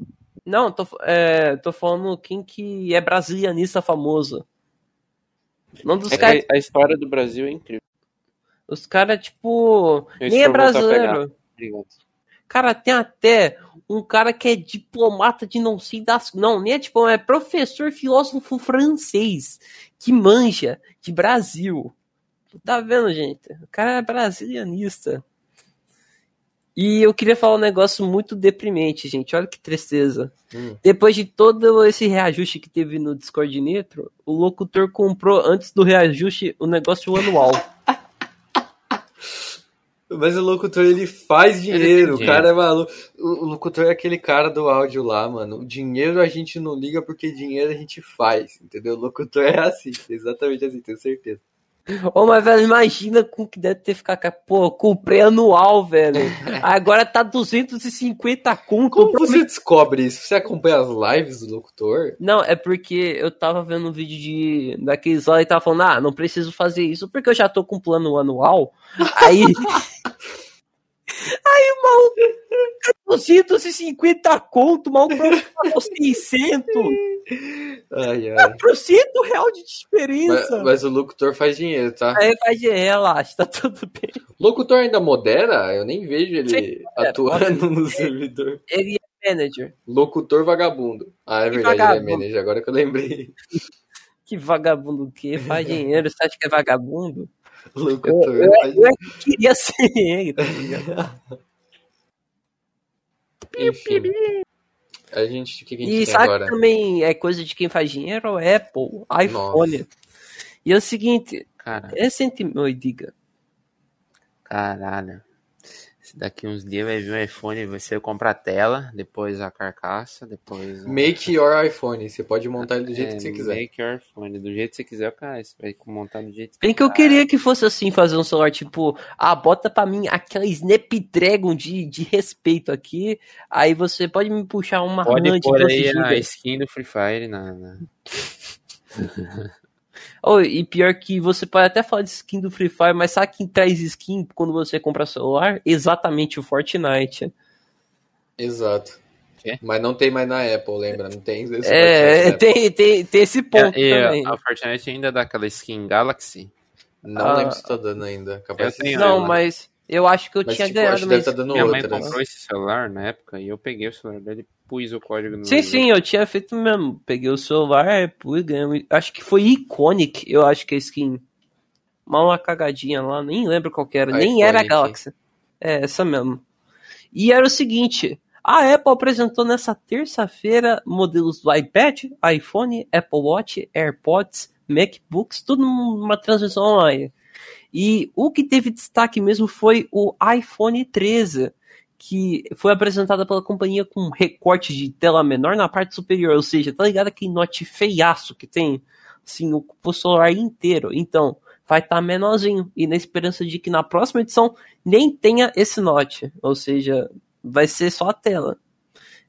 Não, 0.45 0.71
tô, 0.71 0.85
é, 1.01 1.55
tô 1.57 1.71
falando 1.71 2.17
quem 2.17 2.43
que 2.43 2.93
é 2.93 3.01
brasilianista 3.01 3.81
famoso. 3.81 4.45
O 5.83 5.87
nome 5.87 6.03
dos 6.03 6.11
É 6.11 6.17
caras. 6.17 6.45
que 6.45 6.53
a 6.53 6.57
história 6.57 6.95
do 6.97 7.07
Brasil 7.09 7.47
é 7.47 7.51
incrível. 7.51 7.81
Os 8.67 8.85
caras, 8.85 9.23
tipo. 9.23 10.07
Eu 10.19 10.29
nem 10.29 10.43
é 10.43 10.49
brasileiro. 10.49 11.35
Cara, 12.47 12.75
tem 12.75 12.93
até 12.93 13.57
um 13.89 14.01
cara 14.03 14.31
que 14.31 14.47
é 14.49 14.55
diplomata 14.55 15.47
de 15.47 15.59
não 15.59 15.79
sei 15.79 16.01
das. 16.01 16.33
Não, 16.33 16.61
nem 16.61 16.73
é 16.73 16.77
diplomata, 16.77 17.13
é 17.15 17.17
professor 17.17 17.91
filósofo 17.91 18.59
francês 18.59 19.59
que 20.03 20.11
manja 20.11 20.81
de 21.01 21.13
Brasil. 21.13 21.95
Tá 22.65 22.81
vendo, 22.81 23.13
gente? 23.13 23.53
O 23.63 23.67
cara 23.71 23.93
é 23.93 24.01
brasilianista. 24.01 25.23
E 26.75 27.01
eu 27.01 27.13
queria 27.13 27.37
falar 27.37 27.55
um 27.55 27.59
negócio 27.59 28.05
muito 28.05 28.35
deprimente, 28.35 29.07
gente. 29.07 29.33
Olha 29.33 29.47
que 29.47 29.59
tristeza. 29.59 30.33
Hum. 30.53 30.75
Depois 30.83 31.15
de 31.15 31.23
todo 31.23 31.85
esse 31.85 32.05
reajuste 32.05 32.59
que 32.59 32.69
teve 32.69 32.99
no 32.99 33.15
Discord 33.15 33.61
Nitro, 33.61 34.11
o 34.25 34.33
locutor 34.33 34.91
comprou 34.91 35.39
antes 35.39 35.71
do 35.71 35.83
reajuste 35.83 36.53
o 36.59 36.67
negócio 36.67 37.15
anual. 37.15 37.51
Mas 40.17 40.37
o 40.37 40.41
locutor 40.41 40.83
ele 40.85 41.05
faz 41.07 41.57
Ele 41.67 41.77
dinheiro, 41.77 42.15
o 42.15 42.17
dinheiro. 42.17 42.25
cara 42.25 42.49
é 42.49 42.53
maluco. 42.53 42.91
O 43.17 43.43
o 43.43 43.45
locutor 43.45 43.85
é 43.85 43.91
aquele 43.91 44.17
cara 44.17 44.49
do 44.49 44.69
áudio 44.69 45.03
lá, 45.03 45.27
mano. 45.29 45.59
O 45.59 45.65
dinheiro 45.65 46.21
a 46.21 46.27
gente 46.27 46.59
não 46.59 46.75
liga 46.79 47.01
porque 47.01 47.31
dinheiro 47.31 47.71
a 47.71 47.75
gente 47.75 48.01
faz, 48.01 48.59
entendeu? 48.61 48.95
O 48.95 48.99
locutor 48.99 49.43
é 49.43 49.59
assim, 49.59 49.91
exatamente 50.09 50.65
assim, 50.65 50.81
tenho 50.81 50.97
certeza. 50.97 51.41
Ô, 52.13 52.25
mas, 52.25 52.43
velho, 52.43 52.63
imagina 52.63 53.23
com 53.23 53.45
que 53.45 53.59
deve 53.59 53.81
ter 53.81 53.93
ficado. 53.93 54.31
Pô, 54.47 54.71
comprei 54.71 55.19
anual, 55.19 55.85
velho. 55.85 56.21
Agora 56.63 57.05
tá 57.05 57.23
250 57.23 58.55
conto. 58.55 58.91
Como 58.91 59.19
você 59.19 59.37
mim. 59.37 59.43
descobre 59.43 60.05
isso? 60.05 60.25
Você 60.25 60.35
acompanha 60.35 60.77
as 60.77 60.87
lives 60.87 61.39
do 61.41 61.55
locutor? 61.55 62.15
Não, 62.19 62.41
é 62.41 62.55
porque 62.55 63.17
eu 63.19 63.29
tava 63.29 63.63
vendo 63.63 63.89
um 63.89 63.91
vídeo 63.91 64.17
de 64.17 64.77
daqueles 64.83 65.25
lá 65.25 65.41
e 65.41 65.45
tava 65.45 65.59
falando, 65.59 65.81
ah, 65.81 66.01
não 66.01 66.13
preciso 66.13 66.53
fazer 66.53 66.83
isso 66.83 67.09
porque 67.09 67.29
eu 67.29 67.35
já 67.35 67.49
tô 67.49 67.65
com 67.65 67.79
plano 67.79 68.17
anual. 68.17 68.73
Aí. 69.17 69.43
Aí 71.45 71.71
o 71.71 71.83
maluco. 71.83 72.43
250 73.07 74.39
conto, 74.39 74.89
o 74.89 74.93
maluco 74.93 75.15
pagou 75.55 75.81
600. 75.81 76.65
Ai, 77.93 78.31
ai. 78.31 78.57
400 78.59 79.27
real 79.27 79.51
de 79.51 79.59
Mas, 79.61 79.69
diferença. 79.69 80.63
mas 80.63 80.83
o 80.83 80.89
locutor 80.89 81.33
faz 81.35 81.55
dinheiro, 81.57 81.93
tá? 81.93 82.15
Aí 82.17 82.33
vai 82.45 82.55
de 82.55 82.69
relaxa, 82.69 83.35
tá 83.37 83.45
tudo 83.45 83.79
bem. 83.87 84.11
O 84.39 84.43
locutor 84.47 84.79
ainda 84.79 84.99
modera? 84.99 85.73
Eu 85.75 85.85
nem 85.85 86.05
vejo 86.07 86.35
ele 86.35 86.49
Sim, 86.49 86.83
é, 86.97 87.07
atuando 87.09 87.69
no 87.69 87.87
servidor. 87.87 88.61
Ele 88.69 88.97
é 89.23 89.29
manager. 89.29 89.73
Locutor 89.87 90.43
vagabundo. 90.43 91.13
Ah, 91.25 91.45
é 91.45 91.49
Que 91.49 91.55
verdade, 91.57 91.77
vagabundo. 91.77 92.01
ele 92.07 92.11
é 92.13 92.17
manager, 92.17 92.41
agora 92.41 92.61
que 92.61 92.69
eu 92.69 92.73
lembrei. 92.73 93.33
Que 94.25 94.37
vagabundo 94.37 95.03
o 95.03 95.11
quê? 95.11 95.37
Faz 95.37 95.65
dinheiro, 95.67 96.09
você 96.09 96.25
acha 96.25 96.35
que 96.39 96.47
é 96.47 96.49
vagabundo? 96.49 97.29
Eu, 97.75 97.83
Locutor 97.83 98.35
eu, 98.35 98.51
eu 98.75 98.87
é 98.87 98.91
que 98.91 99.19
queria 99.19 99.55
ser 99.55 99.91
ele, 99.95 100.33
tá 100.33 100.43
ligado? 100.43 101.21
Enfim. 103.57 104.01
A 105.11 105.25
gente, 105.25 105.63
que, 105.63 105.75
a 105.75 105.77
gente 105.77 105.89
E 105.91 105.95
tem 105.97 106.05
sabe 106.05 106.23
agora? 106.23 106.45
que 106.45 106.51
também 106.51 107.03
é 107.03 107.13
coisa 107.13 107.43
de 107.43 107.55
quem 107.55 107.69
faz 107.69 107.91
dinheiro? 107.91 108.37
Apple, 108.37 109.05
iPhone. 109.23 109.87
E 110.65 110.73
é 110.73 110.75
o 110.75 110.81
seguinte, 110.81 111.45
Cara, 111.57 111.87
recentemente, 111.95 112.57
Oi, 112.59 112.73
diga. 112.73 113.13
caralho. 114.43 115.21
Se 116.03 116.17
daqui 116.17 116.45
uns 116.45 116.65
dias 116.65 116.85
vai 116.85 116.99
vir 116.99 117.11
um 117.13 117.23
iPhone, 117.23 117.65
você 117.65 117.97
compra 117.97 118.31
a 118.31 118.33
tela, 118.33 118.91
depois 118.93 119.39
a 119.39 119.49
carcaça, 119.49 120.27
depois. 120.27 120.85
a- 120.85 120.89
Make 120.89 121.31
your 121.31 121.65
iPhone. 121.65 122.09
Você 122.09 122.21
pode 122.25 122.49
montar 122.49 122.75
ele 122.75 122.87
do 122.87 122.93
jeito 122.93 123.13
É, 123.13 123.15
que 123.15 123.21
você 123.21 123.31
quiser. 123.31 123.55
Make 123.55 123.81
your 123.81 123.95
iPhone. 123.95 124.37
Do 124.37 124.53
jeito 124.53 124.71
que 124.71 124.75
você 124.75 124.83
quiser, 124.83 125.11
cara, 125.13 125.41
você 125.41 125.55
vai 125.57 125.73
montar 125.87 126.21
do 126.21 126.29
jeito 126.33 126.57
Bem 126.61 126.73
que 126.73 126.83
eu 126.83 126.91
queria 126.91 127.25
que 127.25 127.37
fosse 127.37 127.63
assim, 127.65 127.89
fazer 127.89 128.17
um 128.17 128.23
celular, 128.23 128.51
tipo, 128.51 128.97
ah, 129.17 129.33
bota 129.33 129.69
pra 129.69 129.85
mim 129.85 130.05
aquela 130.09 130.45
Snapdragon 130.45 131.55
de, 131.55 131.85
de 131.85 132.03
respeito 132.03 132.69
aqui, 132.69 133.17
aí 133.49 133.73
você 133.73 134.05
pode 134.05 134.29
me 134.29 134.45
puxar 134.45 134.83
uma 134.83 135.05
Pode 135.05 135.29
RAM 135.29 135.39
de 135.39 135.47
pôr 135.47 135.57
12 135.57 135.73
aí 135.73 135.87
a 135.97 136.15
skin 136.15 136.57
do 136.59 136.67
Free 136.67 136.83
Fire 136.83 137.27
na. 137.29 137.53
na- 137.53 137.77
Oh, 140.25 140.39
e 140.39 140.63
pior 140.63 140.93
que 140.95 141.19
você 141.19 141.45
pode 141.45 141.65
até 141.65 141.83
falar 141.83 142.01
de 142.03 142.09
skin 142.09 142.39
do 142.39 142.49
Free 142.49 142.69
Fire, 142.69 142.93
mas 142.93 143.11
sabe 143.11 143.33
quem 143.35 143.45
traz 143.45 143.81
skin 143.81 144.25
quando 144.33 144.53
você 144.53 144.79
compra 144.79 145.05
celular? 145.05 145.61
Exatamente 145.65 146.39
o 146.39 146.43
Fortnite. 146.43 147.31
Exato. 148.37 149.03
Mas 149.61 149.81
não 149.81 149.93
tem 149.93 150.09
mais 150.09 150.25
na 150.25 150.41
Apple, 150.41 150.77
lembra? 150.77 151.09
Não 151.09 151.19
tem 151.19 151.43
esse 151.43 151.69
É, 151.73 152.31
tem, 152.39 152.71
tem, 152.71 153.05
tem 153.05 153.21
esse 153.21 153.43
ponto 153.43 153.77
E 153.77 153.89
também. 153.89 154.23
a 154.25 154.37
Fortnite 154.37 154.89
ainda 154.89 155.11
dá 155.11 155.21
aquela 155.21 155.45
skin 155.47 155.87
Galaxy. 155.87 156.49
Não 157.03 157.27
Ah. 157.27 157.35
lembro 157.35 157.51
se 157.55 157.63
tá 157.63 157.75
dando 157.75 158.05
ainda. 158.05 158.39
Capaz 158.47 158.77
tenho, 158.77 158.97
Não, 158.97 159.19
né? 159.21 159.27
mas 159.27 159.69
eu 159.89 160.07
acho 160.07 160.31
que 160.31 160.37
eu 160.37 160.43
Mas, 160.45 160.55
tinha 160.55 160.67
tipo, 160.69 160.79
acho 160.79 160.85
ganhado 160.85 161.01
que 161.01 161.07
deve 161.09 161.17
mesmo. 161.17 161.31
tá 161.31 161.37
dando 161.37 161.51
Minha 161.53 161.65
mãe 161.65 161.81
outras. 161.81 162.03
comprou 162.05 162.21
esse 162.21 162.39
celular 162.39 162.89
na 162.89 163.07
época 163.07 163.41
e 163.41 163.49
eu 163.49 163.57
peguei 163.57 163.89
o 163.89 163.93
celular 163.93 164.21
dele 164.21 164.47
pus 164.67 164.93
o 164.93 164.99
código 164.99 165.37
no. 165.37 165.45
Sim, 165.45 165.61
sim, 165.61 165.89
eu 165.89 166.01
tinha 166.01 166.25
feito 166.25 166.55
mesmo. 166.55 167.01
Peguei 167.05 167.29
o 167.29 167.37
celular, 167.37 168.09
pus, 168.19 168.41
ganhei. 168.41 168.85
Acho 168.89 169.13
que 169.13 169.23
foi 169.23 169.43
Iconic, 169.43 170.23
eu 170.27 170.45
acho 170.45 170.65
que 170.65 170.75
é 170.75 170.77
skin. 170.77 171.19
Mal 172.05 172.25
uma 172.25 172.37
cagadinha 172.37 173.01
lá, 173.01 173.23
nem 173.23 173.47
lembro 173.47 173.71
qual 173.71 173.87
que 173.87 173.97
era, 173.97 174.11
nem 174.11 174.31
iPhone 174.31 174.43
era 174.43 174.59
a. 174.59 174.63
Galaxy. 174.63 175.13
É, 175.59 175.83
essa 175.83 176.03
mesmo. 176.03 176.41
E 177.13 177.31
era 177.31 177.45
o 177.45 177.49
seguinte, 177.49 178.19
a 178.43 178.73
Apple 178.73 178.91
apresentou 178.91 179.45
nessa 179.45 179.73
terça-feira 179.73 180.81
modelos 180.85 181.41
do 181.41 181.53
iPad, 181.53 182.05
iPhone, 182.35 182.87
Apple 182.91 183.19
Watch, 183.19 183.69
AirPods, 183.73 184.53
MacBooks, 184.67 185.41
tudo 185.41 185.61
numa 185.61 186.17
transmissão 186.17 186.63
online. 186.63 187.13
E 187.73 188.11
o 188.15 188.29
que 188.29 188.43
teve 188.43 188.69
destaque 188.69 189.21
mesmo 189.21 189.47
foi 189.47 189.87
o 189.91 190.13
iPhone 190.37 190.83
13, 190.83 191.53
que 192.05 192.43
foi 192.57 192.73
apresentada 192.73 193.25
pela 193.25 193.41
companhia 193.41 193.85
com 193.85 194.01
um 194.01 194.09
recorte 194.09 194.75
de 194.75 194.89
tela 194.91 195.23
menor 195.23 195.55
na 195.55 195.69
parte 195.69 195.95
superior, 195.95 196.35
ou 196.35 196.41
seja, 196.41 196.73
tá 196.73 196.83
ligado 196.83 197.07
aquele 197.07 197.31
note 197.31 197.63
feiaço 197.63 198.35
que 198.35 198.45
tem, 198.45 198.83
assim, 199.25 199.53
o 199.53 199.93
celular 199.93 200.29
inteiro. 200.29 200.93
Então, 200.93 201.37
vai 201.65 201.79
estar 201.79 202.01
menorzinho, 202.01 202.69
e 202.75 202.85
na 202.85 202.97
esperança 202.97 203.45
de 203.45 203.57
que 203.57 203.69
na 203.69 203.81
próxima 203.81 204.19
edição 204.19 204.53
nem 204.83 205.15
tenha 205.15 205.49
esse 205.55 205.79
note, 205.79 206.29
ou 206.41 206.53
seja, 206.55 207.09
vai 207.41 207.67
ser 207.67 207.89
só 207.89 208.09
a 208.09 208.13
tela. 208.13 208.57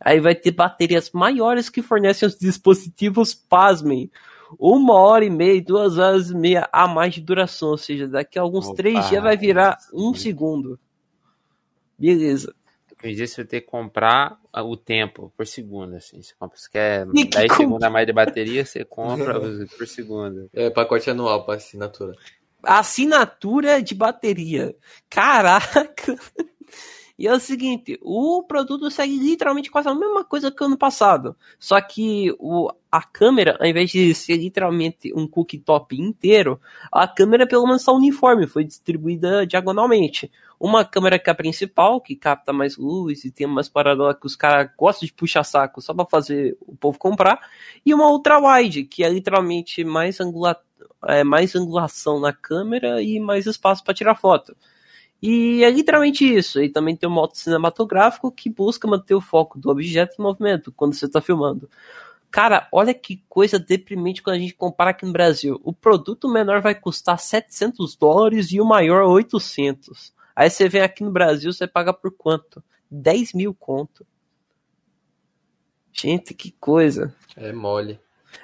Aí 0.01 0.18
vai 0.18 0.35
ter 0.35 0.51
baterias 0.51 1.12
maiores 1.12 1.70
que 1.70 1.81
fornecem 1.81 2.27
os 2.27 2.37
dispositivos, 2.37 3.33
pasmem, 3.33 4.11
uma 4.59 4.95
hora 4.95 5.25
e 5.25 5.31
meia, 5.31 5.62
duas 5.62 5.97
horas 5.97 6.31
e 6.31 6.35
meia 6.35 6.68
a 6.72 6.89
mais 6.89 7.14
de 7.14 7.20
duração, 7.20 7.68
ou 7.68 7.79
seja, 7.79 8.09
daqui 8.09 8.37
a 8.37 8.43
alguns 8.43 8.66
Opa, 8.66 8.75
três 8.75 9.09
dias 9.09 9.22
vai 9.22 9.37
virar 9.37 9.79
um 9.93 10.12
segundo. 10.12 10.77
Beleza. 11.97 12.53
Dizer, 13.11 13.27
você 13.27 13.37
vai 13.43 13.45
ter 13.47 13.61
que 13.61 13.67
comprar 13.67 14.39
o 14.55 14.77
tempo 14.77 15.33
por 15.37 15.47
segundo, 15.47 15.97
assim. 15.97 16.23
Você 16.23 16.33
compra, 16.39 16.57
você 16.59 16.71
quer 16.71 17.07
E 17.15 17.25
que 17.27 17.37
10 17.37 17.49
com- 17.51 17.57
segundos 17.57 17.83
a 17.83 17.91
mais 17.91 18.07
de 18.07 18.13
bateria, 18.13 18.65
você 18.65 18.85
compra 18.85 19.35
por 19.77 19.87
segundo. 19.87 20.49
É 20.53 20.71
pacote 20.71 21.11
anual 21.11 21.45
para 21.45 21.57
assinatura. 21.57 22.15
Assinatura 22.63 23.83
de 23.83 23.95
bateria. 23.95 24.75
Caraca! 25.11 26.17
E 27.17 27.29
é 27.29 27.33
o 27.33 27.39
seguinte, 27.39 27.97
o 28.03 28.43
produto 28.43 28.91
segue 28.91 29.17
literalmente 29.19 29.71
quase 29.71 29.89
a 29.89 29.95
mesma 29.95 30.25
coisa 30.25 30.51
que 30.51 30.65
ano 30.65 30.77
passado. 30.77 31.37
Só 31.61 31.81
que 31.81 32.35
o, 32.41 32.69
a 32.91 33.03
câmera, 33.03 33.57
ao 33.61 33.67
invés 33.67 33.91
de 33.91 34.12
ser 34.15 34.37
literalmente 34.37 35.12
um 35.15 35.27
cooktop 35.29 35.97
inteiro, 35.97 36.61
a 36.91 37.07
câmera 37.07 37.47
pelo 37.47 37.67
menos 37.67 37.83
está 37.83 37.93
uniforme, 37.93 38.49
foi 38.49 38.65
distribuída 38.65 39.47
diagonalmente. 39.47 40.31
Uma 40.59 40.85
câmera 40.85 41.17
que 41.17 41.31
é 41.31 41.33
a 41.33 41.37
principal, 41.37 42.01
que 42.01 42.17
capta 42.17 42.53
mais 42.53 42.77
luz 42.77 43.25
e 43.25 43.31
tem 43.31 43.47
umas 43.47 43.69
paradas 43.69 44.17
que 44.19 44.27
os 44.27 44.35
caras 44.35 44.71
gostam 44.77 45.07
de 45.07 45.12
puxar 45.12 45.45
saco 45.45 45.81
só 45.81 45.95
para 45.95 46.07
fazer 46.07 46.57
o 46.62 46.75
povo 46.75 46.99
comprar. 46.99 47.39
E 47.87 47.95
uma 47.95 48.11
ultra 48.11 48.41
wide, 48.41 48.85
que 48.87 49.05
é 49.05 49.09
literalmente 49.09 49.85
mais, 49.85 50.21
angula, 50.21 50.61
é, 51.07 51.23
mais 51.23 51.55
angulação 51.55 52.19
na 52.19 52.33
câmera 52.33 53.01
e 53.01 53.21
mais 53.21 53.47
espaço 53.47 53.85
para 53.85 53.95
tirar 53.95 54.17
foto. 54.17 54.57
E 55.27 55.64
é 55.64 55.70
literalmente 55.70 56.22
isso. 56.22 56.62
E 56.62 56.68
também 56.68 56.95
tem 56.95 57.09
um 57.09 57.12
modo 57.12 57.35
cinematográfico 57.35 58.31
que 58.31 58.51
busca 58.51 58.87
manter 58.87 59.14
o 59.14 59.22
foco 59.22 59.59
do 59.59 59.70
objeto 59.70 60.16
em 60.18 60.22
movimento 60.22 60.70
quando 60.70 60.93
você 60.93 61.07
está 61.07 61.18
filmando. 61.18 61.66
Cara, 62.31 62.68
olha 62.70 62.93
que 62.93 63.25
coisa 63.27 63.59
deprimente 63.59 64.22
quando 64.22 64.37
a 64.37 64.39
gente 64.39 64.53
compara 64.53 64.91
aqui 64.91 65.07
no 65.07 65.12
Brasil. 65.12 65.59
O 65.64 65.72
produto 65.72 66.29
menor 66.29 66.61
vai 66.61 66.75
custar 66.75 67.18
700 67.18 67.97
dólares 67.97 68.53
e 68.53 68.61
o 68.61 68.66
maior 68.66 69.03
800. 69.05 70.12
Aí 70.37 70.51
você 70.51 70.68
vem 70.68 70.83
aqui 70.83 71.03
no 71.03 71.11
Brasil, 71.11 71.51
você 71.51 71.66
paga 71.66 71.95
por 71.95 72.11
quanto? 72.11 72.62
10 72.91 73.33
mil 73.33 73.55
conto. 73.55 74.07
Gente, 75.91 76.35
que 76.35 76.51
coisa. 76.61 77.14
É 77.35 77.51
mole. 77.51 77.99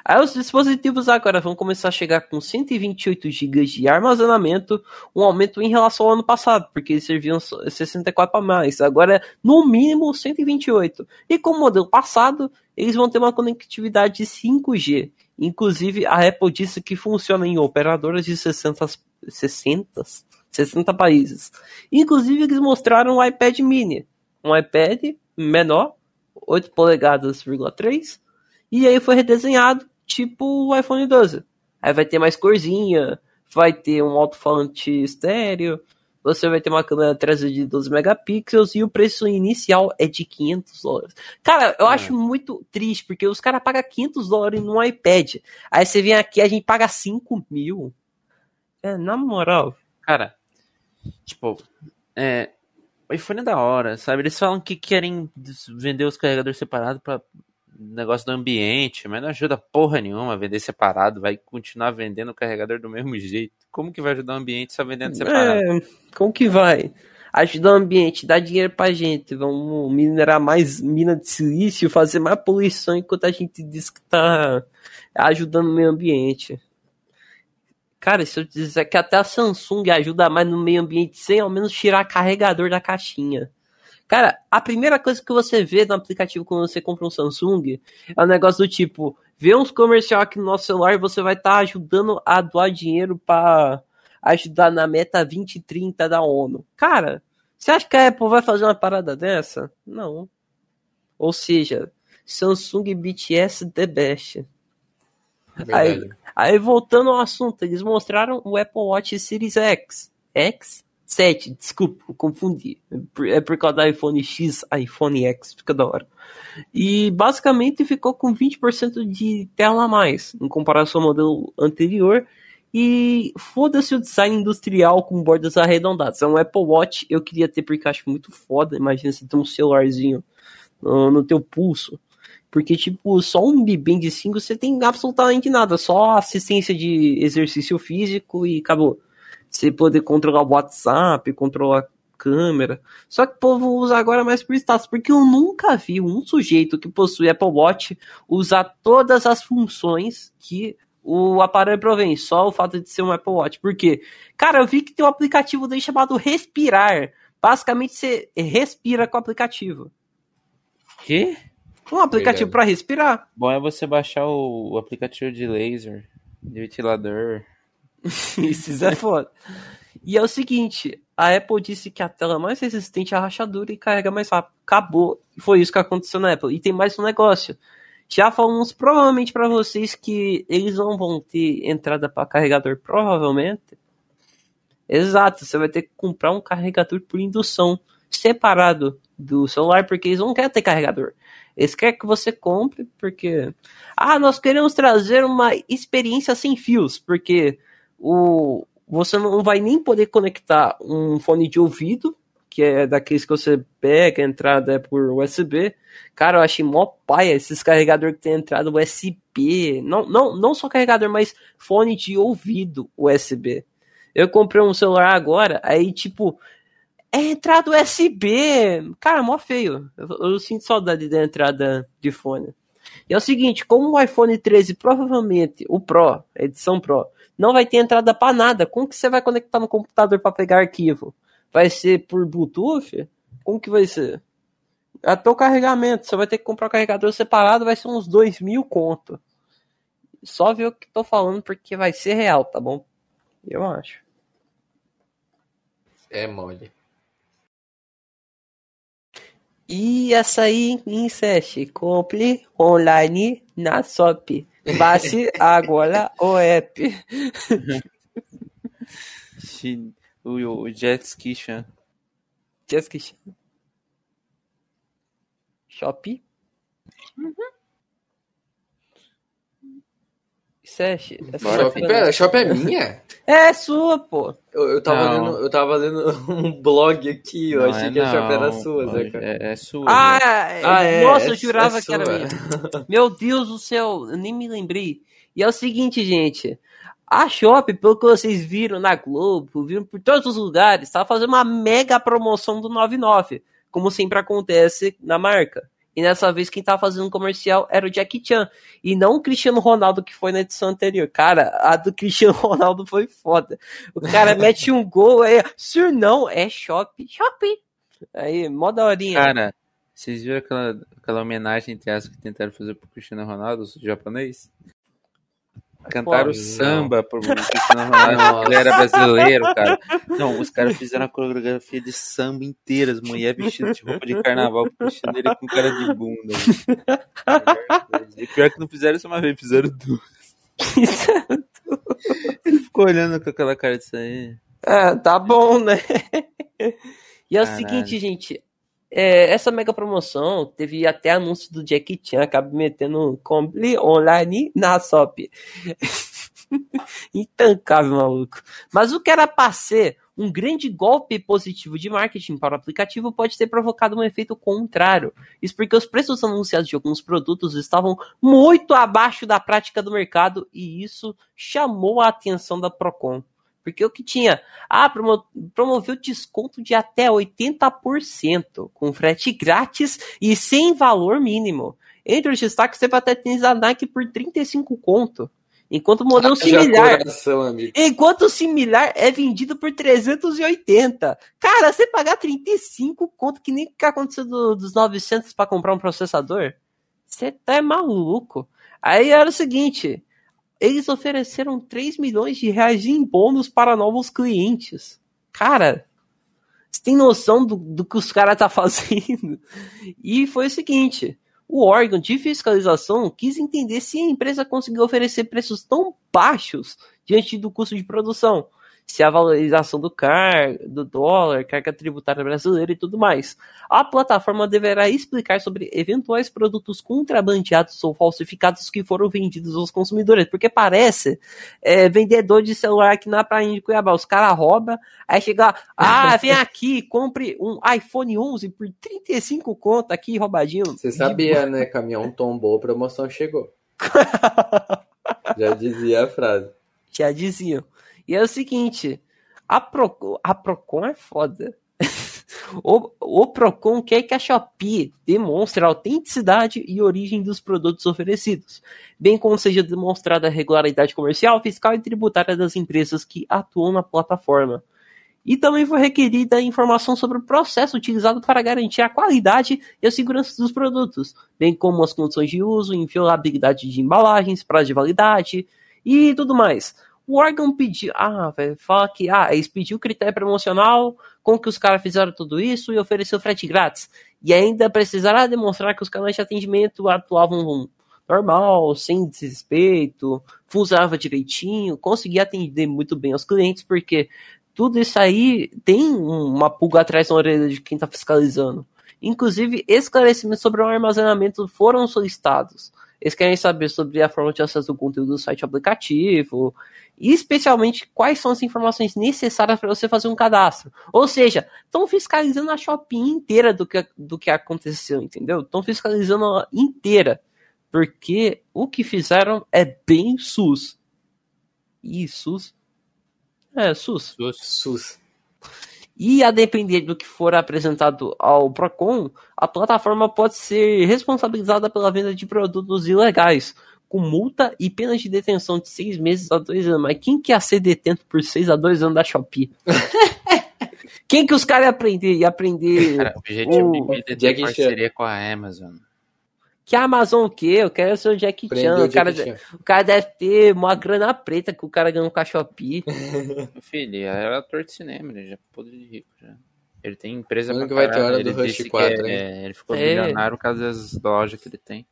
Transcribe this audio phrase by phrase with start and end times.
[0.04, 4.82] Aí os dispositivos agora vão começar a chegar com 128 GB de armazenamento,
[5.14, 8.80] um aumento em relação ao ano passado, porque eles serviam só 64 a mais.
[8.80, 11.06] Agora é no mínimo 128.
[11.28, 15.10] E com o modelo passado, eles vão ter uma conectividade de 5G.
[15.38, 18.86] Inclusive, a Apple disse que funciona em operadoras de 60,
[19.28, 20.02] 60,
[20.50, 21.50] 60 países.
[21.90, 24.06] Inclusive, eles mostraram o iPad mini.
[24.44, 25.94] Um iPad menor,
[26.34, 27.44] 8 polegadas,
[27.76, 28.20] 3,
[28.70, 31.42] e aí foi redesenhado, tipo o iPhone 12.
[31.82, 33.18] Aí vai ter mais corzinha,
[33.52, 35.80] vai ter um alto-falante estéreo,
[36.22, 40.24] você vai ter uma câmera traseira de 12 megapixels e o preço inicial é de
[40.24, 41.14] 500 dólares.
[41.42, 41.94] Cara, eu É.
[41.94, 45.36] acho muito triste, porque os caras pagam 500 dólares num iPad.
[45.70, 47.92] Aí você vem aqui a gente paga 5 mil.
[48.82, 49.74] É, na moral.
[50.02, 50.34] Cara,
[51.24, 51.56] tipo,
[52.14, 52.50] é,
[53.08, 54.22] o iPhone é da hora, sabe?
[54.22, 55.30] Eles falam que querem
[55.78, 57.20] vender os carregadores separados pra
[57.80, 62.78] negócio do ambiente, mas não ajuda porra nenhuma vender separado, vai continuar vendendo o carregador
[62.78, 63.54] do mesmo jeito.
[63.70, 65.60] Como que vai ajudar o ambiente só vendendo separado?
[65.60, 65.80] É,
[66.14, 66.92] como que vai?
[67.32, 69.34] Ajudar o ambiente, dar dinheiro pra gente.
[69.34, 74.62] Vamos minerar mais mina de silício, fazer mais poluição enquanto a gente diz que tá
[75.14, 76.60] ajudando o meio ambiente.
[78.00, 81.50] Cara, se eu dizer que até a Samsung ajuda mais no meio ambiente sem ao
[81.50, 83.50] menos tirar carregador da caixinha.
[84.10, 87.80] Cara, a primeira coisa que você vê no aplicativo quando você compra um Samsung
[88.16, 91.34] é um negócio do tipo, vê uns comercial aqui no nosso celular e você vai
[91.34, 93.80] estar ajudando a doar dinheiro pra
[94.20, 96.66] ajudar na meta 2030 da ONU.
[96.76, 97.22] Cara,
[97.56, 99.70] você acha que a Apple vai fazer uma parada dessa?
[99.86, 100.28] Não.
[101.16, 101.92] Ou seja,
[102.26, 104.44] Samsung BTS the best.
[105.54, 106.10] Verdade.
[106.34, 110.10] Aí voltando ao assunto, eles mostraram o Apple Watch Series X.
[110.34, 110.84] X?
[111.10, 112.78] 7, desculpa, confundi.
[113.26, 116.06] É por causa do iPhone X, iPhone X, fica da hora.
[116.72, 122.24] E basicamente ficou com 20% de tela a mais, em comparação ao modelo anterior.
[122.72, 126.22] E foda-se o design industrial com bordas arredondadas.
[126.22, 128.76] É um Apple Watch, eu queria ter porque acho muito foda.
[128.76, 130.22] Imagina você ter um celularzinho
[130.80, 131.98] no, no teu pulso.
[132.52, 135.76] Porque, tipo, só um Mi Band 5 você tem absolutamente nada.
[135.76, 139.00] Só assistência de exercício físico e acabou.
[139.60, 142.80] Você poder controlar o WhatsApp, controlar a câmera.
[143.10, 144.86] Só que o povo usa agora mais por status.
[144.86, 150.78] Porque eu nunca vi um sujeito que possui Apple Watch usar todas as funções que
[151.02, 152.16] o aparelho provém.
[152.16, 153.60] Só o fato de ser um Apple Watch.
[153.60, 154.00] Por quê?
[154.34, 157.12] Cara, eu vi que tem um aplicativo daí chamado Respirar.
[157.42, 159.92] Basicamente, você respira com o aplicativo.
[161.04, 161.36] Que?
[161.92, 163.28] Um aplicativo para respirar.
[163.36, 166.08] Bom é você baixar o, o aplicativo de laser,
[166.42, 167.44] de ventilador.
[168.38, 169.30] Isso é foda.
[170.02, 173.72] E é o seguinte, a Apple disse que a tela é mais resistente à rachadura
[173.72, 174.54] e carrega mais rápido.
[174.64, 175.22] Acabou.
[175.38, 176.54] Foi isso que aconteceu na Apple.
[176.54, 177.58] E tem mais um negócio.
[178.08, 183.78] Já falamos provavelmente para vocês que eles não vão ter entrada para carregador, provavelmente.
[184.88, 187.78] Exato, você vai ter que comprar um carregador por indução
[188.10, 191.12] separado do celular, porque eles não querem ter carregador.
[191.56, 193.54] Eles querem que você compre, porque.
[193.96, 197.58] Ah, nós queremos trazer uma experiência sem fios, porque
[198.00, 202.16] o, você não vai nem poder conectar um fone de ouvido,
[202.48, 205.74] que é daqueles que você pega, a entrada é por USB.
[206.16, 209.80] Cara, eu achei mó paia esses carregadores que tem entrada USB.
[209.82, 213.64] Não, não, não só carregador, mas fone de ouvido USB.
[214.12, 216.38] Eu comprei um celular agora, aí tipo,
[217.12, 218.94] é entrada USB.
[218.98, 219.88] Cara, mó feio.
[219.96, 222.52] Eu, eu, sinto saudade da entrada de fone.
[223.08, 227.06] E é o seguinte, como o iPhone 13 provavelmente, o Pro, edição Pro,
[227.40, 230.58] não vai ter entrada para nada, como que você vai conectar no computador para pegar
[230.58, 231.14] arquivo?
[231.50, 233.08] Vai ser por Bluetooth?
[233.42, 234.22] Como que vai ser?
[235.02, 238.42] Até o carregamento, você vai ter que comprar um carregador separado, vai ser uns 2
[238.42, 239.18] mil conto.
[240.22, 242.84] Só ver o que tô falando porque vai ser real, tá bom?
[243.48, 244.02] Eu acho.
[246.10, 246.70] É mole.
[249.66, 251.64] E açaí em Sete.
[251.64, 254.46] Compre online na Shop.
[254.78, 256.82] Baixe agora o app.
[260.24, 261.64] o, o Jet Ski Chan.
[262.68, 263.16] Jet Ski Chan.
[265.68, 266.22] Shop.
[267.16, 267.59] Uhum.
[270.70, 273.02] Sesh, shop, pera, shop é minha?
[273.26, 274.34] É sua, pô.
[274.52, 278.00] Eu, eu, tava lendo, eu tava lendo um blog aqui, eu não achei é que
[278.00, 279.24] a shop era sua, Zé, cara.
[279.24, 279.84] É, é sua.
[279.88, 280.62] Ah, né?
[280.64, 282.28] ah é, nossa, eu jurava é que era minha.
[282.88, 285.02] Meu Deus do céu, eu nem me lembrei.
[285.36, 286.58] E é o seguinte, gente.
[287.06, 291.28] A Shop, pelo que vocês viram na Globo, viram por todos os lugares, tá fazendo
[291.28, 295.68] uma mega promoção do 99, como sempre acontece na marca.
[295.94, 298.48] E nessa vez quem tava fazendo um comercial era o Jackie Chan.
[298.82, 301.08] E não o Cristiano Ronaldo que foi na edição anterior.
[301.08, 303.58] Cara, a do Cristiano Ronaldo foi foda.
[303.94, 307.56] O cara mete um gol aí, Sir não, é shopping, shopping.
[308.14, 309.18] Aí, mó daorinha.
[309.18, 309.54] Cara,
[309.94, 314.50] vocês viram aquela, aquela homenagem entre as que tentaram fazer pro Cristiano Ronaldo, o japonês?
[315.88, 319.78] Cantaram Pô, samba por Cristiano Ronaldo, ele era brasileiro, cara.
[320.08, 324.22] Não, os caras fizeram a coreografia de samba inteira, as mulheres vestidas de roupa de
[324.22, 326.34] carnaval, puxando ele com cara de bunda.
[328.16, 330.36] E pior que não fizeram isso uma vez, fizeram duas.
[332.44, 334.36] ele ficou olhando com aquela cara disso aí.
[334.66, 335.80] Ah, tá bom, né?
[337.30, 337.68] E é o Caralho.
[337.68, 338.42] seguinte, gente,
[338.90, 344.78] é, essa mega promoção teve até anúncio do Jack Chan, acaba metendo compre online na
[344.80, 345.30] SOP.
[347.14, 348.42] Intancável, maluco.
[348.72, 353.12] Mas o que era para ser um grande golpe positivo de marketing para o aplicativo
[353.12, 355.14] pode ter provocado um efeito contrário.
[355.40, 360.46] Isso porque os preços anunciados de alguns produtos estavam muito abaixo da prática do mercado
[360.52, 363.22] e isso chamou a atenção da Procon.
[363.62, 364.40] Porque o que tinha?
[364.68, 371.76] Ah, promo promoveu desconto de até 80%, com frete grátis e sem valor mínimo.
[372.04, 375.30] Entre os destaques, você vai até tênis da Nike por 35 conto.
[375.70, 376.98] Enquanto o modelo similar.
[376.98, 381.16] Coração, enquanto o similar é vendido por 380.
[381.38, 385.72] Cara, você pagar 35 conto, que nem o que aconteceu do, dos 900 para comprar
[385.72, 386.54] um processador?
[387.06, 388.48] Você tá maluco.
[388.82, 390.02] Aí era o seguinte:
[390.60, 395.00] eles ofereceram 3 milhões de reais em bônus para novos clientes.
[395.32, 395.86] Cara,
[396.70, 399.40] você tem noção do, do que os caras tá fazendo?
[400.02, 405.24] E foi o seguinte: o órgão de fiscalização quis entender se a empresa conseguiu oferecer
[405.24, 408.46] preços tão baixos diante do custo de produção
[408.90, 413.36] se a valorização do car, do dólar, carga tributária brasileira e tudo mais.
[413.68, 420.26] A plataforma deverá explicar sobre eventuais produtos contrabandeados ou falsificados que foram vendidos aos consumidores,
[420.26, 421.20] porque parece
[421.62, 424.76] é, vendedor de celular aqui na praia de Cuiabá, os caras roubam,
[425.06, 430.66] aí chega lá, ah, vem aqui, compre um iPhone 11 por 35 conto aqui, roubadinho.
[430.66, 433.54] Você sabia, né, caminhão tombou, promoção chegou.
[435.38, 436.50] Já dizia a frase.
[436.90, 437.62] Já diziam.
[438.10, 439.00] E é o seguinte,
[439.48, 441.56] a, Pro, a Procon é foda.
[442.60, 448.60] o, o Procon quer que a Shopee demonstre a autenticidade e origem dos produtos oferecidos,
[448.98, 453.82] bem como seja demonstrada a regularidade comercial, fiscal e tributária das empresas que atuam na
[453.84, 454.60] plataforma.
[455.24, 459.90] E também foi requerida informação sobre o processo utilizado para garantir a qualidade e a
[459.92, 465.46] segurança dos produtos, bem como as condições de uso, inviolabilidade de embalagens, prazo de validade
[465.84, 466.74] e tudo mais
[467.10, 467.92] o órgão pediu.
[467.96, 469.10] Ah, velho, fala que.
[469.10, 473.48] Ah, eles pediu critério promocional, com que os caras fizeram tudo isso e ofereceu frete
[473.48, 473.90] grátis.
[474.22, 477.68] E ainda precisaram demonstrar que os canais de atendimento atuavam
[478.08, 484.08] normal, sem desrespeito, funcionava direitinho, conseguia atender muito bem aos clientes, porque
[484.54, 488.64] tudo isso aí tem uma pulga atrás na orelha de quem está fiscalizando.
[489.02, 492.72] Inclusive, esclarecimentos sobre o armazenamento foram solicitados.
[493.00, 496.54] Eles querem saber sobre a forma de acesso do conteúdo do site aplicativo,
[496.98, 500.70] e especialmente quais são as informações necessárias para você fazer um cadastro.
[500.92, 505.40] Ou seja, estão fiscalizando a shopping inteira do que, do que aconteceu, entendeu?
[505.40, 507.20] Estão fiscalizando a inteira.
[507.72, 510.78] Porque o que fizeram é bem SUS.
[511.82, 512.54] E SUS?
[513.54, 514.16] É, SUS.
[514.18, 514.36] SUS.
[514.40, 514.98] SUS.
[516.02, 521.92] E a depender do que for apresentado ao Procon, a plataforma pode ser responsabilizada pela
[521.92, 523.54] venda de produtos ilegais,
[523.86, 526.80] com multa e pena de detenção de seis meses a dois anos.
[526.80, 529.50] Mas quem quer ser detento por seis a dois anos da Shopee?
[531.06, 532.14] quem que os caras iam aprender?
[532.14, 532.96] Ia aprender.
[532.96, 535.74] Cara, o objetivo de vida é parceria com a Amazon.
[536.70, 537.56] Que Amazon o quê?
[537.62, 538.84] Eu quero ser o Jack Chan.
[538.84, 539.12] O cara,
[539.54, 542.84] o cara deve ter uma grana preta que o cara ganhou com a Shopee.
[543.60, 546.32] Filho, ele é ator de cinema, ele já é podre de rico já.
[546.80, 549.54] Ele tem empresa Quando pra que vai ter hora do Rush 4, é, é, Ele
[549.54, 549.96] ficou é.
[549.96, 551.84] milionário por causa das lojas que ele tem.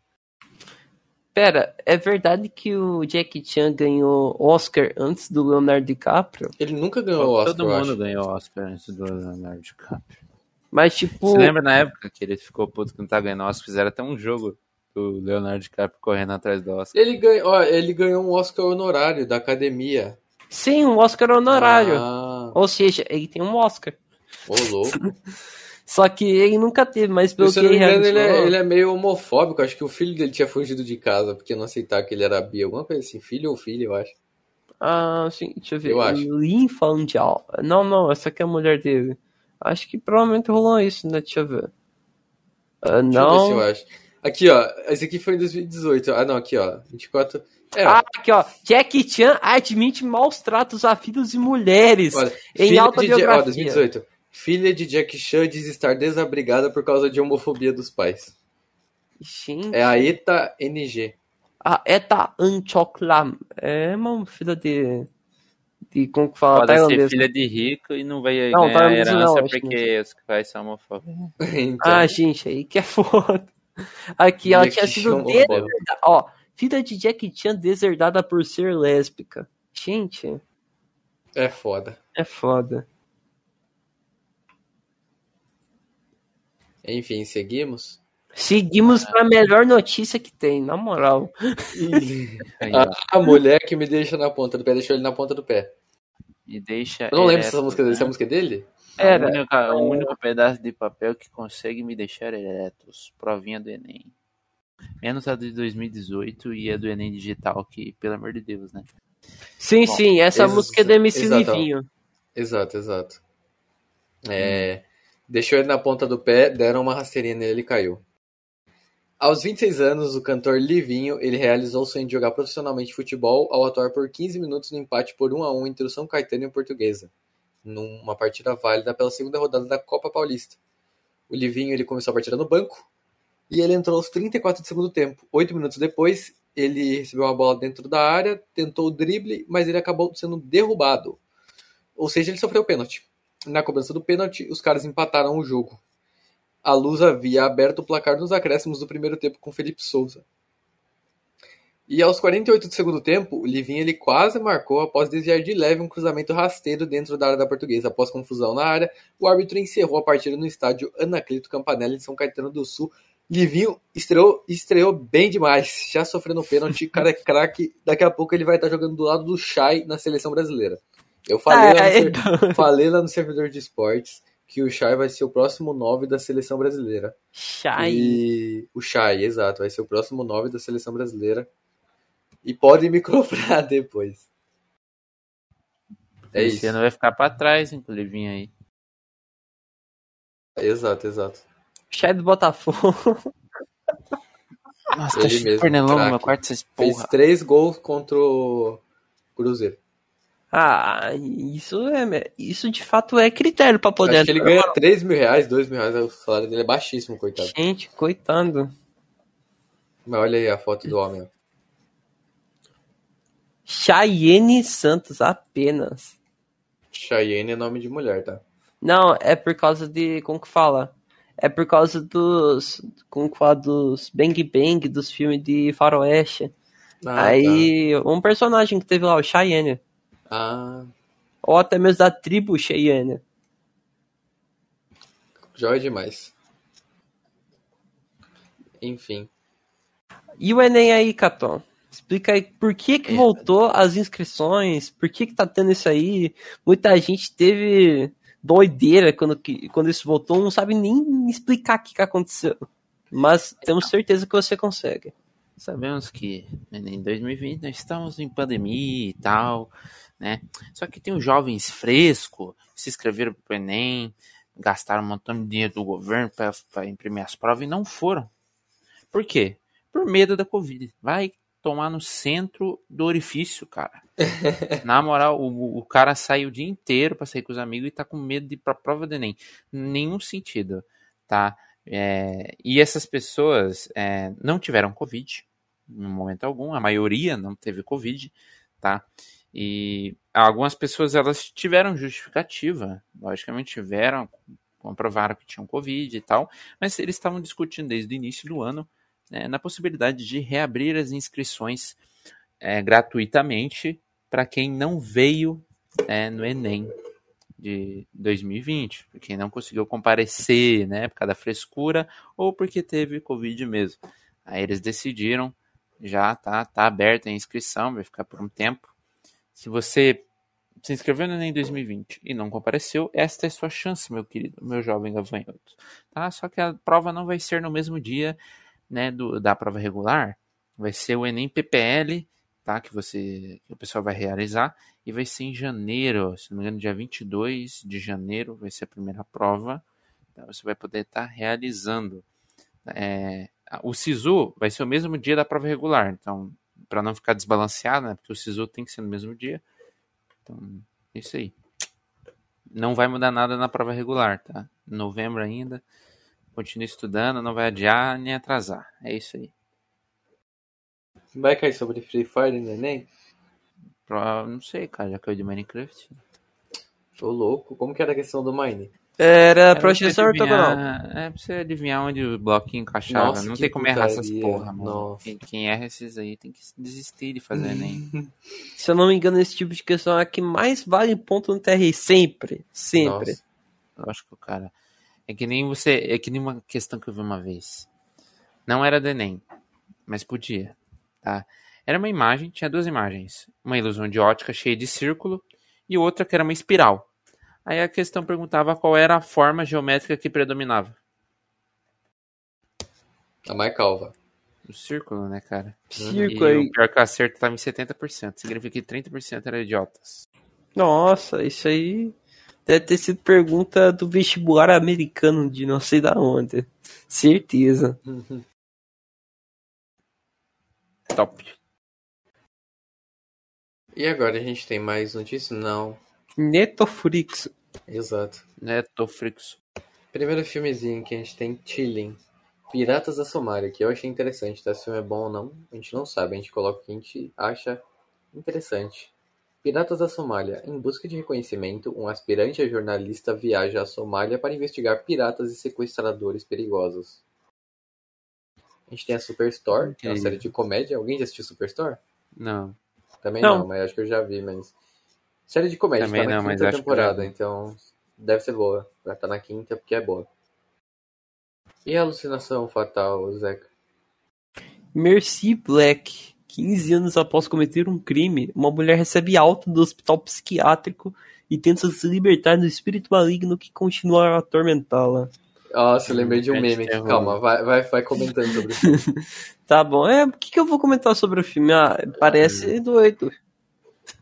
[1.35, 6.53] Pera, é verdade que o Jack Chan ganhou Oscar antes do Leonardo DiCaprio?
[6.57, 7.57] Ele nunca ganhou Oscar.
[7.57, 10.29] Todo mundo ganhou Oscar antes do Leonardo DiCaprio.
[10.71, 11.31] Mas tipo.
[11.31, 13.65] Você lembra na época que ele ficou puto que não tá ganhando Oscar?
[13.65, 14.57] Fizeram até um jogo
[14.99, 17.01] do Leonardo DiCaprio correndo atrás do Oscar.
[17.01, 20.19] Ele ganhou, ó, ele ganhou um Oscar honorário da academia.
[20.49, 21.97] Sim, um Oscar honorário.
[21.99, 22.53] Ah.
[22.55, 23.95] Ou seja, ele tem um Oscar.
[24.49, 24.91] Ô, louco.
[25.87, 28.93] Só que ele nunca teve, mas pelo que ele engano, ele, é, ele é meio
[28.93, 29.63] homofóbico.
[29.63, 32.43] Acho que o filho dele tinha fugido de casa porque não aceitava que ele era
[32.43, 32.63] bi.
[32.63, 33.19] Alguma coisa assim.
[33.21, 34.13] Filho ou filho, eu acho.
[34.79, 35.55] Ah, sim.
[35.57, 35.93] Deixa eu ver.
[35.93, 36.39] Eu acho.
[36.39, 37.47] Lin Fandial.
[37.63, 38.13] Não, não.
[38.13, 39.17] Essa aqui é a mulher dele.
[39.59, 41.23] Acho que provavelmente rolou isso, né?
[41.23, 41.71] Deixa eu ver.
[42.85, 43.11] Uh, não.
[43.11, 43.87] Deixa eu ver se eu acho.
[44.23, 44.69] Aqui, ó.
[44.89, 46.13] Esse aqui foi em 2018.
[46.13, 46.37] Ah, não.
[46.37, 46.81] Aqui, ó.
[46.91, 47.43] 24...
[47.77, 52.79] É, ah, aqui ó, Jack Chan admite maus tratos a filhos e mulheres Olha, em
[52.79, 54.03] alta de, ó, 2018.
[54.31, 58.37] Filha de Jack Chan diz estar desabrigada por causa de homofobia dos pais.
[59.21, 59.75] Gente.
[59.75, 61.15] É a Eta NG.
[61.65, 63.37] A Eta Anchoklam.
[63.57, 65.07] É uma filha de.
[65.91, 66.67] de como que fala?
[66.67, 70.49] Pode ser filha de rico e não vai não, ganhar herança não, porque os pais
[70.49, 71.15] são homofóbicos.
[71.53, 71.93] então...
[71.93, 73.45] Ah, gente, aí que é foda.
[74.17, 75.67] Aqui, ela tinha sido deserdada.
[76.05, 79.49] Ó, filha de Jack Chan deserdada por ser lésbica.
[79.73, 80.41] Gente.
[81.35, 81.99] É foda.
[82.17, 82.87] É foda.
[86.85, 88.01] Enfim, seguimos?
[88.35, 91.33] Seguimos para a melhor notícia que tem, na moral.
[93.13, 95.43] a, a, mulher que me deixa na ponta do pé, deixou ele na ponta do
[95.43, 95.73] pé.
[96.47, 97.09] E deixa.
[97.11, 98.67] Eu não lembro se essa música, essa música é dele?
[98.99, 99.27] Era.
[99.27, 103.13] O único, o único pedaço de papel que consegue me deixar eretos.
[103.19, 104.13] Provinha do Enem.
[105.03, 108.85] Menos a de 2018 e a do Enem Digital, que, pelo amor de Deus, né?
[109.59, 111.89] Sim, Bom, sim, essa música é do MC Livinho.
[112.35, 113.21] Exato, exato.
[114.29, 114.83] É.
[114.83, 114.89] Hum.
[115.29, 118.03] Deixou ele na ponta do pé, deram uma rasteirinha nele e caiu.
[119.19, 123.65] Aos 26 anos, o cantor Livinho ele realizou o sonho de jogar profissionalmente futebol ao
[123.65, 126.47] atuar por 15 minutos no empate por 1 a 1 entre o São Caetano e
[126.47, 127.11] a Portuguesa,
[127.69, 130.57] numa partida válida pela segunda rodada da Copa Paulista.
[131.29, 132.89] O Livinho ele começou a partida no banco
[133.51, 135.27] e ele entrou aos 34 de segundo tempo.
[135.31, 139.79] Oito minutos depois, ele recebeu uma bola dentro da área, tentou o drible, mas ele
[139.79, 141.19] acabou sendo derrubado.
[141.95, 143.07] Ou seja, ele sofreu pênalti.
[143.47, 145.79] Na cobrança do pênalti, os caras empataram o jogo.
[146.63, 150.25] A Luz havia aberto o placar nos acréscimos do primeiro tempo com Felipe Souza.
[151.89, 155.81] E aos 48 do segundo tempo, o Livinho ele quase marcou após desviar de leve
[155.81, 157.89] um cruzamento rasteiro dentro da área da portuguesa.
[157.89, 162.15] Após confusão na área, o árbitro encerrou a partida no estádio Anacleto Campanella em São
[162.15, 162.93] Caetano do Sul.
[163.31, 167.75] Livinho estreou, estreou bem demais, já sofrendo pênalti, cara é craque.
[167.83, 170.79] Daqui a pouco ele vai estar jogando do lado do Chay na seleção brasileira.
[171.27, 175.25] Eu falei, lá, no, falei lá no servidor de esportes que o Chay vai ser
[175.25, 177.15] o próximo 9 da seleção brasileira.
[177.31, 177.93] Chay.
[177.95, 178.69] E...
[178.75, 181.47] O Chay, exato, vai ser o próximo 9 da seleção brasileira.
[182.49, 184.27] E pode me comprar depois.
[186.33, 186.67] É Esse isso.
[186.69, 188.51] ano vai ficar pra trás, inclusive, aí.
[190.57, 191.41] Exato, exato.
[191.91, 192.95] Chay do Botafogo.
[194.97, 196.91] Nossa, Ele tá mesmo, Pernilongo, meu quarto, vocês porra.
[196.95, 198.81] Fez três gols contra o
[199.37, 199.77] Cruzeiro.
[200.51, 202.33] Ah, isso é.
[202.39, 204.17] Isso de fato é critério para poder.
[204.17, 207.19] Acho que ele ganha 3 mil reais, 2 mil reais, o salário dele é baixíssimo,
[207.19, 207.51] coitado.
[207.55, 208.73] Gente, coitado.
[210.07, 211.31] Mas olha aí a foto do homem.
[213.71, 216.19] Chayenne Santos, apenas.
[216.91, 218.41] Chayenne é nome de mulher, tá?
[218.81, 220.23] Não, é por causa de.
[220.23, 220.97] Como que fala?
[221.37, 222.81] É por causa dos.
[223.11, 223.55] Como que fala?
[223.55, 226.51] Dos Bang Bang, dos filmes de Faroeste.
[227.05, 228.09] Ah, aí, tá.
[228.09, 229.79] um personagem que teve lá, o Cheyenne.
[230.31, 230.87] Ah.
[231.43, 233.21] Ou até mesmo da tribo Cheyenne.
[235.55, 236.33] Joia demais.
[238.81, 239.29] Enfim.
[240.39, 241.61] E o Enem aí, Caton?
[241.91, 243.17] Explica aí por que que É.
[243.17, 246.35] voltou as inscrições, por que que tá tendo isso aí.
[246.65, 248.13] Muita gente teve
[248.43, 252.57] doideira quando, que- quando isso voltou, não sabe nem explicar o que que aconteceu.
[253.11, 255.13] Mas temos certeza que você consegue.
[255.57, 259.71] Sabemos que né, em 2020 nós estamos em pandemia e tal,
[260.21, 260.41] né?
[260.75, 264.15] Só que tem os jovens frescos que se inscreveram pro Enem,
[264.57, 266.31] gastaram um montão de dinheiro do governo
[266.73, 268.29] para imprimir as provas e não foram.
[269.11, 269.57] Por quê?
[269.91, 270.93] Por medo da Covid.
[271.03, 271.33] Vai
[271.63, 274.03] tomar no centro do orifício, cara.
[274.85, 277.93] Na moral, o, o cara saiu o dia inteiro para sair com os amigos e
[277.93, 279.37] tá com medo de ir pra prova do Enem.
[279.73, 280.85] Nenhum sentido,
[281.27, 281.57] tá?
[281.87, 285.49] É, e essas pessoas é, não tiveram Covid
[285.89, 288.33] em momento algum, a maioria não teve Covid,
[288.81, 289.05] tá?
[289.53, 294.29] E algumas pessoas elas tiveram justificativa, logicamente tiveram,
[294.79, 296.51] comprovaram que tinham Covid e tal,
[296.81, 298.89] mas eles estavam discutindo desde o início do ano
[299.31, 301.97] né, na possibilidade de reabrir as inscrições
[302.61, 304.01] é, gratuitamente
[304.31, 305.63] para quem não veio
[306.07, 306.91] é, no Enem
[307.59, 313.21] de 2020, para quem não conseguiu comparecer, né, por causa da frescura ou porque teve
[313.21, 314.01] Covid mesmo.
[314.45, 315.53] Aí eles decidiram,
[316.01, 318.89] já tá, tá aberta a inscrição, vai ficar por um tempo.
[319.53, 320.25] Se você
[320.83, 324.81] se inscreveu no Enem 2020 e não compareceu, esta é sua chance, meu querido, meu
[324.81, 325.77] jovem gafanhoto.
[326.13, 326.31] Tá?
[326.31, 328.39] Só que a prova não vai ser no mesmo dia
[328.91, 330.37] né, do, da prova regular,
[330.77, 332.27] vai ser o Enem PPL,
[332.65, 332.81] tá?
[332.81, 334.75] Que você que o pessoal vai realizar
[335.05, 338.85] e vai ser em janeiro, se não me engano, dia 22 de janeiro vai ser
[338.85, 339.83] a primeira prova.
[340.33, 342.23] Então você vai poder estar realizando.
[342.87, 343.49] É,
[343.83, 346.53] o SISU vai ser o mesmo dia da prova regular, então
[346.89, 348.15] para não ficar desbalanceado, né?
[348.15, 349.63] Porque o SISU tem que ser no mesmo dia.
[350.43, 350.59] Então,
[351.15, 351.53] é isso aí.
[352.71, 354.69] Não vai mudar nada na prova regular, tá?
[354.87, 355.83] Novembro ainda.
[356.59, 358.85] Continue estudando, não vai adiar nem atrasar.
[359.05, 359.49] É isso aí.
[361.33, 363.07] Vai cair sobre Free Fire no Enem?
[364.05, 366.11] Pro- Não sei, cara, já caiu de Minecraft.
[367.17, 367.77] Tô louco.
[367.77, 368.91] Como que era a questão do Mine?
[369.17, 370.73] Era Era pra projeção ortogonal.
[370.73, 373.27] É pra você adivinhar onde o bloquinho encaixava.
[373.27, 374.85] Nossa, não tem como errar essas porra, mano.
[374.91, 375.23] Nossa.
[375.23, 378.11] Quem, quem erra esses aí tem que desistir de fazer Enem.
[378.77, 381.55] Se eu não me engano, esse tipo de questão é a que mais vale ponto
[381.55, 381.93] no TRI.
[381.93, 382.67] Sempre.
[382.73, 383.31] Sempre.
[383.31, 383.43] Nossa.
[383.97, 384.73] Lógico, cara.
[385.29, 386.07] É que nem você.
[386.09, 387.87] É que nem uma questão que eu vi uma vez.
[388.67, 389.43] Não era do Enem,
[390.07, 390.75] mas podia.
[391.21, 391.45] Tá?
[391.87, 393.47] Era uma imagem, tinha duas imagens.
[393.63, 395.45] Uma ilusão de ótica cheia de círculo
[395.87, 397.11] e outra que era uma espiral.
[397.65, 400.97] Aí a questão perguntava qual era a forma geométrica que predominava.
[403.47, 404.15] A mais calva.
[404.67, 405.77] O círculo, né, cara?
[405.91, 406.57] Circo e aí.
[406.57, 408.35] o pior que o acerto estava em 70%.
[408.37, 410.29] Significa que 30% eram idiotas.
[410.75, 412.15] Nossa, isso aí
[412.69, 416.67] deve ter sido pergunta do vestibular americano de não sei da onde.
[417.09, 417.99] Certeza.
[421.17, 421.43] Top.
[423.97, 425.57] E agora a gente tem mais notícia?
[425.57, 425.99] Não.
[426.37, 427.49] Netoflix.
[427.87, 428.47] Exato.
[428.61, 429.57] Netoflix.
[430.13, 432.15] Primeiro filmezinho que a gente tem Chilling.
[432.71, 434.75] Piratas da Somália, que eu achei interessante, tá?
[434.75, 436.35] Se o filme é bom ou não, a gente não sabe.
[436.35, 437.83] A gente coloca o que a gente acha
[438.35, 439.11] interessante.
[439.63, 440.63] Piratas da Somália.
[440.67, 445.57] Em busca de reconhecimento, um aspirante a jornalista viaja à Somália para investigar piratas e
[445.57, 447.23] sequestradores perigosos.
[448.87, 450.97] A gente tem a Superstore, que é uma série de comédia.
[450.97, 451.97] Alguém já assistiu Superstore?
[452.35, 452.75] Não.
[453.23, 453.59] Também Não.
[453.61, 454.75] não, mas acho que eu já vi, mas.
[455.47, 457.77] Série de comédia, Também tá na não, mas quinta temporada, então
[458.17, 458.89] deve ser boa.
[459.05, 460.27] Vai estar na quinta porque é boa.
[461.85, 463.67] E a alucinação fatal, Zeca?
[464.95, 466.35] Mercy Black.
[466.49, 471.15] 15 anos após cometer um crime, uma mulher recebe alta do hospital psiquiátrico
[471.51, 475.29] e tenta se libertar do espírito maligno que continua a atormentá-la.
[475.73, 477.07] Nossa, eu lembrei de um Grande meme aqui.
[477.07, 479.15] Calma, vai, vai, vai comentando sobre isso.
[479.69, 481.75] Tá bom, é, o que, que eu vou comentar sobre o filme?
[481.75, 483.31] Ah, parece doido.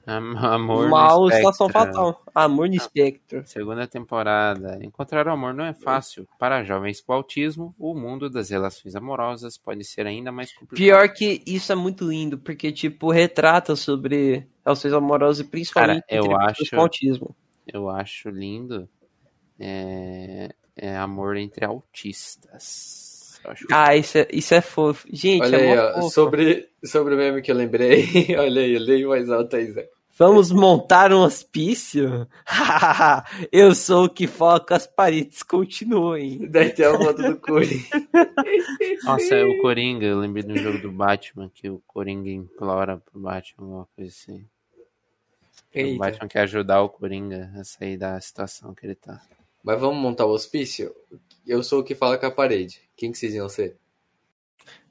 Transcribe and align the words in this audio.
Am- 0.07 0.37
Amor 0.39 0.93
alucinação 0.95 1.67
Espectro. 1.67 1.93
fatal. 1.95 2.23
Amor 2.35 2.69
no 2.69 2.75
espectro. 2.75 3.43
Segunda 3.47 3.87
temporada. 3.87 4.79
Encontrar 4.83 5.27
o 5.27 5.31
amor 5.33 5.53
não 5.53 5.65
é 5.65 5.75
fácil. 5.75 6.29
Para 6.39 6.63
jovens 6.63 7.01
com 7.01 7.13
autismo, 7.13 7.75
o 7.79 7.93
mundo 7.95 8.31
das 8.31 8.51
relações 8.51 8.95
amorosas 8.95 9.59
pode 9.59 9.85
ser 9.85 10.07
ainda 10.07 10.31
mais 10.31 10.53
complicado. 10.53 10.77
Pior 10.77 11.09
que 11.13 11.43
isso 11.47 11.73
é 11.73 11.75
muito 11.75 12.09
lindo, 12.09 12.39
porque, 12.39 12.71
tipo, 12.71 13.11
retrata 13.11 13.75
sobre 13.75 14.47
relações 14.65 14.95
amorosas 14.95 15.45
e 15.45 15.51
principalmente 15.51 16.05
Cara, 16.07 16.23
eu 16.25 16.37
acho- 16.37 16.71
com 16.71 16.81
autismo. 16.81 17.37
Eu 17.67 17.91
acho 17.91 18.29
lindo. 18.31 18.89
É, 19.59 20.51
é 20.77 20.97
amor 20.97 21.37
entre 21.37 21.65
autistas. 21.65 23.41
Ah, 23.71 23.95
isso 23.97 24.19
é, 24.19 24.29
isso 24.33 24.55
é 24.55 24.61
fofo. 24.61 25.07
Gente, 25.11 25.43
Olha 25.45 25.57
é 25.57 25.73
aí, 25.73 25.79
ó, 25.79 25.95
fofo. 25.95 26.11
sobre, 26.11 26.69
sobre 26.85 27.15
o 27.15 27.17
meme 27.17 27.41
que 27.43 27.51
eu 27.51 27.57
lembrei. 27.57 28.05
Olha 28.39 28.61
aí, 28.61 28.79
leio 28.79 29.09
mais 29.11 29.31
alto 29.31 29.55
aí, 29.57 29.71
Zeca. 29.71 29.96
Vamos 30.19 30.51
montar 30.51 31.13
um 31.13 31.21
hospício? 31.21 32.27
eu 33.53 33.75
sou 33.75 34.07
o 34.07 34.09
que 34.09 34.27
foca 34.27 34.75
as 34.75 34.87
paredes, 34.87 35.43
continuem. 35.43 36.49
Daí 36.49 36.71
tem 36.71 36.87
a 36.87 36.97
foto 36.97 37.23
do 37.23 37.37
Curi. 37.37 37.85
Nossa, 39.05 39.35
é 39.35 39.45
o 39.45 39.61
Coringa, 39.61 40.07
eu 40.07 40.19
lembrei 40.19 40.43
do 40.43 40.57
jogo 40.57 40.79
do 40.79 40.91
Batman, 40.91 41.51
que 41.55 41.69
o 41.69 41.83
Coringa 41.87 42.31
implora 42.31 42.97
pro 42.97 43.21
Batman, 43.21 43.67
alguma 43.67 43.89
coisa 43.95 44.11
assim. 44.11 44.39
O 44.39 45.79
Eita. 45.79 45.99
Batman 45.99 46.29
quer 46.29 46.41
ajudar 46.41 46.81
o 46.81 46.89
Coringa 46.89 47.53
a 47.55 47.63
sair 47.63 47.99
da 47.99 48.19
situação 48.19 48.75
que 48.75 48.87
ele 48.87 48.95
tá. 48.95 49.21
Mas 49.63 49.79
vamos 49.79 49.99
montar 49.99 50.25
o 50.25 50.31
hospício? 50.31 50.95
Eu 51.47 51.63
sou 51.63 51.81
o 51.81 51.85
que 51.85 51.95
fala 51.95 52.17
com 52.17 52.25
a 52.25 52.31
parede. 52.31 52.81
Quem 52.97 53.13
que 53.13 53.19
vocês 53.19 53.35
iam 53.35 53.51
ser? 53.51 53.77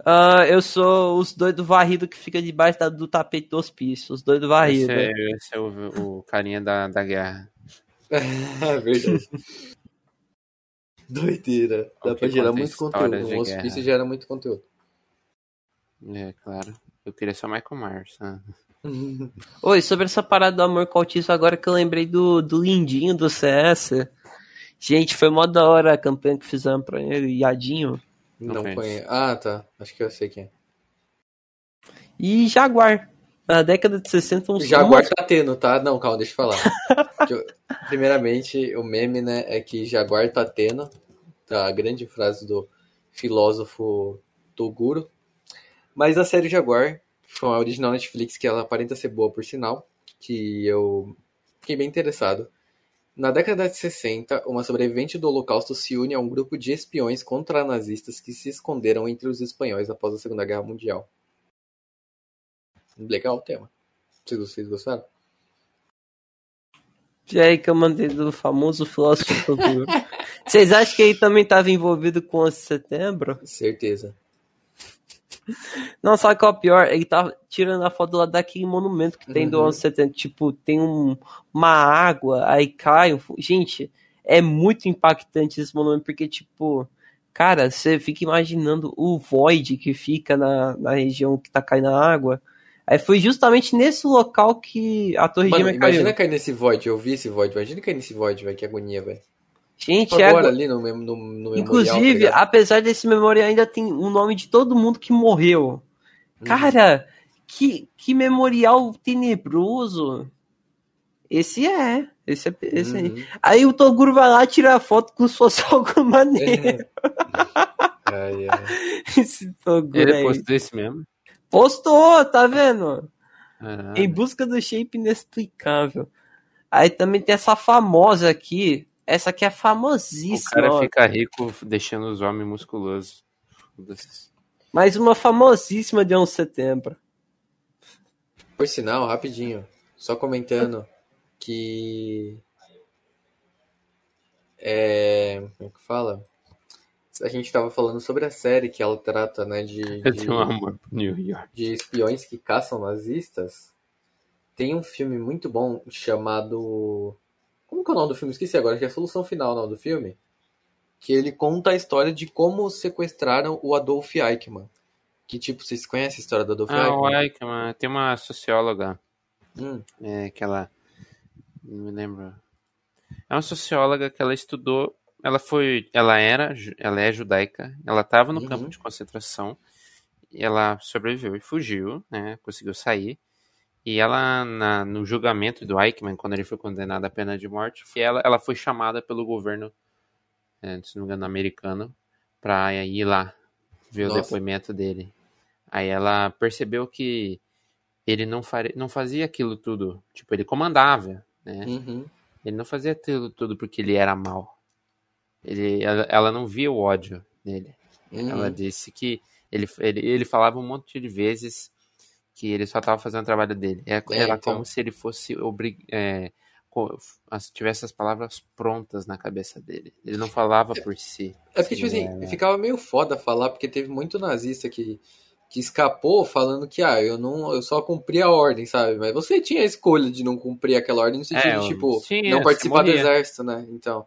Ah, 0.06 0.46
eu 0.48 0.62
sou 0.62 1.18
os 1.20 1.34
doidos 1.34 1.66
varridos 1.66 2.08
que 2.10 2.18
fica 2.18 2.42
debaixo 2.42 2.78
da- 2.80 2.90
do 2.90 3.08
tapete 3.08 3.50
do 3.50 3.58
hospício. 3.58 4.14
Os 4.14 4.22
doidos 4.22 4.48
varridos. 4.48 4.90
Esse 4.90 4.92
é, 4.92 5.32
esse 5.36 5.56
é 5.56 5.60
o, 5.60 6.18
o 6.20 6.24
carinha 6.24 6.62
da, 6.62 6.88
da 6.88 7.04
guerra. 7.04 7.50
É 8.12 8.80
verdade. 8.80 9.28
Doideira. 11.10 11.92
Dá 12.04 12.14
O 12.14 12.16
pra 12.16 12.28
gerar 12.28 12.52
muito 12.52 12.76
conteúdo. 12.78 13.16
Um 13.16 13.40
hospício 13.40 13.62
guerra. 13.76 13.82
gera 13.84 14.06
muito 14.06 14.28
conteúdo. 14.28 14.64
É, 16.14 16.34
claro. 16.44 16.74
Eu 17.06 17.14
queria 17.14 17.34
só 17.34 17.48
Michael 17.48 17.82
Myers. 17.82 18.18
né? 18.20 18.40
Oi, 19.62 19.82
sobre 19.82 20.06
essa 20.06 20.22
parada 20.24 20.58
do 20.58 20.64
amor 20.64 20.88
com 20.88 21.00
autismo, 21.00 21.34
agora 21.34 21.58
que 21.58 21.68
eu 21.68 21.74
lembrei 21.74 22.06
do, 22.06 22.42
do 22.42 22.62
Lindinho 22.64 23.16
do 23.16 23.30
CS. 23.30 23.92
Gente, 24.80 25.16
foi 25.16 25.30
mó 25.30 25.46
da 25.46 25.68
hora 25.68 25.94
a 25.94 25.98
campanha 25.98 26.38
que 26.38 26.46
fizeram 26.46 26.82
pra 26.82 27.02
ele, 27.02 27.40
Iadinho. 27.40 28.00
Não 28.40 28.62
conheço. 28.62 28.76
conheço. 28.76 29.06
Ah, 29.07 29.36
tá. 29.36 29.66
Acho 29.80 29.95
que 29.95 30.03
eu 30.03 30.10
sei 30.10 30.30
quem 30.30 30.44
é. 30.44 30.49
E 32.20 32.48
Jaguar. 32.48 33.12
Na 33.48 33.62
década 33.62 33.99
de 33.99 34.10
60, 34.10 34.53
uns 34.53 34.68
Jaguar 34.68 35.07
tá 35.07 35.24
tendo, 35.24 35.56
tá? 35.56 35.80
Não, 35.80 35.99
calma, 35.99 36.18
deixa 36.18 36.32
eu 36.32 36.36
falar. 36.36 36.57
Primeiramente, 37.88 38.76
o 38.76 38.84
meme, 38.84 39.22
né, 39.22 39.45
é 39.48 39.62
que 39.62 39.86
Jaguar 39.86 40.32
tá 40.32 40.44
tendo. 40.44 40.90
Tá, 41.45 41.68
a 41.68 41.72
grande 41.72 42.07
frase 42.07 42.48
do 42.48 42.68
filósofo 43.12 44.20
Toguro. 44.56 45.12
Mas 45.94 46.18
a 46.18 46.26
série 46.26 46.49
Jaguar, 46.49 47.02
que 47.22 47.34
foi 47.38 47.49
uma 47.49 47.60
original 47.60 47.91
Netflix, 47.91 48.36
que 48.36 48.48
ela 48.48 48.62
aparenta 48.62 48.95
ser 48.95 49.10
boa, 49.10 49.32
por 49.32 49.45
sinal, 49.45 49.88
que 50.20 50.66
eu 50.66 51.16
fiquei 51.62 51.76
bem 51.76 51.88
interessado. 51.88 52.48
Na 53.16 53.32
década 53.32 53.70
de 53.70 53.78
60, 53.78 54.44
uma 54.46 54.62
sobrevivente 54.62 55.18
do 55.18 55.30
Holocausto 55.30 55.74
se 55.74 55.98
une 55.98 56.14
a 56.14 56.20
um 56.20 56.28
grupo 56.28 56.58
de 56.58 56.74
espiões 56.74 57.24
contra 57.24 57.64
nazistas 57.64 58.20
que 58.20 58.34
se 58.34 58.50
esconderam 58.50 59.08
entre 59.08 59.30
os 59.30 59.40
espanhóis 59.40 59.90
após 59.90 60.14
a 60.14 60.18
Segunda 60.18 60.44
Guerra 60.44 60.64
Mundial. 60.64 61.10
Legal 62.98 63.38
o 63.38 63.42
tema. 63.42 63.72
Vocês 64.26 64.40
vocês 64.40 64.68
gostaram? 64.68 65.06
E 67.32 67.40
aí 67.40 67.58
que 67.58 67.70
eu 67.70 67.76
mandei 67.76 68.08
do 68.08 68.32
famoso 68.32 68.86
filósofo. 68.86 69.56
Vocês 70.46 70.72
acham 70.72 70.96
que 70.96 71.02
ele 71.02 71.18
também 71.18 71.42
estava 71.42 71.72
envolvido 71.72 72.22
com 72.22 72.38
o 72.38 72.42
11 72.42 72.56
de 72.56 72.62
setembro? 72.62 73.40
Certeza. 73.44 74.16
Não, 76.02 76.18
sabe 76.18 76.40
qual 76.40 76.52
é 76.52 76.56
o 76.56 76.60
pior? 76.60 76.88
Ele 76.92 77.06
tava 77.06 77.36
tirando 77.50 77.84
a 77.84 77.90
foto 77.90 78.18
lá 78.18 78.26
daquele 78.26 78.66
monumento 78.66 79.18
que 79.20 79.32
tem 79.32 79.48
do 79.50 79.60
Uhum. 79.60 79.68
11 79.68 79.78
de 79.78 79.82
setembro. 79.82 80.14
Tipo, 80.14 80.52
tem 80.52 80.80
um- 80.82 81.16
uma 81.54 81.70
água, 81.70 82.50
aí 82.50 82.68
cai. 82.68 83.14
um 83.14 83.20
Gente, 83.38 83.92
é 84.24 84.42
muito 84.42 84.88
impactante 84.90 85.62
esse 85.62 85.74
monumento, 85.76 86.04
porque, 86.06 86.28
tipo, 86.28 86.88
cara, 87.34 87.70
você 87.70 88.00
fica 88.00 88.24
imaginando 88.24 88.94
o 88.98 89.20
void 89.20 89.78
que 89.78 89.94
fica 89.94 90.36
na, 90.36 90.76
na 90.78 90.92
região 90.96 91.38
que 91.38 91.50
tá 91.52 91.62
caindo 91.62 91.90
a 91.90 92.00
água. 92.12 92.42
Aí 92.88 93.00
foi 93.00 93.20
justamente 93.20 93.76
nesse 93.76 94.06
local 94.06 94.56
que 94.56 95.18
a 95.18 95.28
Torre 95.28 95.50
Mano, 95.50 95.64
Gêmea 95.66 95.76
imagina 95.78 96.04
caiu. 96.06 96.16
cair 96.16 96.28
nesse 96.30 96.52
void. 96.52 96.88
Eu 96.88 96.98
vi 96.98 97.14
esse 97.14 97.30
void. 97.30 97.52
Imagina 97.54 97.82
cair 97.82 97.96
nesse 97.96 98.14
void, 98.14 98.44
velho. 98.44 98.56
Que 98.56 98.66
agonia, 98.66 99.02
velho. 99.02 99.20
Gente, 99.78 100.14
é 100.14 100.28
Agora 100.28 100.48
agora. 100.48 100.48
ali 100.48 100.68
no, 100.68 100.80
no, 100.80 100.96
no 101.04 101.16
memorial. 101.16 101.58
Inclusive, 101.58 101.96
tá 101.96 102.02
ligado? 102.02 102.34
apesar 102.34 102.82
desse 102.82 103.08
memorial, 103.08 103.48
ainda 103.48 103.66
tem 103.66 103.86
o 103.86 104.10
nome 104.10 104.36
de 104.36 104.48
todo 104.48 104.76
mundo 104.76 105.00
que 105.00 105.12
morreu. 105.12 105.82
Uhum. 106.40 106.46
Cara, 106.46 107.08
que, 107.46 107.90
que 107.98 108.14
memorial 108.14 108.94
tenebroso. 108.94 110.30
Esse 111.30 111.68
é. 111.68 112.08
Esse 112.26 112.50
é 112.50 112.56
esse 112.62 112.96
aí. 112.96 113.10
Uhum. 113.10 113.24
Aí 113.42 113.66
o 113.66 113.74
Toguro 113.74 114.14
vai 114.14 114.30
lá 114.30 114.46
tirar 114.48 114.80
foto 114.80 115.14
como 115.14 115.28
se 115.28 115.36
fosse 115.36 115.62
algo 115.70 116.04
maneiro. 116.04 116.86
Ai. 118.06 118.48
Esse 119.18 119.52
Toguro 119.64 120.00
Ele 120.00 120.14
aí. 120.14 120.24
postou 120.24 120.56
esse 120.56 120.76
mesmo? 120.76 121.04
Postou, 121.50 122.24
tá 122.26 122.48
vendo? 122.48 123.10
Caralho. 123.60 123.98
Em 123.98 124.10
busca 124.10 124.46
do 124.46 124.62
shape 124.62 124.98
inexplicável. 124.98 126.08
Aí 126.70 126.90
também 126.90 127.22
tem 127.22 127.34
essa 127.36 127.56
famosa 127.56 128.30
aqui. 128.30 128.88
Essa 129.06 129.30
aqui 129.30 129.45
é 129.45 129.49
O 129.49 129.52
famosíssima. 129.52 130.49
cara 130.52 130.73
ó. 130.73 130.80
fica 130.80 131.06
rico 131.06 131.53
deixando 131.64 132.07
os 132.07 132.22
homens 132.22 132.48
musculosos. 132.48 133.23
Mais 134.73 134.95
uma 134.95 135.14
famosíssima 135.14 136.03
de 136.03 136.15
11 136.15 136.32
de 136.32 136.36
setembro. 136.36 136.95
Por 138.57 138.68
sinal, 138.68 139.06
rapidinho. 139.06 139.65
Só 139.95 140.15
comentando 140.15 140.86
que. 141.40 142.40
É. 144.57 145.48
Como 145.57 145.69
é 145.69 145.73
que 145.73 145.86
fala? 145.86 146.23
A 147.22 147.30
gente 147.30 147.52
tava 147.52 147.72
falando 147.72 148.02
sobre 148.02 148.26
a 148.26 148.32
série 148.32 148.68
que 148.68 148.84
ela 148.84 148.98
trata, 148.98 149.45
né, 149.45 149.64
de, 149.64 150.02
Eu 150.06 150.11
de, 150.11 150.19
tenho 150.19 150.34
um 150.34 150.40
amor 150.40 150.77
por 150.77 150.91
New 150.91 151.18
York. 151.18 151.48
de 151.53 151.72
espiões 151.73 152.26
que 152.26 152.38
caçam 152.38 152.80
nazistas. 152.80 153.73
Tem 154.53 154.76
um 154.76 154.84
filme 154.84 155.18
muito 155.18 155.49
bom 155.49 155.82
chamado. 155.90 157.15
Como 157.76 157.84
que 157.84 157.92
é 157.92 157.94
o 157.94 157.96
nome 157.96 158.08
do 158.10 158.16
filme? 158.16 158.32
Esqueci 158.32 158.56
agora, 158.58 158.78
que 158.78 158.86
é 158.86 158.88
a 158.88 158.92
solução 158.92 159.22
final 159.22 159.68
do 159.68 159.76
filme. 159.76 160.18
Que 160.98 161.12
ele 161.12 161.30
conta 161.32 161.72
a 161.72 161.76
história 161.76 162.14
de 162.14 162.26
como 162.26 162.70
sequestraram 162.70 163.60
o 163.62 163.76
Adolf 163.76 164.16
Eichmann. 164.16 164.70
Que 165.28 165.38
tipo, 165.38 165.62
vocês 165.62 165.86
conhecem 165.86 166.20
a 166.20 166.22
história 166.22 166.46
do 166.46 166.54
Adolf 166.54 166.72
Ah, 166.72 166.90
o 166.98 167.10
Eichmann? 167.10 167.24
Eichmann. 167.24 167.74
Tem 167.74 167.90
uma 167.90 168.16
socióloga, 168.16 168.98
Hum, 169.60 169.82
é, 170.02 170.30
que 170.30 170.42
ela... 170.44 170.72
Não 171.62 171.86
me 171.86 171.92
lembro. 171.92 172.34
É 173.30 173.36
uma 173.36 173.42
socióloga 173.42 174.10
que 174.10 174.22
ela 174.22 174.34
estudou... 174.34 174.96
Ela 175.22 175.38
foi... 175.40 175.90
Ela 175.92 176.18
era... 176.18 176.56
Ela 176.78 177.02
é 177.02 177.12
judaica. 177.12 177.78
Ela 177.86 178.02
estava 178.02 178.32
no 178.32 178.40
Uhum. 178.40 178.48
campo 178.48 178.70
de 178.70 178.78
concentração. 178.80 179.58
E 180.32 180.44
ela 180.44 180.80
sobreviveu 180.80 181.36
e 181.36 181.42
fugiu, 181.42 182.02
né? 182.10 182.38
Conseguiu 182.42 182.74
sair. 182.74 183.20
E 183.86 183.99
ela, 183.99 184.44
na- 184.44 184.84
no 184.84 185.06
julgamento 185.06 185.66
do 185.66 185.80
Eichmann, 185.80 186.16
quando 186.16 186.34
ele 186.34 186.44
foi 186.44 186.57
condenado 186.57 187.06
à 187.06 187.10
pena 187.10 187.38
de 187.38 187.48
morte, 187.48 187.84
ela, 187.95 188.22
ela 188.26 188.40
foi 188.40 188.56
chamada 188.56 189.02
pelo 189.02 189.24
governo, 189.26 189.72
é, 190.62 190.82
se 190.82 190.95
não 190.95 191.03
me 191.03 191.07
engano, 191.07 191.26
americano, 191.26 191.95
para 192.41 192.74
ir 192.84 193.06
lá 193.06 193.34
ver 193.91 194.06
o 194.06 194.07
Nossa. 194.10 194.22
depoimento 194.24 194.74
dele. 194.74 195.14
Aí 195.72 195.88
ela 195.88 196.32
percebeu 196.32 196.88
que 196.88 197.40
ele 198.07 198.26
não, 198.26 198.41
não 198.76 198.90
fazia 198.90 199.26
aquilo 199.26 199.56
tudo. 199.56 200.02
Tipo, 200.14 200.34
ele 200.34 200.44
comandava, 200.44 201.24
né? 201.44 201.66
uhum. 201.68 202.06
Ele 202.44 202.56
não 202.56 202.66
fazia 202.66 202.91
aquilo 202.91 203.30
tudo 203.30 203.56
porque 203.57 203.82
ele 203.82 203.94
era 203.95 204.16
mal. 204.16 204.60
Ele, 205.44 205.84
ela, 205.84 206.03
ela 206.10 206.32
não 206.32 206.48
via 206.48 206.72
o 206.72 206.80
ódio 206.80 207.24
nele. 207.44 207.74
Uhum. 208.12 208.30
Ela 208.30 208.52
disse 208.52 208.91
que 208.91 209.22
ele, 209.52 209.68
ele, 209.80 209.99
ele 209.99 210.26
falava 210.26 210.60
um 210.60 210.66
monte 210.66 210.99
de 210.99 211.07
vezes 211.07 211.72
que 212.36 212.52
ele 212.52 212.68
só 212.68 212.80
estava 212.80 213.02
fazendo 213.02 213.24
o 213.24 213.26
trabalho 213.26 213.56
dele. 213.56 213.82
É- 213.86 213.95
É, 213.95 214.03
Era 214.12 214.36
então. 214.36 214.53
como 214.53 214.66
se 214.66 214.80
ele 214.80 214.91
fosse 214.91 215.36
obri 215.38 215.78
é, 215.91 216.32
tivesse 217.53 217.86
as 217.86 217.91
palavras 217.94 218.44
prontas 218.56 219.06
na 219.07 219.18
cabeça 219.18 219.62
dele. 219.62 219.94
Ele 220.06 220.18
não 220.18 220.28
falava 220.28 220.74
por 220.84 220.98
si. 220.98 221.34
É 221.56 221.62
porque, 221.62 221.76
tipo 221.76 221.88
assim, 221.88 222.06
É. 222.22 222.28
ficava 222.28 222.57
meio 222.57 222.76
foda 222.78 223.18
falar, 223.18 223.49
porque 223.49 223.68
teve 223.68 223.88
muito 223.88 224.20
nazista 224.20 224.68
que, 224.68 224.99
que 225.49 225.62
escapou 225.62 226.26
falando 226.26 226.68
que, 226.68 226.82
ah, 226.84 227.02
eu 227.02 227.18
não, 227.18 227.53
eu 227.53 227.62
só 227.62 227.82
cumpri 227.82 228.22
a 228.22 228.30
ordem, 228.30 228.66
sabe? 228.66 228.98
Mas 228.98 229.14
você 229.14 229.40
tinha 229.40 229.62
a 229.62 229.66
escolha 229.66 230.12
de 230.12 230.22
não 230.22 230.36
cumprir 230.36 230.76
aquela 230.76 231.02
ordem 231.03 231.20
no 231.20 231.26
sentido 231.26 231.48
É, 231.48 231.60
de, 231.60 231.68
tipo, 231.70 232.02
sim, 232.02 232.24
não 232.24 232.40
você 232.40 232.44
participar 232.44 232.84
do 232.84 232.91
exército, 232.91 233.44
né? 233.44 233.66
Então. 233.70 234.06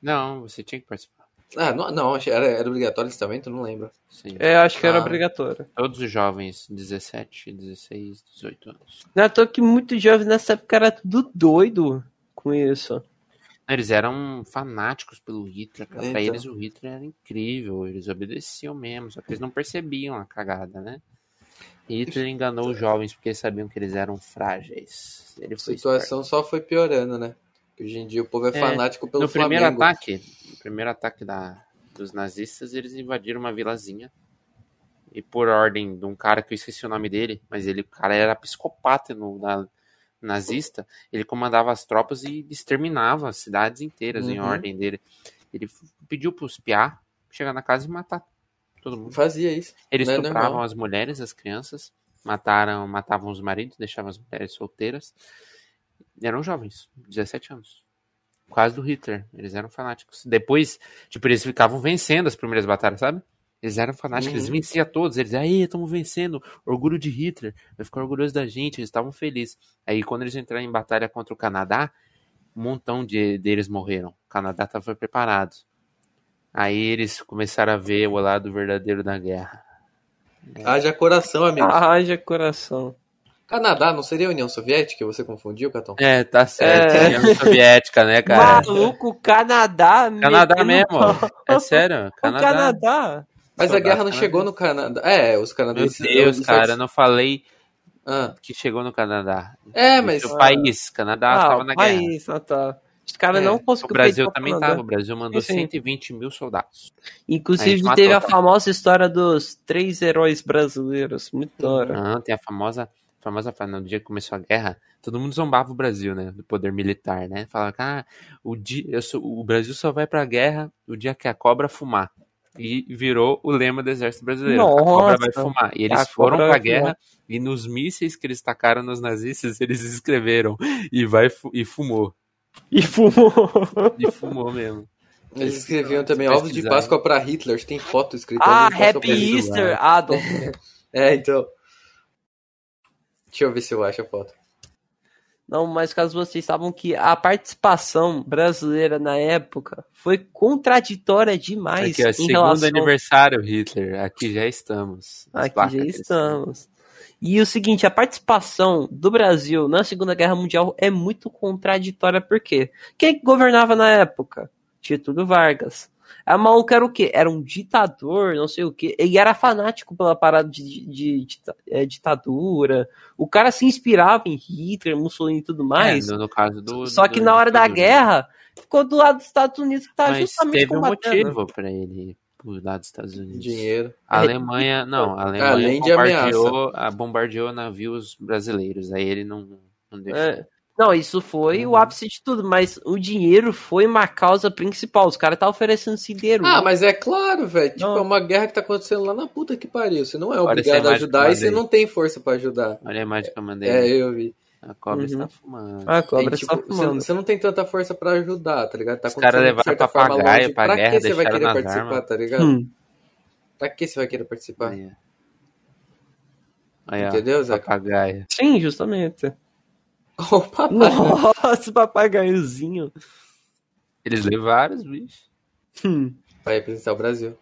Não, 0.00 0.40
você 0.40 0.62
tinha 0.62 0.80
que 0.80 0.86
participar. 0.86 1.25
Ah, 1.56 1.72
não, 1.72 1.90
não 1.90 2.16
era, 2.16 2.46
era 2.46 2.68
obrigatório 2.68 3.08
esse 3.08 3.18
também, 3.18 3.40
tu 3.40 3.50
não 3.50 3.62
lembra. 3.62 3.92
Sim. 4.10 4.36
É, 4.38 4.56
acho 4.56 4.80
que 4.80 4.86
era 4.86 4.98
Ah. 4.98 5.00
obrigatório. 5.00 5.66
Todos 5.76 6.00
os 6.00 6.10
jovens, 6.10 6.66
17, 6.68 7.52
16, 7.52 8.24
18 8.34 8.70
anos. 8.70 9.04
Não 9.14 9.24
é 9.24 9.28
toa 9.28 9.46
que 9.46 9.60
muito 9.60 9.98
jovem 9.98 10.26
nessa 10.26 10.54
época 10.54 10.76
era 10.76 10.90
tudo 10.90 11.30
doido 11.34 12.02
com 12.34 12.52
isso. 12.52 13.02
Eles 13.68 13.90
eram 13.90 14.44
fanáticos 14.44 15.18
pelo 15.20 15.44
Hitler, 15.44 15.88
cara. 15.88 16.00
Pra 16.10 16.20
Então. 16.20 16.34
eles 16.34 16.44
o 16.44 16.54
Hitler 16.54 16.92
era 16.94 17.04
incrível, 17.04 17.86
eles 17.86 18.08
obedeciam 18.08 18.74
mesmo, 18.74 19.10
só 19.10 19.20
que 19.20 19.28
eles 19.30 19.40
não 19.40 19.50
percebiam 19.50 20.16
a 20.16 20.24
cagada, 20.24 20.80
né? 20.80 21.00
Hitler 21.88 22.26
enganou 22.26 22.70
os 22.70 22.78
jovens 22.78 23.14
porque 23.14 23.28
eles 23.28 23.38
sabiam 23.38 23.68
que 23.68 23.78
eles 23.78 23.94
eram 23.94 24.16
frágeis. 24.16 25.36
Ele 25.40 25.54
A 25.54 25.58
situação 25.58 26.24
só 26.24 26.42
foi 26.42 26.60
piorando, 26.60 27.16
né? 27.18 27.34
Hoje 27.80 27.98
em 27.98 28.06
dia 28.06 28.22
o 28.22 28.26
povo 28.28 28.46
é, 28.46 28.50
É, 28.50 28.60
fanático 28.60 29.08
pelo 29.08 29.24
no 29.24 29.28
primeiro 29.28 29.64
Flamengo. 29.64 29.82
ataque, 29.82 30.22
no 30.50 30.56
primeiro 30.56 30.90
ataque 30.90 31.24
da, 31.24 31.62
dos 31.94 32.12
nazistas, 32.12 32.72
eles 32.74 32.94
invadiram 32.94 33.40
uma 33.40 33.52
vilazinha. 33.52 34.10
E 35.12 35.22
por 35.22 35.48
ordem 35.48 35.96
de 35.98 36.04
um 36.04 36.16
cara 36.16 36.42
que 36.42 36.52
eu 36.52 36.56
esqueci 36.56 36.84
o 36.84 36.88
nome 36.88 37.08
dele, 37.08 37.40
mas 37.48 37.66
ele, 37.66 37.82
o 37.82 37.84
cara 37.88 38.14
era 38.14 38.34
psicopata 38.34 39.14
no, 39.14 39.38
na- 39.38 39.68
nazista, 40.20 40.86
ele 41.12 41.24
comandava 41.24 41.70
as 41.70 41.84
tropas 41.84 42.24
e 42.24 42.46
exterminava 42.50 43.28
as 43.28 43.36
cidades 43.36 43.80
inteiras 43.82 44.28
em 44.28 44.40
Uhum. 44.40 44.46
ordem 44.46 44.76
dele. 44.76 45.00
Ele 45.52 45.68
pediu 46.08 46.32
para 46.32 46.46
espiar, 46.46 47.02
chegar 47.30 47.52
na 47.52 47.62
casa 47.62 47.86
e 47.86 47.90
matar 47.90 48.22
todo 48.82 48.96
mundo. 48.96 49.12
Fazia 49.12 49.52
isso. 49.52 49.74
Eles 49.90 50.08
Não 50.08 50.14
é 50.14 50.18
estupravam 50.18 50.50
normal. 50.50 50.64
as 50.64 50.74
mulheres, 50.74 51.20
as 51.20 51.32
crianças, 51.32 51.92
mataram, 52.24 52.86
matavam 52.88 53.30
os 53.30 53.40
maridos, 53.40 53.76
deixavam 53.76 54.10
as 54.10 54.18
mulheres 54.18 54.52
solteiras. 54.52 55.14
Eram 56.22 56.42
jovens, 56.42 56.88
17 57.08 57.52
anos. 57.52 57.84
Quase 58.48 58.74
do 58.76 58.80
Hitler. 58.82 59.26
Eles 59.34 59.54
eram 59.54 59.68
fanáticos. 59.68 60.24
Depois, 60.24 60.78
tipo, 61.08 61.26
eles 61.26 61.42
ficavam 61.42 61.80
vencendo 61.80 62.26
as 62.28 62.36
primeiras 62.36 62.64
batalhas, 62.64 63.00
sabe? 63.00 63.20
Eles 63.60 63.76
eram 63.78 63.92
fanáticos, 63.92 64.32
Uhum. 64.34 64.38
eles 64.38 64.48
venciam 64.48 64.86
todos. 64.86 65.16
Eles, 65.16 65.34
aí, 65.34 65.62
estamos 65.62 65.90
vencendo. 65.90 66.40
Orgulho 66.64 66.98
de 66.98 67.10
Hitler. 67.10 67.54
Vai 67.76 67.84
ficar 67.84 68.02
orgulhoso 68.02 68.32
da 68.32 68.46
gente. 68.46 68.78
Eles 68.78 68.88
estavam 68.88 69.10
felizes. 69.10 69.58
Aí, 69.84 70.02
quando 70.02 70.22
eles 70.22 70.36
entraram 70.36 70.62
em 70.64 70.70
batalha 70.70 71.08
contra 71.08 71.34
o 71.34 71.36
Canadá, 71.36 71.90
um 72.54 72.62
montão 72.62 73.04
de, 73.04 73.36
deles 73.38 73.66
morreram. 73.68 74.10
O 74.10 74.28
Canadá 74.28 74.64
estava 74.64 74.94
preparado. 74.94 75.56
Aí 76.54 76.78
eles 76.78 77.20
começaram 77.22 77.72
a 77.72 77.76
ver 77.76 78.06
o 78.08 78.14
lado 78.18 78.52
verdadeiro 78.52 79.02
da 79.02 79.18
guerra. 79.18 79.64
Haja 80.64 80.92
coração, 80.92 81.44
amigo. 81.44 81.66
Haja 81.66 82.16
coração. 82.16 82.94
Canadá 83.46 83.92
não 83.92 84.02
seria 84.02 84.26
a 84.26 84.30
União 84.30 84.48
Soviética? 84.48 85.04
Você 85.06 85.22
confundiu, 85.22 85.70
Catão? 85.70 85.94
É, 85.98 86.24
tá 86.24 86.46
certo. 86.46 86.92
É. 86.94 87.18
União 87.18 87.34
Soviética, 87.36 88.04
né, 88.04 88.20
cara? 88.22 88.60
Maluco, 88.66 89.14
Canadá. 89.22 90.10
Canadá 90.20 90.64
metendo 90.64 90.98
mesmo. 90.98 91.30
É 91.48 91.58
sério, 91.60 92.08
O 92.08 92.12
Canadá. 92.20 92.48
Canadá. 92.50 93.26
Mas 93.56 93.70
a 93.70 93.74
Soldado 93.74 93.84
guerra 93.84 94.04
não 94.04 94.12
chegou 94.12 94.44
no 94.44 94.52
Canadá. 94.52 95.00
É, 95.04 95.38
os 95.38 95.50
Meu 95.50 95.56
canadenses. 95.56 95.98
Deus, 96.00 96.36
eles- 96.36 96.46
cara, 96.46 96.72
eu 96.72 96.76
não 96.76 96.88
falei 96.88 97.42
Ah. 98.04 98.34
que 98.42 98.52
chegou 98.52 98.82
no 98.84 98.92
Canadá. 98.92 99.54
É, 99.72 100.00
mas. 100.00 100.24
O 100.24 100.36
país, 100.36 100.90
Canadá 100.90 101.30
Ah, 101.32 101.36
estava 101.42 101.64
na 101.64 101.74
guerra. 101.74 101.88
país, 101.88 102.28
ah, 102.28 102.40
tá. 102.40 102.76
Os 103.06 103.16
caras 103.16 103.40
É, 103.40 103.44
não 103.44 103.54
O 103.54 103.60
conseguiram 103.64 103.94
Brasil 103.94 104.26
o 104.26 104.32
também 104.32 104.52
Canadá. 104.52 104.66
estava. 104.72 104.80
O 104.82 104.84
Brasil 104.84 105.16
mandou 105.16 105.40
Sim, 105.40 105.46
sim. 105.54 105.58
120 105.60 106.12
mil 106.12 106.30
soldados. 106.30 106.92
A 107.00 107.10
Inclusive, 107.28 107.78
gente 107.78 107.94
teve 107.94 108.08
matou, 108.08 108.16
a 108.18 108.20
tá? 108.20 108.28
famosa 108.28 108.68
história 108.70 109.08
dos 109.08 109.54
três 109.54 110.02
heróis 110.02 110.42
brasileiros. 110.42 111.30
Muito 111.30 111.52
da 111.56 111.70
hora. 111.70 111.94
Ah, 112.16 112.20
tem 112.20 112.34
a 112.34 112.38
famosa, 112.38 112.88
famosa 113.26 113.52
frase, 113.52 113.72
no 113.72 113.82
dia 113.82 113.98
que 113.98 114.04
começou 114.04 114.36
a 114.36 114.38
guerra, 114.38 114.80
todo 115.02 115.18
mundo 115.18 115.34
zombava 115.34 115.72
o 115.72 115.74
Brasil, 115.74 116.14
né? 116.14 116.30
Do 116.30 116.44
poder 116.44 116.72
militar, 116.72 117.28
né? 117.28 117.44
Falava 117.46 117.72
que 117.72 117.82
ah, 117.82 118.06
o, 118.44 118.54
dia, 118.54 118.84
eu 118.86 119.02
sou- 119.02 119.20
o 119.20 119.42
Brasil 119.42 119.74
só 119.74 119.90
vai 119.90 120.06
pra 120.06 120.24
guerra 120.24 120.72
o 120.86 120.96
dia 120.96 121.12
que 121.12 121.26
a 121.26 121.34
cobra 121.34 121.68
fumar. 121.68 122.12
E 122.56 122.86
virou 122.88 123.40
o 123.42 123.50
lema 123.50 123.82
do 123.82 123.90
exército 123.90 124.24
brasileiro. 124.24 124.62
a 124.62 124.82
cobra 124.82 125.16
vai 125.18 125.26
Nossa. 125.26 125.42
fumar. 125.42 125.72
E 125.74 125.84
eles 125.84 126.08
foram 126.08 126.36
pra 126.36 126.56
guerra 126.56 126.96
e 127.28 127.40
nos 127.40 127.66
mísseis 127.66 128.14
que 128.14 128.26
eles 128.26 128.40
tacaram 128.40 128.82
nos 128.82 129.00
nazistas, 129.00 129.60
eles 129.60 129.82
escreveram 129.82 130.56
e 130.92 131.04
vai 131.04 131.28
e 131.52 131.64
fumou. 131.64 132.14
E 132.70 132.80
fumou. 132.80 133.32
E 133.98 134.10
fumou 134.10 134.52
mesmo. 134.52 134.88
Eles 135.34 135.58
escreviam 135.58 136.04
também 136.04 136.28
ovos 136.28 136.50
de 136.52 136.62
Páscoa 136.62 137.02
pra 137.02 137.18
Hitler. 137.18 137.62
Tem 137.62 137.78
foto 137.78 138.16
escrita 138.16 138.44
ah, 138.44 138.68
Happy. 138.68 139.36
Easter, 139.36 139.76
Adolf. 139.82 140.22
É, 140.92 141.14
então. 141.14 141.44
Deixa 143.28 143.44
eu 143.44 143.52
ver 143.52 143.60
se 143.60 143.74
eu 143.74 143.84
acho 143.84 144.02
a 144.02 144.04
foto. 144.04 144.32
Não, 145.48 145.64
mas 145.64 145.94
caso 145.94 146.18
vocês 146.18 146.44
saibam 146.44 146.72
que 146.72 146.96
a 146.96 147.14
participação 147.14 148.22
brasileira 148.22 148.98
na 148.98 149.16
época 149.16 149.84
foi 149.92 150.18
contraditória 150.18 151.38
demais 151.38 151.92
Aqui, 151.92 152.04
ó, 152.04 152.08
em 152.08 152.12
segundo 152.12 152.30
relação 152.32 152.68
aniversário, 152.68 153.40
Hitler. 153.40 154.00
Aqui 154.00 154.32
já 154.32 154.44
estamos. 154.44 155.28
As 155.32 155.46
Aqui 155.56 155.78
já 155.78 155.84
estamos. 155.84 156.68
E 157.22 157.40
o 157.40 157.46
seguinte, 157.46 157.86
a 157.86 157.90
participação 157.90 158.88
do 158.90 159.10
Brasil 159.10 159.68
na 159.68 159.84
Segunda 159.84 160.14
Guerra 160.14 160.34
Mundial 160.34 160.74
é 160.76 160.90
muito 160.90 161.30
contraditória, 161.30 162.20
por 162.20 162.40
quê? 162.40 162.70
Quem 162.98 163.20
governava 163.22 163.76
na 163.76 163.88
época? 163.88 164.50
Getúlio 164.82 165.24
Vargas. 165.24 165.88
A 166.24 166.36
maluco 166.36 166.72
era 166.74 166.84
o 166.84 166.90
quê? 166.90 167.10
Era 167.14 167.30
um 167.30 167.42
ditador, 167.42 168.34
não 168.34 168.48
sei 168.48 168.64
o 168.64 168.72
quê. 168.72 168.94
Ele 168.98 169.16
era 169.18 169.34
fanático 169.34 169.94
pela 169.96 170.14
parada 170.16 170.48
de, 170.48 170.62
de- 170.62 170.86
de 170.86 171.24
dita- 171.24 171.56
é, 171.68 171.84
ditadura. 171.86 172.88
O 173.16 173.26
cara 173.28 173.50
se 173.50 173.64
inspirava 173.64 174.24
em 174.26 174.36
Hitler, 174.36 174.96
Mussolini 174.96 175.38
e 175.40 175.42
tudo 175.42 175.64
mais. 175.64 176.08
É, 176.08 176.16
no, 176.16 176.28
caso 176.28 176.60
do. 176.62 176.86
Só 176.86 177.06
do- 177.06 177.12
que 177.12 177.20
do- 177.20 177.24
na 177.26 177.34
hora 177.34 177.50
da 177.50 177.66
do- 177.66 177.74
guerra, 177.74 178.28
ficou 178.58 178.84
do 178.84 178.96
lado 178.96 179.16
dos 179.18 179.26
Estados 179.26 179.58
Unidos, 179.58 179.86
que 179.86 179.94
tá 179.94 180.08
Mas 180.08 180.18
justamente 180.20 180.52
teve 180.54 180.72
um 180.72 180.80
combatendo. 180.80 181.16
motivo 181.32 181.46
pra 181.46 181.70
ele 181.70 182.16
pro 182.38 182.50
lado 182.62 182.78
dos 182.80 182.88
Estados 182.88 183.16
Unidos. 183.16 183.40
Dinheiro. 183.42 183.92
A 184.06 184.20
Alemanha, 184.20 184.84
não, 184.86 185.18
a 185.18 185.22
Alemanha 185.22 185.50
Além 185.52 185.80
de 185.80 185.90
bombardeou, 185.90 186.70
a, 186.74 186.90
bombardeou 186.90 187.52
navios 187.52 188.16
brasileiros. 188.20 188.92
Aí 188.92 189.04
ele 189.08 189.24
não, 189.24 189.46
não 189.90 190.00
deixou. 190.00 190.20
É. 190.22 190.46
Não, 190.78 190.92
isso 190.92 191.22
foi 191.22 191.64
Uhum. 191.64 191.72
o 191.72 191.76
ápice 191.76 192.06
de 192.06 192.22
tudo, 192.22 192.44
mas 192.44 192.78
o 192.84 192.98
dinheiro 192.98 193.50
foi 193.52 193.86
uma 193.86 194.06
causa 194.06 194.50
principal. 194.50 195.06
Os 195.08 195.16
caras 195.16 195.38
tá 195.38 195.48
oferecendo 195.48 195.96
sideiro. 195.96 196.44
Ah, 196.44 196.60
mas 196.62 196.82
é 196.82 196.92
claro, 196.92 197.46
velho. 197.46 197.70
Tipo, 197.72 197.96
é 197.96 198.00
uma 198.00 198.20
guerra 198.20 198.46
que 198.46 198.52
tá 198.54 198.60
acontecendo 198.60 199.02
lá 199.04 199.14
na 199.14 199.26
puta 199.26 199.56
que 199.56 199.66
pariu. 199.66 200.04
Você 200.04 200.18
não 200.18 200.32
é 200.32 200.36
essa 200.36 200.44
obrigado 200.44 200.88
a 200.88 200.92
ajudar 200.92 201.30
e 201.32 201.36
você 201.36 201.50
não 201.50 201.66
tem 201.66 201.86
força 201.86 202.20
pra 202.20 202.34
ajudar. 202.34 202.78
Olha 202.84 203.00
a 203.00 203.02
imagem 203.02 203.32
que 203.32 203.38
eu 203.38 203.42
mandei. 203.42 203.70
É, 203.70 203.86
eu 203.88 204.12
vi. 204.12 204.34
A 204.60 204.74
cobra 204.74 205.00
Uhum. 205.00 205.04
está 205.06 205.28
fumando. 205.28 205.88
A 205.88 206.02
cobra 206.02 206.36
tipo, 206.36 206.52
está 206.54 206.56
você, 206.56 206.62
fumando. 206.82 207.00
você 207.02 207.12
não 207.14 207.22
tem 207.22 207.38
tanta 207.38 207.64
força 207.64 207.94
pra 207.94 208.10
ajudar, 208.12 208.66
tá 208.66 208.76
ligado? 208.76 208.98
Tá 209.00 209.08
Os 209.08 209.14
caras 209.14 209.40
levaram 209.42 209.62
certa 209.64 209.88
forma 209.88 210.16
papagaio 210.16 210.54
pra 210.54 210.64
Pra 210.66 210.74
guerra, 210.76 210.90
que 210.90 211.00
você 211.00 211.12
vai 211.14 211.24
querer 211.26 211.44
participar, 211.44 211.80
armas. 211.80 212.06
tá 212.06 212.16
ligado? 212.16 212.44
Hum. 212.44 212.68
Pra 213.58 213.70
que 213.70 213.86
você 213.86 213.98
vai 213.98 214.06
querer 214.08 214.24
participar? 214.24 214.72
Aí, 216.88 217.04
ó, 217.04 217.08
Entendeu, 217.08 217.42
Zé? 217.44 217.58
Papagaio. 217.58 218.26
Sim, 218.30 218.60
justamente. 218.60 219.32
Ô, 220.18 220.40
papai. 220.40 220.78
Nossa, 220.78 221.72
papagaiozinho. 221.72 222.92
Eles 224.04 224.24
levaram 224.24 224.76
os 224.76 224.82
bichos. 224.82 225.30
Hum. 225.84 226.14
Vai 226.44 226.54
representar 226.54 226.92
o 226.92 226.96
Brasil. 226.96 227.36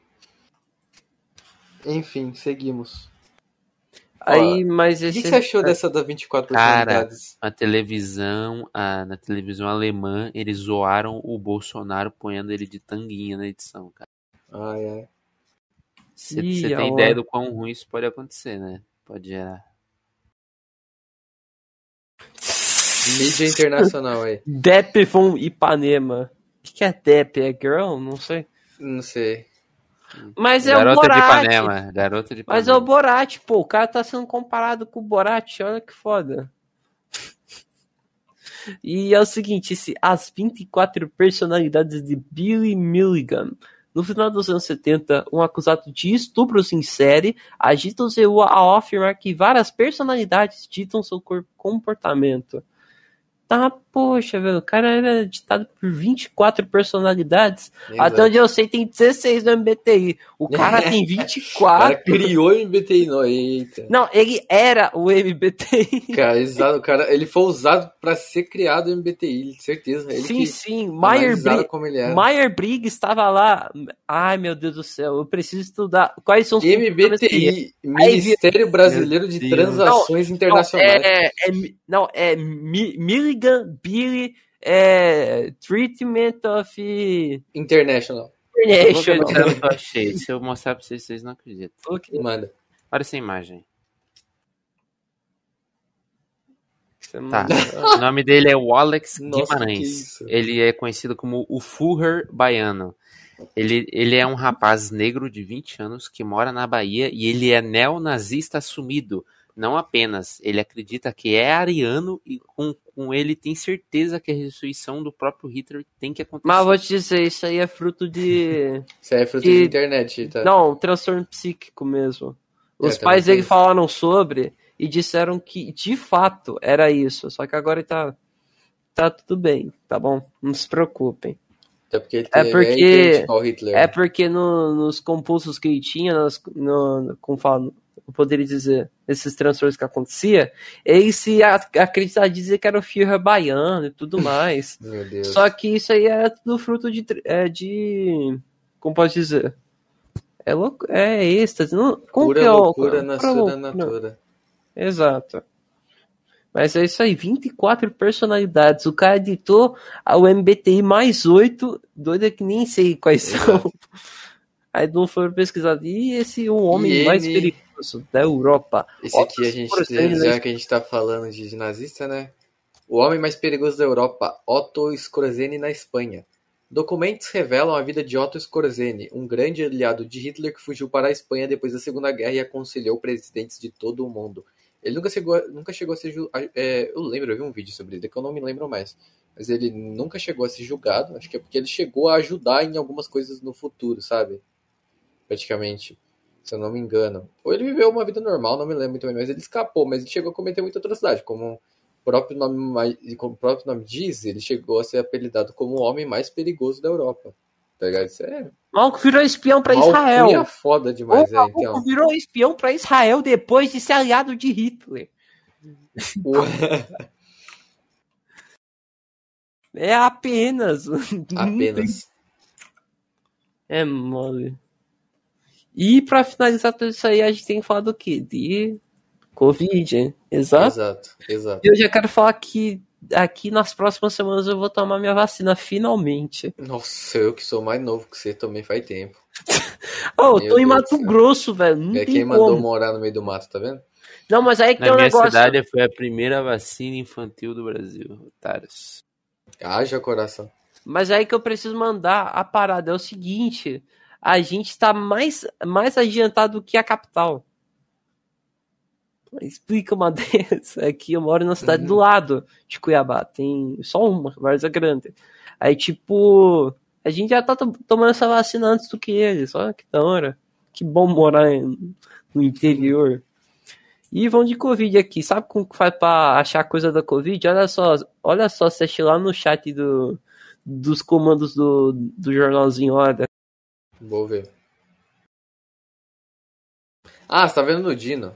Enfim, 1.86 2.34
seguimos. 2.34 3.10
Aí, 4.26 4.64
mas 4.64 5.02
O 5.02 5.06
esse. 5.06 5.18
que, 5.18 5.22
que 5.22 5.28
você 5.28 5.36
achou 5.36 5.62
dessa 5.62 5.90
das 5.90 6.06
24 6.06 6.54
Cara? 6.54 7.08
A 7.40 7.50
televisão, 7.50 8.68
a, 8.72 9.04
na 9.04 9.18
televisão 9.18 9.68
alemã, 9.68 10.30
eles 10.34 10.56
zoaram 10.56 11.20
o 11.22 11.38
Bolsonaro 11.38 12.10
ponhando 12.10 12.50
ele 12.50 12.66
de 12.66 12.80
tanguinha 12.80 13.36
na 13.36 13.46
edição, 13.46 13.90
cara. 13.90 14.08
Ai, 14.50 14.88
ai. 14.88 15.08
Você 16.14 16.40
tem 16.40 16.92
ideia 16.92 17.14
do 17.14 17.24
quão 17.24 17.52
ruim 17.52 17.70
isso 17.70 17.86
pode 17.86 18.06
acontecer, 18.06 18.58
né? 18.58 18.80
Pode 19.04 19.28
gerar. 19.28 19.62
Mídia 23.18 23.48
internacional 23.48 24.22
aí. 24.22 24.40
Depp 24.46 25.04
von 25.04 25.36
Ipanema. 25.36 26.30
O 26.58 26.62
que, 26.62 26.74
que 26.74 26.84
é 26.84 26.92
Depp? 26.92 27.40
É 27.40 27.52
girl? 27.52 27.98
Não 27.98 28.16
sei. 28.16 28.46
Não 28.78 29.02
sei. 29.02 29.46
Mas 30.36 30.66
é 30.66 30.74
o 30.74 30.78
Garota 30.78 31.00
de 31.00 31.08
Borat. 31.08 31.44
Ipanema. 31.44 31.92
Garota 31.92 32.34
de 32.34 32.40
Ipanema. 32.40 32.60
Mas 32.60 32.68
é 32.68 32.74
o 32.74 32.80
Borat, 32.80 33.38
pô. 33.40 33.58
O 33.58 33.64
cara 33.64 33.86
tá 33.86 34.04
sendo 34.04 34.26
comparado 34.26 34.86
com 34.86 35.00
o 35.00 35.02
Borat. 35.02 35.60
Olha 35.60 35.80
que 35.80 35.92
foda. 35.92 36.50
E 38.82 39.14
é 39.14 39.20
o 39.20 39.26
seguinte, 39.26 39.74
esse, 39.74 39.94
as 40.00 40.32
24 40.34 41.08
personalidades 41.10 42.02
de 42.02 42.16
Billy 42.30 42.74
Milligan. 42.74 43.50
No 43.94 44.02
final 44.02 44.30
dos 44.30 44.48
anos 44.48 44.64
70, 44.64 45.26
um 45.32 45.40
acusado 45.40 45.92
de 45.92 46.12
estupros 46.12 46.72
em 46.72 46.82
série 46.82 47.36
agita-se 47.58 48.24
ao 48.24 48.74
afirmar 48.74 49.14
que 49.14 49.32
várias 49.32 49.70
personalidades 49.70 50.66
ditam 50.68 51.02
seu 51.02 51.22
comportamento. 51.56 52.62
Tá, 53.46 53.70
poxa, 53.92 54.40
velho, 54.40 54.56
o 54.58 54.62
cara 54.62 54.90
era 54.90 55.26
ditado 55.26 55.66
por 55.78 55.90
24 55.90 56.66
personalidades. 56.66 57.70
Até 57.98 58.22
onde 58.24 58.36
eu 58.38 58.48
sei, 58.48 58.66
tem 58.66 58.86
16 58.86 59.44
no 59.44 59.52
MBTI. 59.58 60.18
O 60.38 60.48
cara 60.48 60.80
tem 60.82 61.04
O 61.04 61.06
cara 61.06 61.88
24. 62.00 62.04
criou 62.04 62.48
o 62.50 62.54
MBTI, 62.66 63.06
não. 63.06 63.24
Eita. 63.24 63.86
Não, 63.90 64.08
ele 64.12 64.40
era 64.48 64.90
o 64.94 65.10
MBTI. 65.10 66.00
Cara, 66.14 66.38
exato, 66.40 66.78
o 66.78 66.82
cara, 66.82 67.12
ele 67.12 67.26
foi 67.26 67.42
usado 67.44 67.90
pra 68.00 68.16
ser 68.16 68.44
criado 68.44 68.88
o 68.90 68.96
MBTI, 68.96 69.56
certeza. 69.60 70.10
Ele 70.10 70.22
sim, 70.22 70.38
que 70.38 70.46
sim. 70.46 70.88
Meyer 70.90 71.36
Briggs. 71.40 71.68
como 71.68 71.86
ele 71.86 71.98
era. 71.98 72.14
Meyer 72.14 72.54
Briggs 72.54 72.88
estava 72.94 73.28
lá. 73.28 73.70
Ai, 74.08 74.38
meu 74.38 74.54
Deus 74.54 74.74
do 74.76 74.82
céu, 74.82 75.16
eu 75.18 75.26
preciso 75.26 75.60
estudar. 75.62 76.14
Quais 76.24 76.46
são 76.48 76.58
os 76.58 76.64
MBTI, 76.64 77.74
Aí, 77.98 78.16
Ministério 78.16 78.68
Brasileiro 78.70 79.28
de. 79.28 79.48
Transações 79.50 80.28
Não, 80.30 80.36
Internacionais. 80.36 81.02
é, 81.04 81.30
é, 81.46 81.52
Mi- 81.52 81.76
não, 81.86 82.08
é 82.14 82.34
Mi- 82.34 82.96
Milligan 83.34 83.78
Billy 83.82 84.34
é, 84.60 85.50
Treatment 85.60 86.40
of 86.44 87.44
International. 87.54 88.32
International. 88.56 89.28
eu 89.62 89.68
achei. 89.70 90.16
Se 90.16 90.32
eu 90.32 90.40
mostrar 90.40 90.74
pra 90.74 90.84
vocês, 90.84 91.02
vocês 91.02 91.22
não 91.22 91.32
acreditam. 91.32 91.76
Ok, 91.88 92.18
Manda. 92.20 92.52
Olha 92.90 93.00
essa 93.00 93.16
imagem. 93.16 93.64
Tá. 97.30 97.46
O 97.94 97.98
nome 97.98 98.24
dele 98.24 98.50
é 98.50 98.56
Wallace 98.56 99.22
Nossa, 99.22 99.44
que 99.44 99.52
Guimarães. 99.52 99.88
isso. 99.88 100.24
Ele 100.28 100.60
é 100.60 100.72
conhecido 100.72 101.14
como 101.14 101.46
o 101.48 101.60
Furrer 101.60 102.28
baiano. 102.32 102.94
Ele, 103.54 103.86
ele 103.92 104.16
é 104.16 104.26
um 104.26 104.34
rapaz 104.34 104.90
negro 104.90 105.30
de 105.30 105.42
20 105.42 105.80
anos 105.82 106.08
que 106.08 106.24
mora 106.24 106.50
na 106.50 106.66
Bahia 106.66 107.08
e 107.12 107.26
ele 107.26 107.52
é 107.52 107.62
neonazista 107.62 108.58
assumido. 108.58 109.24
Não 109.56 109.76
apenas, 109.76 110.40
ele 110.42 110.58
acredita 110.58 111.12
que 111.12 111.34
é 111.36 111.52
ariano 111.52 112.20
e 112.26 112.40
com, 112.40 112.74
com 112.94 113.14
ele 113.14 113.36
tem 113.36 113.54
certeza 113.54 114.18
que 114.18 114.32
a 114.32 114.34
ressurreição 114.34 115.00
do 115.02 115.12
próprio 115.12 115.48
Hitler 115.48 115.84
tem 116.00 116.12
que 116.12 116.22
acontecer. 116.22 116.48
Mas 116.48 116.64
vou 116.64 116.76
te 116.76 116.88
dizer, 116.88 117.22
isso 117.22 117.46
aí 117.46 117.58
é 117.58 117.66
fruto 117.68 118.08
de. 118.08 118.82
Isso 119.00 119.14
aí 119.14 119.22
é 119.22 119.26
fruto 119.26 119.48
E- 119.48 119.58
de 119.60 119.64
internet, 119.64 120.28
tá? 120.28 120.42
Não, 120.44 120.74
transtorno 120.74 121.24
psíquico 121.24 121.84
mesmo. 121.84 122.36
Os 122.78 122.96
É, 122.96 122.98
pais 123.00 123.26
dele 123.26 123.42
falaram 123.44 123.86
sobre 123.86 124.52
e 124.76 124.88
disseram 124.88 125.38
que 125.38 125.70
de 125.72 125.96
fato 125.96 126.58
era 126.60 126.90
isso. 126.90 127.30
Só 127.30 127.46
que 127.46 127.54
agora 127.54 127.78
ele 127.80 127.86
tá 127.86 128.14
tá 128.92 129.08
tudo 129.10 129.36
bem, 129.40 129.72
tá 129.88 129.98
bom? 129.98 130.24
Não 130.42 130.52
se 130.54 130.68
preocupem. 130.68 131.38
Até 131.88 132.00
porque 132.00 132.16
ele 132.16 132.28
É 132.32 132.42
tem- 132.42 132.52
porque- 132.52 133.24
ao 133.28 133.40
Hitler. 133.44 133.76
É 133.76 133.86
porque 133.86 134.28
no- 134.28 134.74
nos 134.74 134.98
compulsos 134.98 135.58
que 135.60 135.68
ele 135.68 135.80
tinha, 135.80 136.12
nas, 136.12 136.42
no, 136.56 137.16
como 137.20 137.38
fala, 137.38 137.66
eu 137.66 137.74
poderia 138.12 138.44
dizer, 138.44 138.90
esses 139.08 139.34
transtornos 139.34 139.76
que 139.76 139.84
acontecia, 139.84 140.52
ele 140.84 141.12
se 141.12 141.42
a- 141.42 141.56
acreditava 141.78 142.28
dizer 142.28 142.58
que 142.58 142.66
era 142.66 142.78
o 142.78 142.82
Führer 142.82 143.18
baiano 143.18 143.86
e 143.86 143.90
tudo 143.90 144.20
mais. 144.22 144.78
Meu 144.80 145.08
Deus. 145.08 145.28
Só 145.28 145.48
que 145.50 145.68
isso 145.68 145.92
aí 145.92 146.06
era 146.06 146.28
tudo 146.30 146.58
fruto 146.58 146.90
de, 146.90 147.04
é, 147.24 147.48
de 147.48 148.38
como 148.78 148.94
pode 148.94 149.14
dizer? 149.14 149.54
É 150.44 150.52
louco, 150.52 150.84
é 150.90 151.24
êxtase, 151.24 151.74
não, 151.74 151.96
como 152.12 152.26
Pura 152.26 152.40
que 152.40 152.46
é 152.46 152.50
loucura 152.50 153.02
na 153.02 153.18
sua 153.18 153.56
natura. 153.56 154.18
Exato. 154.76 155.42
Mas 156.52 156.76
é 156.76 156.84
isso 156.84 157.02
aí, 157.02 157.14
24 157.14 157.90
personalidades. 157.90 158.86
O 158.86 158.92
cara 158.92 159.16
editou 159.16 159.76
o 160.06 160.28
MBTI 160.28 160.82
mais 160.82 161.24
8, 161.26 161.80
doido 161.96 162.26
é 162.26 162.30
que 162.30 162.44
nem 162.44 162.64
sei 162.66 162.94
quais 162.94 163.22
são. 163.22 163.72
Aí 164.72 164.86
não 164.88 165.06
foram 165.06 165.32
pesquisados. 165.32 165.84
E 165.84 166.12
esse 166.12 166.48
o 166.50 166.56
homem 166.56 167.02
E 167.02 167.04
mais 167.04 167.24
ele- 167.24 167.54
perigoso 167.74 168.06
da 168.12 168.20
Europa. 168.22 168.86
Esse 169.02 169.18
aqui 169.18 169.46
a 169.46 169.50
gente, 169.50 169.68
Skorzeny, 169.68 170.16
já 170.16 170.40
que 170.40 170.48
a 170.48 170.52
gente 170.52 170.68
tá 170.68 170.80
falando 170.80 171.30
de, 171.30 171.56
nazista, 171.56 172.06
né? 172.08 172.32
O 172.88 172.98
homem 172.98 173.18
mais 173.18 173.34
perigoso 173.34 173.76
da 173.78 173.84
Europa, 173.84 174.38
Otto 174.46 174.92
Skorzeny 174.92 175.58
na 175.58 175.70
Espanha. 175.70 176.24
Documentos 176.70 177.28
revelam 177.28 177.74
a 177.74 177.82
vida 177.82 178.02
de 178.02 178.16
Otto 178.18 178.36
Skorzeny, 178.38 179.08
um 179.12 179.26
grande 179.26 179.64
aliado 179.64 180.04
de 180.04 180.18
Hitler 180.20 180.52
que 180.54 180.60
fugiu 180.60 180.88
para 180.88 181.08
a 181.08 181.10
Espanha 181.10 181.46
depois 181.48 181.72
da 181.72 181.78
Segunda 181.78 182.10
Guerra 182.10 182.32
e 182.32 182.40
aconselhou 182.40 182.98
presidentes 182.98 183.58
de 183.58 183.70
todo 183.70 184.04
o 184.04 184.10
mundo. 184.10 184.44
Ele 184.82 184.96
nunca 184.96 185.08
chegou, 185.08 185.34
a- 185.34 185.46
nunca 185.48 185.72
chegou 185.72 185.94
a 185.94 185.96
ser 185.96 186.12
julgado. 186.12 186.50
eu 186.54 187.00
lembro, 187.02 187.32
eu 187.32 187.36
vi 187.36 187.42
um 187.42 187.52
vídeo 187.52 187.72
sobre 187.72 187.96
ele, 187.96 188.08
que 188.08 188.16
eu 188.16 188.22
não 188.22 188.32
me 188.32 188.40
lembro 188.40 188.68
mais. 188.68 188.96
Mas 189.36 189.48
ele 189.48 189.70
nunca 189.70 190.18
chegou 190.18 190.44
a 190.44 190.48
ser 190.48 190.62
julgado. 190.62 191.16
Acho 191.16 191.28
que 191.28 191.36
é 191.36 191.40
porque 191.40 191.58
ele 191.58 191.66
chegou 191.66 192.08
a 192.08 192.16
ajudar 192.16 192.64
em 192.64 192.76
algumas 192.76 193.08
coisas 193.08 193.40
no 193.40 193.52
futuro, 193.52 194.02
sabe? 194.02 194.40
Praticamente. 195.26 195.98
Se 196.44 196.54
eu 196.54 196.58
não 196.58 196.70
me 196.70 196.78
engano. 196.78 197.28
Ou 197.42 197.54
ele 197.54 197.64
viveu 197.64 197.88
uma 197.88 198.04
vida 198.04 198.20
normal, 198.20 198.58
não 198.58 198.66
me 198.66 198.74
lembro 198.74 198.90
muito 198.90 199.06
bem, 199.06 199.16
mas 199.16 199.30
ele 199.30 199.38
escapou, 199.38 199.86
mas 199.86 200.00
ele 200.02 200.10
chegou 200.10 200.30
a 200.30 200.34
cometer 200.34 200.60
muita 200.60 200.78
atrocidade. 200.78 201.22
Como 201.22 201.54
o 201.54 201.60
próprio 202.04 202.36
nome, 202.36 202.96
como 203.16 203.32
o 203.32 203.36
próprio 203.36 203.66
nome 203.66 203.82
diz, 203.82 204.26
ele 204.26 204.40
chegou 204.40 204.78
a 204.78 204.84
ser 204.84 204.98
apelidado 204.98 205.54
como 205.54 205.76
o 205.76 205.80
homem 205.82 206.04
mais 206.04 206.28
perigoso 206.28 206.82
da 206.82 206.88
Europa. 206.90 207.34
Tá 207.78 207.86
ligado? 207.86 208.06
Isso 208.06 208.22
é 208.22 208.50
O 208.72 208.76
maluco 208.76 208.98
virou 208.98 209.22
espião 209.22 209.62
pra 209.62 209.74
uma 209.74 209.86
Israel. 209.86 210.24
alcunha 210.24 210.44
foda 210.44 210.92
demais, 210.92 211.32
o 211.32 211.36
é, 211.36 211.46
então. 211.48 211.82
virou 211.82 212.12
espião 212.12 212.54
pra 212.54 212.72
Israel 212.72 213.22
depois 213.22 213.72
de 213.72 213.80
ser 213.80 213.94
aliado 213.94 214.36
de 214.36 214.52
Hitler. 214.52 215.08
É 219.76 219.92
apenas. 219.92 220.86
Apenas. 221.36 222.08
É 223.66 223.82
mole. 223.82 224.54
E 225.74 226.00
pra 226.02 226.22
finalizar 226.24 226.72
tudo 226.72 226.90
isso 226.90 227.06
aí, 227.06 227.20
a 227.22 227.30
gente 227.32 227.46
tem 227.46 227.60
que 227.60 227.66
falar 227.66 227.80
do 227.80 227.92
quê? 227.94 228.20
De 228.20 228.78
Covid, 229.34 229.96
hein? 229.96 230.14
exato? 230.30 230.66
Exato, 230.78 231.10
exato. 231.28 231.60
E 231.64 231.68
eu 231.68 231.74
já 231.76 231.88
quero 231.88 232.08
falar 232.08 232.32
que 232.34 232.80
aqui 233.12 233.50
nas 233.50 233.74
próximas 233.74 234.14
semanas 234.14 234.46
eu 234.46 234.56
vou 234.56 234.70
tomar 234.70 234.98
minha 234.98 235.12
vacina, 235.14 235.56
finalmente. 235.56 236.54
Nossa, 236.56 237.18
eu 237.18 237.34
que 237.34 237.44
sou 237.44 237.60
mais 237.60 237.80
novo 237.82 238.08
que 238.08 238.16
você 238.16 238.32
também 238.32 238.62
faz 238.62 238.84
tempo. 238.84 239.18
Oh, 240.16 240.22
eu 240.22 240.38
Meu 240.38 240.48
tô 240.50 240.58
em 240.58 240.66
Deus 240.66 240.68
Mato. 240.68 240.98
Grosso, 240.98 241.52
velho. 241.54 241.76
Não 241.76 241.90
é 241.96 242.04
tem 242.04 242.14
quem 242.14 242.24
mandou 242.24 242.50
como. 242.50 242.60
morar 242.60 242.92
no 242.92 243.00
meio 243.00 243.12
do 243.12 243.22
mato, 243.22 243.48
tá 243.48 243.58
vendo? 243.58 243.80
Não, 244.30 244.40
mas 244.42 244.60
aí 244.60 244.74
que 244.74 244.80
Na 244.80 244.86
tem 244.86 244.92
um 244.92 244.96
minha 244.96 245.06
negócio. 245.06 245.26
cidade 245.30 245.62
foi 245.70 245.82
a 245.82 245.88
primeira 245.88 246.42
vacina 246.42 246.96
infantil 246.96 247.54
do 247.54 247.64
Brasil, 247.64 248.32
otários. 248.38 249.04
Haja 249.62 250.00
coração. 250.00 250.50
Mas 250.84 251.10
aí 251.10 251.26
que 251.26 251.34
eu 251.34 251.40
preciso 251.40 251.76
mandar 251.76 252.28
a 252.28 252.44
parada 252.44 252.90
é 252.90 252.94
o 252.94 252.98
seguinte: 252.98 253.82
a 254.24 254.40
gente 254.40 254.76
tá 254.78 254.92
mais, 254.94 255.46
mais 255.66 255.98
adiantado 255.98 256.62
que 256.62 256.76
a 256.78 256.82
capital. 256.82 257.44
Explica 259.40 259.94
uma 259.94 260.10
dessas. 260.12 260.78
Aqui 260.78 261.12
eu 261.12 261.20
moro 261.20 261.44
na 261.44 261.54
cidade 261.54 261.82
Uhum. 261.82 261.88
do 261.88 261.94
lado 261.96 262.46
de 262.68 262.78
Cuiabá. 262.80 263.24
Tem 263.24 263.78
só 263.82 264.08
uma, 264.08 264.30
Várzea 264.36 264.70
Grande. 264.70 265.12
Aí, 265.58 265.74
tipo, 265.76 266.72
a 267.04 267.10
gente 267.10 267.30
já 267.30 267.42
tá 267.42 267.54
to- 267.56 267.76
tomando 267.86 268.10
essa 268.10 268.28
vacina 268.28 268.68
antes 268.68 268.88
do 268.88 268.98
que 268.98 269.12
eles. 269.12 269.54
Olha 269.54 269.74
que 269.74 269.84
da 269.90 270.02
hora. 270.02 270.38
Que 270.72 270.84
bom 270.84 271.06
morar 271.06 271.48
no 272.34 272.42
interior. 272.42 273.22
E 274.12 274.28
vão 274.28 274.44
de 274.44 274.54
Covid 274.54 274.96
aqui. 274.98 275.22
Sabe 275.22 275.46
como 275.48 275.66
que 275.68 275.76
faz 275.76 275.92
pra 275.96 276.38
achar 276.38 276.62
coisa 276.64 276.92
da 276.92 277.02
Covid? 277.02 277.46
Olha 277.48 277.66
só, 277.68 277.96
olha 278.22 278.48
só, 278.48 278.70
você 278.70 278.84
achei 278.84 279.04
lá 279.04 279.18
no 279.18 279.34
chat 279.34 279.72
do, 279.72 280.18
dos 280.64 281.02
comandos 281.02 281.54
do, 281.54 281.92
do 281.92 282.32
jornalzinho, 282.32 282.94
olha. 282.94 283.28
Vou 284.00 284.26
ver. 284.26 284.50
Ah, 287.28 287.46
você 287.48 287.54
tá 287.54 287.62
vendo 287.62 287.82
no 287.82 287.96
Dino. 287.96 288.34